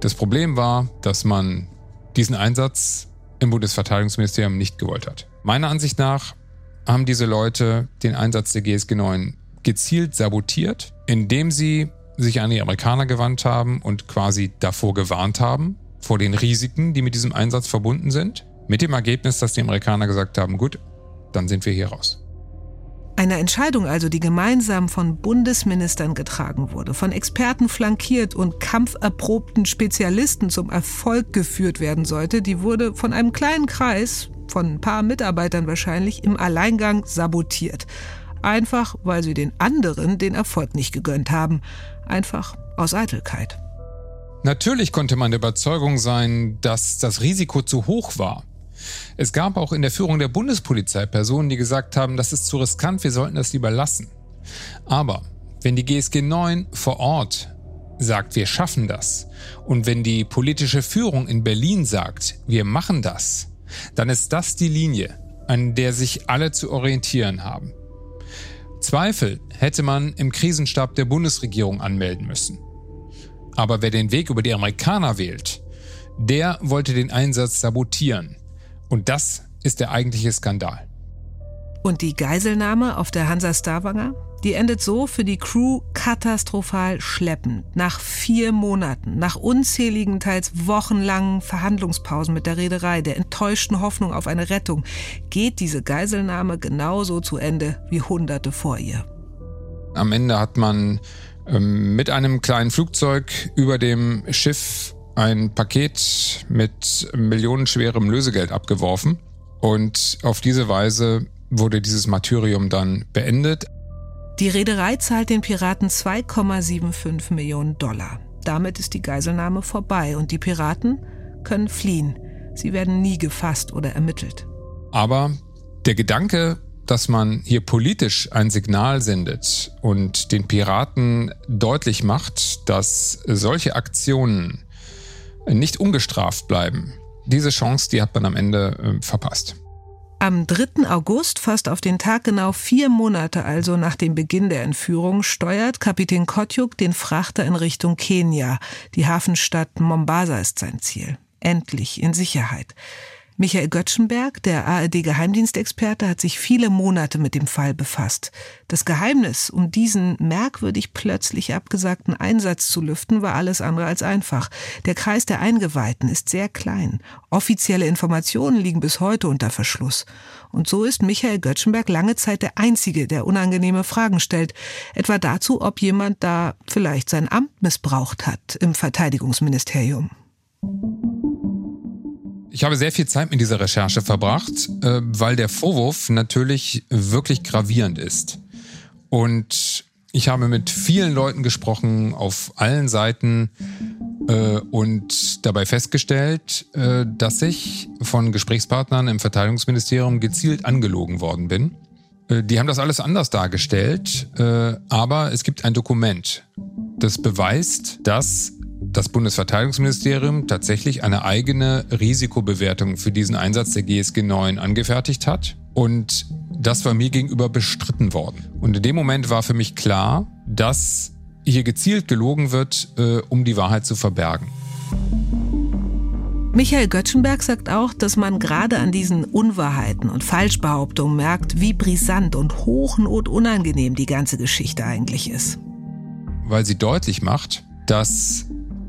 Das 0.00 0.14
Problem 0.14 0.56
war, 0.56 0.88
dass 1.02 1.24
man 1.24 1.68
diesen 2.16 2.34
Einsatz 2.34 3.08
im 3.40 3.50
Bundesverteidigungsministerium 3.50 4.56
nicht 4.56 4.78
gewollt 4.78 5.06
hat. 5.06 5.28
Meiner 5.42 5.68
Ansicht 5.68 5.98
nach 5.98 6.34
haben 6.86 7.04
diese 7.04 7.26
Leute 7.26 7.88
den 8.02 8.14
Einsatz 8.14 8.52
der 8.52 8.62
GSG 8.62 8.94
9 8.94 9.36
gezielt 9.64 10.14
sabotiert, 10.14 10.92
indem 11.06 11.50
sie 11.50 11.90
sich 12.16 12.40
an 12.40 12.50
die 12.50 12.62
Amerikaner 12.62 13.06
gewandt 13.06 13.44
haben 13.44 13.82
und 13.82 14.06
quasi 14.06 14.52
davor 14.60 14.94
gewarnt 14.94 15.40
haben, 15.40 15.76
vor 16.00 16.18
den 16.18 16.34
Risiken, 16.34 16.94
die 16.94 17.02
mit 17.02 17.14
diesem 17.14 17.32
Einsatz 17.32 17.66
verbunden 17.66 18.10
sind, 18.10 18.46
mit 18.68 18.82
dem 18.82 18.92
Ergebnis, 18.92 19.38
dass 19.38 19.54
die 19.54 19.62
Amerikaner 19.62 20.06
gesagt 20.06 20.38
haben, 20.38 20.58
gut, 20.58 20.78
dann 21.32 21.48
sind 21.48 21.66
wir 21.66 21.72
hier 21.72 21.88
raus. 21.88 22.20
Eine 23.16 23.38
Entscheidung 23.38 23.86
also, 23.86 24.08
die 24.08 24.18
gemeinsam 24.18 24.88
von 24.88 25.18
Bundesministern 25.18 26.14
getragen 26.14 26.72
wurde, 26.72 26.94
von 26.94 27.12
Experten 27.12 27.68
flankiert 27.68 28.34
und 28.34 28.58
kampferprobten 28.58 29.66
Spezialisten 29.66 30.50
zum 30.50 30.68
Erfolg 30.68 31.32
geführt 31.32 31.78
werden 31.78 32.04
sollte, 32.04 32.42
die 32.42 32.60
wurde 32.60 32.94
von 32.94 33.12
einem 33.12 33.32
kleinen 33.32 33.66
Kreis, 33.66 34.30
von 34.48 34.66
ein 34.66 34.80
paar 34.80 35.02
Mitarbeitern 35.02 35.68
wahrscheinlich, 35.68 36.24
im 36.24 36.36
Alleingang 36.36 37.04
sabotiert. 37.06 37.86
Einfach, 38.44 38.94
weil 39.04 39.22
sie 39.22 39.32
den 39.32 39.52
anderen 39.58 40.18
den 40.18 40.34
Erfolg 40.34 40.74
nicht 40.74 40.92
gegönnt 40.92 41.30
haben. 41.30 41.62
Einfach 42.06 42.56
aus 42.76 42.92
Eitelkeit. 42.92 43.58
Natürlich 44.42 44.92
konnte 44.92 45.16
man 45.16 45.30
der 45.30 45.38
Überzeugung 45.38 45.96
sein, 45.96 46.58
dass 46.60 46.98
das 46.98 47.22
Risiko 47.22 47.62
zu 47.62 47.86
hoch 47.86 48.18
war. 48.18 48.44
Es 49.16 49.32
gab 49.32 49.56
auch 49.56 49.72
in 49.72 49.80
der 49.80 49.90
Führung 49.90 50.18
der 50.18 50.28
Bundespolizei 50.28 51.06
Personen, 51.06 51.48
die 51.48 51.56
gesagt 51.56 51.96
haben, 51.96 52.18
das 52.18 52.34
ist 52.34 52.46
zu 52.46 52.58
riskant, 52.58 53.02
wir 53.02 53.12
sollten 53.12 53.36
das 53.36 53.54
lieber 53.54 53.70
lassen. 53.70 54.08
Aber 54.84 55.22
wenn 55.62 55.74
die 55.74 55.86
GSG 55.86 56.20
9 56.20 56.66
vor 56.70 57.00
Ort 57.00 57.48
sagt, 57.98 58.36
wir 58.36 58.44
schaffen 58.44 58.88
das, 58.88 59.26
und 59.64 59.86
wenn 59.86 60.02
die 60.02 60.24
politische 60.24 60.82
Führung 60.82 61.28
in 61.28 61.44
Berlin 61.44 61.86
sagt, 61.86 62.40
wir 62.46 62.64
machen 62.64 63.00
das, 63.00 63.48
dann 63.94 64.10
ist 64.10 64.34
das 64.34 64.54
die 64.54 64.68
Linie, 64.68 65.18
an 65.48 65.74
der 65.74 65.94
sich 65.94 66.28
alle 66.28 66.50
zu 66.50 66.70
orientieren 66.70 67.42
haben. 67.42 67.72
Zweifel 68.84 69.40
hätte 69.58 69.82
man 69.82 70.12
im 70.12 70.30
Krisenstab 70.30 70.94
der 70.94 71.06
Bundesregierung 71.06 71.80
anmelden 71.80 72.26
müssen. 72.26 72.58
Aber 73.56 73.80
wer 73.80 73.90
den 73.90 74.12
Weg 74.12 74.28
über 74.28 74.42
die 74.42 74.52
Amerikaner 74.52 75.16
wählt, 75.16 75.62
der 76.18 76.58
wollte 76.60 76.92
den 76.92 77.10
Einsatz 77.10 77.60
sabotieren. 77.60 78.36
Und 78.90 79.08
das 79.08 79.44
ist 79.62 79.80
der 79.80 79.90
eigentliche 79.90 80.32
Skandal. 80.32 80.86
Und 81.82 82.02
die 82.02 82.14
Geiselnahme 82.14 82.98
auf 82.98 83.10
der 83.10 83.28
Hansa 83.28 83.54
Starwanger? 83.54 84.14
Die 84.44 84.52
endet 84.52 84.82
so 84.82 85.06
für 85.06 85.24
die 85.24 85.38
Crew 85.38 85.80
katastrophal 85.94 87.00
schleppend. 87.00 87.64
Nach 87.74 87.98
vier 87.98 88.52
Monaten, 88.52 89.18
nach 89.18 89.36
unzähligen, 89.36 90.20
teils 90.20 90.52
wochenlangen 90.66 91.40
Verhandlungspausen 91.40 92.34
mit 92.34 92.44
der 92.44 92.58
Reederei, 92.58 93.00
der 93.00 93.16
enttäuschten 93.16 93.80
Hoffnung 93.80 94.12
auf 94.12 94.26
eine 94.26 94.50
Rettung, 94.50 94.84
geht 95.30 95.60
diese 95.60 95.82
Geiselnahme 95.82 96.58
genauso 96.58 97.20
zu 97.20 97.38
Ende 97.38 97.82
wie 97.88 98.02
Hunderte 98.02 98.52
vor 98.52 98.76
ihr. 98.76 99.06
Am 99.94 100.12
Ende 100.12 100.38
hat 100.38 100.58
man 100.58 101.00
ähm, 101.46 101.96
mit 101.96 102.10
einem 102.10 102.42
kleinen 102.42 102.70
Flugzeug 102.70 103.32
über 103.56 103.78
dem 103.78 104.24
Schiff 104.28 104.94
ein 105.14 105.54
Paket 105.54 106.44
mit 106.50 107.08
millionenschwerem 107.16 108.10
Lösegeld 108.10 108.52
abgeworfen. 108.52 109.18
Und 109.60 110.18
auf 110.22 110.42
diese 110.42 110.68
Weise 110.68 111.24
wurde 111.48 111.80
dieses 111.80 112.06
Martyrium 112.06 112.68
dann 112.68 113.06
beendet. 113.14 113.64
Die 114.40 114.48
Reederei 114.48 114.96
zahlt 114.96 115.30
den 115.30 115.42
Piraten 115.42 115.88
2,75 115.88 117.32
Millionen 117.32 117.78
Dollar. 117.78 118.18
Damit 118.42 118.80
ist 118.80 118.94
die 118.94 119.02
Geiselnahme 119.02 119.62
vorbei 119.62 120.16
und 120.16 120.32
die 120.32 120.38
Piraten 120.38 121.04
können 121.44 121.68
fliehen. 121.68 122.18
Sie 122.54 122.72
werden 122.72 123.00
nie 123.00 123.18
gefasst 123.18 123.72
oder 123.72 123.92
ermittelt. 123.92 124.46
Aber 124.92 125.30
Der 125.86 125.94
Gedanke, 125.94 126.58
dass 126.86 127.08
man 127.08 127.42
hier 127.44 127.60
politisch 127.60 128.32
ein 128.32 128.48
Signal 128.48 129.02
sendet 129.02 129.70
und 129.82 130.32
den 130.32 130.48
Piraten 130.48 131.30
deutlich 131.46 132.02
macht, 132.02 132.68
dass 132.70 133.22
solche 133.26 133.76
Aktionen 133.76 134.64
nicht 135.46 135.78
ungestraft 135.78 136.48
bleiben, 136.48 136.94
diese 137.26 137.50
Chance, 137.50 137.90
die 137.90 138.00
hat 138.00 138.14
man 138.14 138.24
am 138.24 138.34
Ende 138.34 138.98
äh, 138.98 139.02
verpasst. 139.02 139.56
Am 140.24 140.46
3. 140.46 140.88
August, 140.88 141.38
fast 141.38 141.68
auf 141.68 141.82
den 141.82 141.98
Tag 141.98 142.24
genau 142.24 142.52
vier 142.52 142.88
Monate 142.88 143.44
also 143.44 143.76
nach 143.76 143.94
dem 143.94 144.14
Beginn 144.14 144.48
der 144.48 144.62
Entführung, 144.62 145.22
steuert 145.22 145.80
Kapitän 145.80 146.24
Kotjuk 146.24 146.78
den 146.78 146.94
Frachter 146.94 147.44
in 147.44 147.54
Richtung 147.54 147.96
Kenia. 147.96 148.58
Die 148.94 149.06
Hafenstadt 149.06 149.80
Mombasa 149.80 150.38
ist 150.38 150.60
sein 150.60 150.78
Ziel. 150.78 151.18
Endlich 151.40 152.02
in 152.02 152.14
Sicherheit. 152.14 152.74
Michael 153.36 153.66
Göttschenberg, 153.66 154.44
der 154.44 154.64
ARD-Geheimdienstexperte, 154.68 156.08
hat 156.08 156.20
sich 156.20 156.38
viele 156.38 156.70
Monate 156.70 157.18
mit 157.18 157.34
dem 157.34 157.48
Fall 157.48 157.74
befasst. 157.74 158.30
Das 158.68 158.84
Geheimnis, 158.84 159.50
um 159.50 159.72
diesen 159.72 160.16
merkwürdig 160.20 160.94
plötzlich 160.94 161.52
abgesagten 161.52 162.14
Einsatz 162.14 162.68
zu 162.68 162.80
lüften, 162.80 163.22
war 163.22 163.34
alles 163.34 163.60
andere 163.60 163.86
als 163.86 164.04
einfach. 164.04 164.50
Der 164.84 164.94
Kreis 164.94 165.26
der 165.26 165.40
Eingeweihten 165.40 166.08
ist 166.08 166.28
sehr 166.28 166.48
klein. 166.48 167.00
Offizielle 167.28 167.88
Informationen 167.88 168.60
liegen 168.60 168.78
bis 168.78 169.00
heute 169.00 169.26
unter 169.26 169.50
Verschluss. 169.50 170.06
Und 170.52 170.68
so 170.68 170.84
ist 170.84 171.02
Michael 171.02 171.40
Göttschenberg 171.40 171.88
lange 171.88 172.14
Zeit 172.14 172.40
der 172.40 172.56
Einzige, 172.56 173.08
der 173.08 173.26
unangenehme 173.26 173.82
Fragen 173.82 174.20
stellt. 174.20 174.54
Etwa 174.94 175.18
dazu, 175.18 175.60
ob 175.60 175.80
jemand 175.80 176.22
da 176.22 176.54
vielleicht 176.68 177.10
sein 177.10 177.28
Amt 177.28 177.50
missbraucht 177.60 178.28
hat 178.28 178.54
im 178.60 178.74
Verteidigungsministerium. 178.74 180.10
Ich 182.54 182.62
habe 182.62 182.76
sehr 182.76 182.92
viel 182.92 183.08
Zeit 183.08 183.32
mit 183.32 183.40
dieser 183.40 183.58
Recherche 183.58 184.00
verbracht, 184.00 184.68
äh, 184.80 185.00
weil 185.02 185.34
der 185.34 185.48
Vorwurf 185.48 186.08
natürlich 186.08 186.84
wirklich 186.88 187.42
gravierend 187.42 187.98
ist. 187.98 188.38
Und 189.08 189.84
ich 190.12 190.28
habe 190.28 190.46
mit 190.46 190.70
vielen 190.70 191.12
Leuten 191.14 191.42
gesprochen 191.42 192.14
auf 192.14 192.52
allen 192.54 192.88
Seiten 192.88 193.50
äh, 194.28 194.60
und 194.70 195.44
dabei 195.44 195.66
festgestellt, 195.66 196.66
äh, 196.74 197.04
dass 197.18 197.42
ich 197.42 197.88
von 198.02 198.30
Gesprächspartnern 198.30 199.08
im 199.08 199.18
Verteidigungsministerium 199.18 200.20
gezielt 200.20 200.64
angelogen 200.64 201.20
worden 201.20 201.48
bin. 201.48 201.74
Die 202.30 202.60
haben 202.60 202.68
das 202.68 202.78
alles 202.78 203.00
anders 203.00 203.28
dargestellt, 203.28 204.28
aber 204.88 205.30
es 205.32 205.44
gibt 205.44 205.66
ein 205.66 205.74
Dokument, 205.74 206.42
das 206.98 207.20
beweist, 207.20 207.98
dass 208.04 208.54
das 208.92 209.08
Bundesverteidigungsministerium 209.08 210.46
tatsächlich 210.46 211.04
eine 211.04 211.24
eigene 211.24 211.84
Risikobewertung 211.90 212.96
für 212.96 213.12
diesen 213.12 213.36
Einsatz 213.36 213.72
der 213.72 213.82
GSG 213.82 214.22
9 214.22 214.58
angefertigt 214.58 215.26
hat. 215.26 215.56
Und 215.74 216.26
das 216.50 216.84
war 216.84 216.94
mir 216.94 217.10
gegenüber 217.10 217.48
bestritten 217.48 218.12
worden. 218.12 218.44
Und 218.60 218.76
in 218.76 218.82
dem 218.82 218.96
Moment 218.96 219.30
war 219.30 219.42
für 219.42 219.54
mich 219.54 219.74
klar, 219.74 220.26
dass 220.46 221.12
hier 221.44 221.62
gezielt 221.62 222.08
gelogen 222.08 222.52
wird, 222.52 222.88
äh, 222.96 223.18
um 223.28 223.44
die 223.44 223.56
Wahrheit 223.56 223.84
zu 223.84 223.96
verbergen. 223.96 224.46
Michael 226.54 226.86
Göttschenberg 226.86 227.42
sagt 227.42 227.68
auch, 227.68 227.92
dass 227.92 228.16
man 228.16 228.38
gerade 228.38 228.78
an 228.78 228.92
diesen 228.92 229.24
Unwahrheiten 229.24 230.08
und 230.08 230.22
Falschbehauptungen 230.22 231.16
merkt, 231.16 231.60
wie 231.60 231.72
brisant 231.72 232.36
und 232.36 232.64
hochnot 232.64 233.28
unangenehm 233.28 233.96
die 233.96 234.06
ganze 234.06 234.38
Geschichte 234.38 234.84
eigentlich 234.84 235.28
ist. 235.28 235.58
Weil 236.46 236.64
sie 236.64 236.78
deutlich 236.78 237.22
macht, 237.22 237.64
dass 237.88 238.46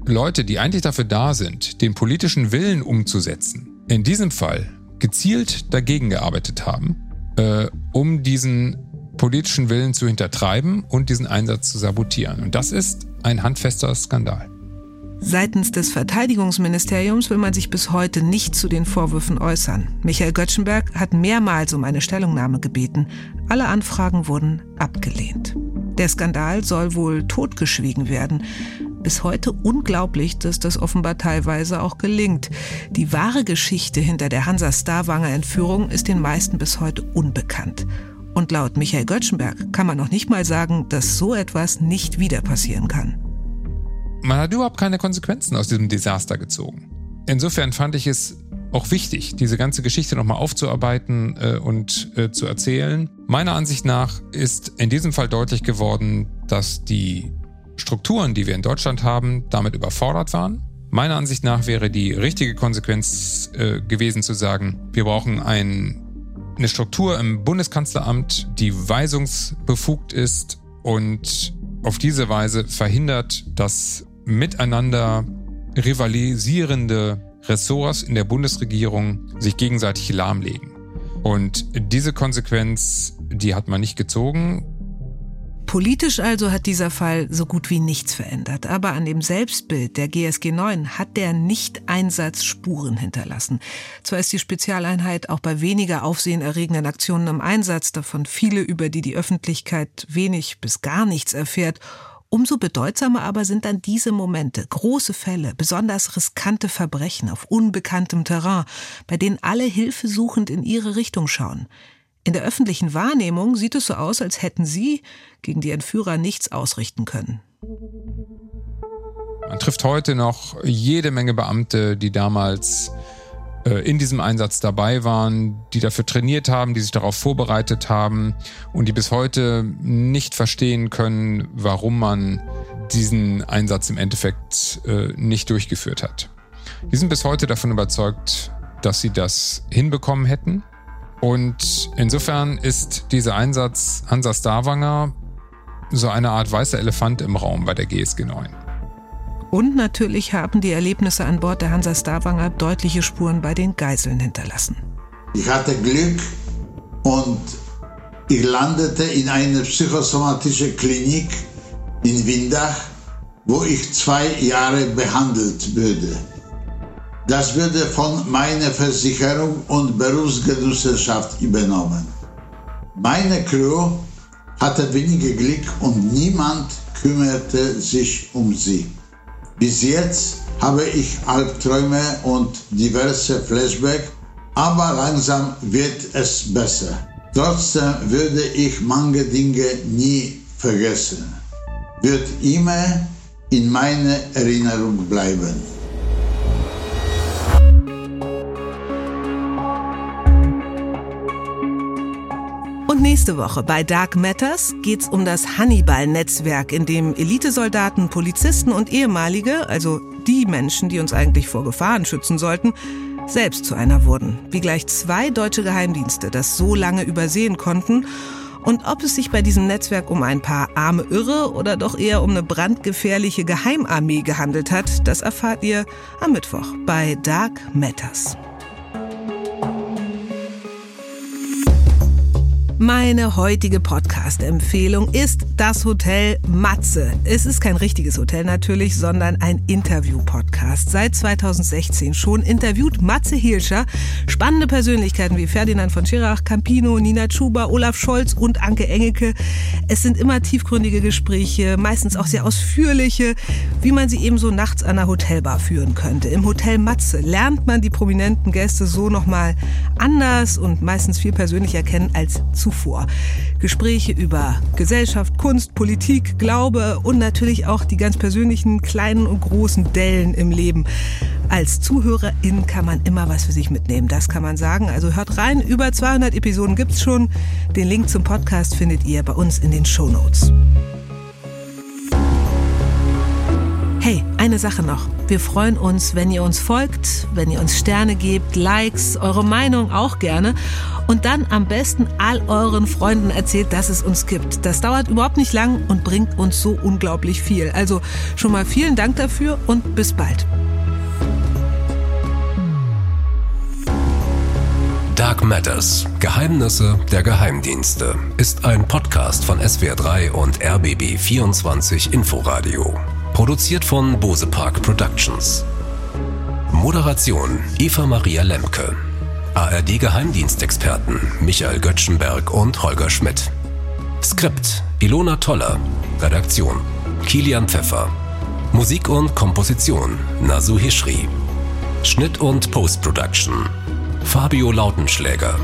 Leute, 0.08 0.45
die 0.45 0.60
eigentlich 0.60 0.84
dafür 0.84 1.03
da 1.06 1.34
sind, 1.34 1.82
den 1.82 1.95
politischen 1.95 2.51
Willen 2.51 2.84
umzusetzen, 2.84 3.82
in 3.88 4.03
diesem 4.03 4.30
Fall 4.30 4.70
gezielt 4.99 5.74
dagegen 5.74 6.10
gearbeitet 6.10 6.66
haben, 6.68 6.95
äh, 7.38 7.68
um 7.91 8.22
diesen 8.22 8.78
politischen 9.18 9.70
Willen 9.70 9.93
zu 9.93 10.06
hintertreiben 10.06 10.84
und 10.84 11.10
diesen 11.10 11.26
Einsatz 11.26 11.72
zu 11.72 11.80
sabotieren. 11.80 12.43
Und 12.43 12.53
das 12.53 12.72
ist 12.72 13.08
ein 13.24 13.41
handfester 13.41 13.93
Skandal. 13.95 14.49
Seitens 15.22 15.72
des 15.72 15.91
Verteidigungsministeriums 15.91 17.32
will 17.32 17.38
man 17.38 17.53
sich 17.53 17.72
bis 17.72 17.91
heute 17.91 18.22
nicht 18.22 18.53
zu 18.53 18.68
den 18.68 18.86
Vorwürfen 18.86 19.39
äußern. 19.39 19.88
Michael 20.03 20.34
Göttschenberg 20.34 20.93
hat 20.93 21.14
mehrmals 21.14 21.74
um 21.74 21.84
eine 21.84 22.01
Stellungnahme 22.01 22.60
gebeten. 22.60 23.08
Alle 23.49 23.68
Anfragen 23.68 24.28
wurden 24.28 24.62
abgelehnt. 24.78 25.56
Der 25.97 26.10
Skandal 26.10 26.64
soll 26.64 26.93
wohl 26.93 27.28
totgeschwiegen 27.28 28.10
werden 28.10 28.43
bis 29.06 29.24
heute 29.24 29.51
unglaublich, 29.51 30.39
dass 30.39 30.58
das 30.58 30.80
offenbar 30.80 31.20
teilweise 31.20 31.84
auch 31.84 31.99
gelingt. 31.99 32.49
Die 32.89 33.14
wahre 33.14 33.43
Geschichte 33.43 34.01
hinter 34.01 34.30
der 34.30 34.47
Hansa 34.47 34.72
Starwanger 34.72 35.30
Entführung 35.30 35.91
ist 35.91 36.08
den 36.08 36.20
meisten 36.20 36.58
bis 36.58 36.80
heute 36.80 37.03
unbekannt. 37.03 37.86
Und 38.34 38.51
laut 38.51 38.78
Michael 38.78 39.06
Göttschenberg 39.06 39.72
kann 39.72 39.86
man 39.86 39.95
noch 39.95 40.10
nicht 40.10 40.28
mal 40.32 40.43
sagen, 40.43 40.88
dass 40.89 41.20
so 41.20 41.36
etwas 41.36 41.82
nicht 41.82 42.18
wieder 42.18 42.41
passieren 42.41 42.88
kann. 42.88 43.20
Man 44.24 44.39
hat 44.39 44.51
überhaupt 44.51 44.80
keine 44.80 44.97
Konsequenzen 44.97 45.56
aus 45.56 45.68
diesem 45.68 45.88
Desaster 45.88 46.39
gezogen. 46.39 46.89
Insofern 47.28 47.74
fand 47.74 47.93
ich 47.93 48.08
es 48.08 48.39
auch 48.72 48.89
wichtig, 48.89 49.36
diese 49.36 49.56
ganze 49.56 49.84
Geschichte 49.84 50.16
nochmal 50.16 50.38
aufzuarbeiten 50.38 51.38
äh, 51.39 51.60
und 51.60 52.12
äh, 52.16 52.32
zu 52.32 52.47
erzählen. 52.47 53.08
Meiner 53.28 53.53
Ansicht 53.53 53.86
nach 53.86 54.20
ist 54.32 54.74
in 54.80 54.89
diesem 54.89 55.14
Fall 55.14 55.30
deutlich 55.30 55.62
geworden, 55.62 56.28
dass 56.47 56.84
die 56.84 57.32
Strukturen, 57.78 58.34
die 58.34 58.47
wir 58.47 58.55
in 58.55 58.61
Deutschland 58.61 59.03
haben, 59.03 59.49
damit 59.49 59.76
überfordert 59.76 60.34
waren. 60.34 60.63
Meiner 60.91 61.15
Ansicht 61.15 61.43
nach 61.43 61.67
wäre 61.67 61.89
die 61.89 62.13
richtige 62.13 62.55
Konsequenz 62.55 63.51
äh, 63.53 63.82
gewesen 63.82 64.23
zu 64.23 64.34
sagen, 64.34 64.89
wir 64.93 65.03
brauchen 65.03 65.41
ein, 65.41 66.01
eine 66.57 66.67
Struktur 66.67 67.19
im 67.19 67.43
Bundeskanzleramt, 67.43 68.47
die 68.59 68.73
weisungsbefugt 68.73 70.13
ist 70.13 70.61
und 70.84 71.53
auf 71.84 71.97
diese 71.97 72.30
Weise 72.30 72.65
verhindert, 72.65 73.43
dass 73.55 74.05
miteinander 74.26 75.26
rivalisierende 75.76 77.21
Ressorts 77.43 78.03
in 78.03 78.15
der 78.15 78.23
Bundesregierung 78.23 79.39
sich 79.39 79.57
gegenseitig 79.57 80.11
lahmlegen. 80.11 80.71
Und 81.23 81.65
diese 81.91 82.13
Konsequenz, 82.13 83.17
die 83.19 83.55
hat 83.55 83.67
man 83.67 83.82
nicht 83.82 83.97
gezogen. 83.97 84.74
Politisch 85.66 86.20
also 86.20 86.51
hat 86.51 86.68
dieser 86.68 86.91
Fall 86.91 87.28
so 87.30 87.45
gut 87.45 87.70
wie 87.70 87.80
nichts 87.80 88.13
verändert, 88.13 88.66
aber 88.66 88.93
an 88.93 89.05
dem 89.05 89.22
Selbstbild 89.22 89.97
der 89.97 90.07
GSG 90.07 90.51
9 90.51 90.97
hat 90.97 91.18
der 91.18 91.34
Nicht-Einsatz 91.34 92.43
Spuren 92.43 92.97
hinterlassen. 92.97 93.59
Zwar 94.03 94.20
ist 94.20 94.32
die 94.32 94.39
Spezialeinheit 94.39 95.30
auch 95.30 95.39
bei 95.39 95.61
weniger 95.61 96.03
aufsehenerregenden 96.03 96.86
Aktionen 96.86 97.28
im 97.28 97.41
Einsatz, 97.41 97.91
davon 97.91 98.26
viele, 98.26 98.61
über 98.61 98.89
die 98.89 99.01
die 99.01 99.16
Öffentlichkeit 99.16 100.05
wenig 100.07 100.59
bis 100.61 100.82
gar 100.82 101.05
nichts 101.05 101.34
erfährt, 101.34 101.80
Umso 102.30 102.57
bedeutsamer 102.57 103.22
aber 103.22 103.45
sind 103.45 103.63
dann 103.63 103.82
diese 103.82 104.11
Momente, 104.11 104.66
große 104.68 105.13
Fälle, 105.13 105.53
besonders 105.55 106.18
riskante 106.18 106.68
Verbrechen 106.68 107.30
auf 107.30 107.45
unbekanntem 107.45 108.26
Terrain, 108.26 108.66
bei 109.07 109.16
denen 109.16 109.38
alle 109.41 109.63
hilfesuchend 109.63 110.49
in 110.49 110.63
ihre 110.63 110.97
Richtung 110.97 111.28
schauen. 111.28 111.68
In 112.26 112.34
der 112.34 112.41
öffentlichen 112.41 112.95
Wahrnehmung 112.95 113.55
sieht 113.55 113.76
es 113.76 113.86
so 113.86 113.93
aus, 113.93 114.19
als 114.19 114.41
hätten 114.41 114.65
sie 114.65 115.03
gegen 115.43 115.61
die 115.61 115.69
Entführer 115.69 116.17
nichts 116.17 116.51
ausrichten 116.51 117.05
können. 117.05 117.39
Man 119.47 119.59
trifft 119.59 119.84
heute 119.84 120.15
noch 120.15 120.63
jede 120.63 121.11
Menge 121.11 121.36
Beamte, 121.36 121.95
die 121.95 122.11
damals 122.11 122.91
äh, 123.63 123.88
in 123.88 123.99
diesem 123.99 124.19
Einsatz 124.19 124.59
dabei 124.59 125.03
waren, 125.03 125.55
die 125.71 125.80
dafür 125.80 126.03
trainiert 126.03 126.49
haben, 126.49 126.73
die 126.73 126.82
sich 126.82 126.89
darauf 126.89 127.15
vorbereitet 127.15 127.89
haben 127.89 128.34
und 128.73 128.88
die 128.88 128.93
bis 128.93 129.11
heute 129.11 129.63
nicht 129.82 130.34
verstehen 130.34 130.89
können, 130.89 131.47
warum 131.53 131.99
man 131.99 132.41
diesen 132.91 133.43
Einsatz 133.43 133.91
im 133.91 133.99
Endeffekt 133.99 134.82
äh, 134.88 135.13
nicht 135.15 135.51
durchgeführt 135.51 136.01
hat. 136.01 136.32
Die 136.91 136.97
sind 136.97 137.09
bis 137.09 137.23
heute 137.23 137.45
davon 137.45 137.69
überzeugt, 137.69 138.51
dass 138.82 138.99
sie 138.99 139.11
das 139.11 139.63
hinbekommen 139.69 140.26
hätten. 140.26 140.63
Und 141.22 141.89
insofern 141.97 142.57
ist 142.57 143.07
dieser 143.11 143.36
Einsatz 143.36 144.03
Hansa 144.07 144.34
Starwanger 144.34 145.13
so 145.91 146.09
eine 146.09 146.32
Art 146.32 146.51
weißer 146.51 146.80
Elefant 146.80 147.22
im 147.22 147.36
Raum 147.36 147.66
bei 147.66 147.74
der 147.74 147.86
GSG 147.86 148.26
9. 148.26 148.55
Und 149.51 149.76
natürlich 149.76 150.34
haben 150.34 150.59
die 150.59 150.72
Erlebnisse 150.72 151.26
an 151.26 151.39
Bord 151.39 151.61
der 151.61 151.72
Hansa 151.72 151.95
Starwanger 151.95 152.49
deutliche 152.49 153.01
Spuren 153.01 153.41
bei 153.41 153.53
den 153.53 153.76
Geiseln 153.76 154.20
hinterlassen. 154.20 154.76
Ich 155.34 155.49
hatte 155.49 155.76
Glück 155.76 156.20
und 157.03 157.39
ich 158.28 158.43
landete 158.43 159.03
in 159.03 159.30
einer 159.30 159.61
psychosomatischen 159.61 160.76
Klinik 160.76 161.30
in 162.03 162.26
Windach, 162.26 162.76
wo 163.45 163.63
ich 163.63 163.93
zwei 163.93 164.28
Jahre 164.39 164.86
behandelt 164.88 165.76
würde. 165.76 166.18
Das 167.28 167.55
würde 167.55 167.86
von 167.88 168.30
meiner 168.30 168.71
Versicherung 168.71 169.63
und 169.67 169.97
Berufsgenossenschaft 169.97 171.41
übernommen. 171.41 172.05
Meine 172.95 173.43
Crew 173.43 173.91
hatte 174.59 174.93
weniger 174.93 175.34
Glück 175.36 175.65
und 175.80 176.13
niemand 176.13 176.67
kümmerte 177.01 177.82
sich 177.82 178.30
um 178.34 178.53
sie. 178.55 178.86
Bis 179.59 179.82
jetzt 179.82 180.38
habe 180.61 180.84
ich 180.84 181.17
Albträume 181.26 182.01
und 182.23 182.57
diverse 182.71 183.41
Flashbacks 183.41 184.11
aber 184.55 184.93
langsam 184.93 185.53
wird 185.61 186.13
es 186.13 186.53
besser. 186.53 186.97
Trotzdem 187.34 187.93
würde 188.05 188.41
ich 188.41 188.80
manche 188.80 189.26
Dinge 189.26 189.65
nie 189.86 190.41
vergessen. 190.57 191.26
Wird 192.01 192.28
immer 192.41 193.05
in 193.49 193.69
meiner 193.69 194.17
Erinnerung 194.34 195.05
bleiben. 195.07 195.74
Nächste 203.16 203.38
Woche 203.38 203.63
bei 203.63 203.82
Dark 203.82 204.18
Matters 204.18 204.76
geht's 204.82 205.07
um 205.07 205.24
das 205.24 205.57
Hannibal-Netzwerk, 205.57 206.74
in 206.74 206.86
dem 206.86 207.16
Elitesoldaten, 207.16 208.09
Polizisten 208.09 208.74
und 208.74 208.91
ehemalige, 208.91 209.70
also 209.70 210.01
die 210.28 210.45
Menschen, 210.45 210.89
die 210.89 210.99
uns 210.99 211.13
eigentlich 211.13 211.47
vor 211.47 211.63
Gefahren 211.63 212.03
schützen 212.03 212.38
sollten, 212.38 212.74
selbst 213.26 213.63
zu 213.63 213.74
einer 213.74 214.03
wurden. 214.03 214.38
Wie 214.51 214.59
gleich 214.59 214.88
zwei 214.88 215.30
deutsche 215.30 215.63
Geheimdienste 215.63 216.30
das 216.30 216.57
so 216.57 216.76
lange 216.76 217.03
übersehen 217.03 217.55
konnten 217.55 218.05
und 218.66 218.86
ob 218.86 219.01
es 219.01 219.16
sich 219.16 219.32
bei 219.32 219.41
diesem 219.41 219.66
Netzwerk 219.66 220.11
um 220.11 220.22
ein 220.22 220.41
paar 220.41 220.68
arme 220.76 221.03
Irre 221.03 221.53
oder 221.53 221.78
doch 221.78 221.97
eher 221.97 222.22
um 222.22 222.32
eine 222.32 222.43
brandgefährliche 222.43 223.45
Geheimarmee 223.45 224.24
gehandelt 224.24 224.72
hat, 224.72 225.07
das 225.07 225.22
erfahrt 225.22 225.63
ihr 225.63 225.86
am 226.20 226.34
Mittwoch 226.34 226.68
bei 226.86 227.16
Dark 227.24 227.61
Matters. 227.74 228.36
Meine 232.86 233.36
heutige 233.36 233.80
Podcast-Empfehlung 233.80 235.12
ist 235.12 235.48
das 235.58 235.86
Hotel 235.86 236.38
Matze. 236.48 237.14
Es 237.24 237.48
ist 237.48 237.60
kein 237.60 237.78
richtiges 237.78 238.20
Hotel 238.20 238.44
natürlich, 238.44 238.96
sondern 238.96 239.42
ein 239.42 239.64
Interview-Podcast. 239.66 240.92
Seit 240.92 241.16
2016 241.16 242.14
schon 242.14 242.44
interviewt 242.44 243.02
Matze 243.02 243.36
Hielscher 243.36 243.88
spannende 244.28 244.68
Persönlichkeiten 244.68 245.36
wie 245.36 245.48
Ferdinand 245.48 245.92
von 245.92 246.06
Schirach, 246.06 246.44
Campino, 246.44 247.00
Nina 247.00 247.28
Chuba, 247.28 247.66
Olaf 247.66 247.98
Scholz 247.98 248.34
und 248.34 248.62
Anke 248.62 248.88
Engelke. 248.88 249.34
Es 249.88 250.04
sind 250.04 250.16
immer 250.16 250.44
tiefgründige 250.44 251.02
Gespräche, 251.02 251.78
meistens 251.78 252.16
auch 252.16 252.28
sehr 252.28 252.46
ausführliche, 252.46 253.34
wie 253.82 253.94
man 253.94 254.10
sie 254.10 254.18
eben 254.18 254.38
so 254.38 254.52
nachts 254.52 254.84
an 254.84 255.00
einer 255.00 255.08
Hotelbar 255.08 255.58
führen 255.58 255.96
könnte. 255.96 256.30
Im 256.30 256.46
Hotel 256.46 256.78
Matze 256.78 257.20
lernt 257.20 257.66
man 257.66 257.82
die 257.82 257.90
prominenten 257.90 258.52
Gäste 258.52 258.86
so 258.86 259.10
nochmal 259.10 259.56
anders 259.98 260.60
und 260.60 260.84
meistens 260.84 261.18
viel 261.18 261.32
persönlicher 261.32 261.82
kennen 261.82 262.12
als 262.14 262.44
zuvor. 262.54 262.74
Gespräche 263.59 264.11
über 264.11 264.55
Gesellschaft, 264.76 265.38
Kunst, 265.38 265.76
Politik, 265.76 266.38
Glaube 266.38 266.99
und 267.03 267.17
natürlich 267.17 267.65
auch 267.65 267.86
die 267.86 267.97
ganz 267.97 268.17
persönlichen 268.17 268.82
kleinen 268.82 269.28
und 269.28 269.41
großen 269.41 269.91
Dellen 269.93 270.34
im 270.34 270.51
Leben. 270.51 270.86
Als 271.49 271.80
Zuhörerin 271.80 272.65
kann 272.67 272.86
man 272.86 273.01
immer 273.03 273.30
was 273.30 273.45
für 273.45 273.51
sich 273.51 273.69
mitnehmen, 273.69 274.07
das 274.07 274.28
kann 274.30 274.43
man 274.43 274.57
sagen. 274.57 274.89
Also 274.89 275.15
hört 275.15 275.38
rein, 275.38 275.61
über 275.61 275.91
200 275.91 276.36
Episoden 276.36 276.76
gibt's 276.76 277.01
schon. 277.01 277.30
Den 277.76 277.88
Link 277.88 278.09
zum 278.09 278.23
Podcast 278.23 278.76
findet 278.76 279.05
ihr 279.05 279.23
bei 279.23 279.34
uns 279.34 279.59
in 279.59 279.71
den 279.71 279.86
Show 279.86 280.07
Notes. 280.07 280.51
Hey, 284.06 284.24
eine 284.38 284.60
Sache 284.60 284.84
noch. 284.84 285.08
Wir 285.28 285.39
freuen 285.39 285.80
uns, 285.80 286.14
wenn 286.14 286.30
ihr 286.30 286.43
uns 286.43 286.60
folgt, 286.60 287.28
wenn 287.34 287.49
ihr 287.49 287.60
uns 287.60 287.76
Sterne 287.76 288.14
gebt, 288.14 288.56
Likes, 288.56 289.18
eure 289.18 289.43
Meinung 289.43 289.91
auch 289.91 290.20
gerne 290.20 290.53
und 291.08 291.26
dann 291.26 291.47
am 291.49 291.66
besten 291.66 292.06
all 292.20 292.39
euren 292.47 292.86
Freunden 292.86 293.32
erzählt, 293.32 293.74
dass 293.74 293.89
es 293.89 294.03
uns 294.03 294.28
gibt. 294.28 294.64
Das 294.64 294.80
dauert 294.80 295.08
überhaupt 295.08 295.38
nicht 295.38 295.53
lang 295.53 295.88
und 295.88 296.03
bringt 296.03 296.38
uns 296.38 296.62
so 296.62 296.78
unglaublich 296.84 297.41
viel. 297.41 297.72
Also 297.72 297.99
schon 298.36 298.51
mal 298.51 298.64
vielen 298.64 298.95
Dank 298.95 299.16
dafür 299.16 299.58
und 299.66 299.95
bis 299.95 300.14
bald. 300.14 300.45
Dark 305.16 305.43
Matters 305.43 306.06
Geheimnisse 306.20 306.99
der 307.12 307.24
Geheimdienste 307.24 308.14
ist 308.38 308.66
ein 308.66 308.88
Podcast 308.88 309.43
von 309.43 309.60
SWR3 309.60 310.30
und 310.30 310.64
RBB 310.64 311.18
24 311.18 312.14
Inforadio. 312.14 312.93
Produziert 313.36 313.84
von 313.84 314.18
Bose 314.18 314.48
Park 314.48 314.82
Productions. 314.82 315.66
Moderation 316.72 317.62
Eva 317.78 318.06
Maria 318.06 318.44
Lemke. 318.44 318.96
ARD 319.56 320.00
Geheimdienstexperten 320.00 321.20
Michael 321.42 321.82
Göttschenberg 321.82 322.54
und 322.54 322.82
Holger 322.82 323.10
Schmidt. 323.10 323.52
Skript 324.24 324.82
Ilona 325.02 325.36
Toller. 325.36 325.78
Redaktion 326.22 326.80
Kilian 327.26 327.68
Pfeffer. 327.68 328.08
Musik 328.72 329.10
und 329.10 329.36
Komposition 329.36 330.18
Nasu 330.42 330.80
Hishri. 330.80 331.28
Schnitt 332.04 332.38
und 332.38 332.72
Post-Production 332.72 333.68
Fabio 334.24 334.72
Lautenschläger. 334.72 335.56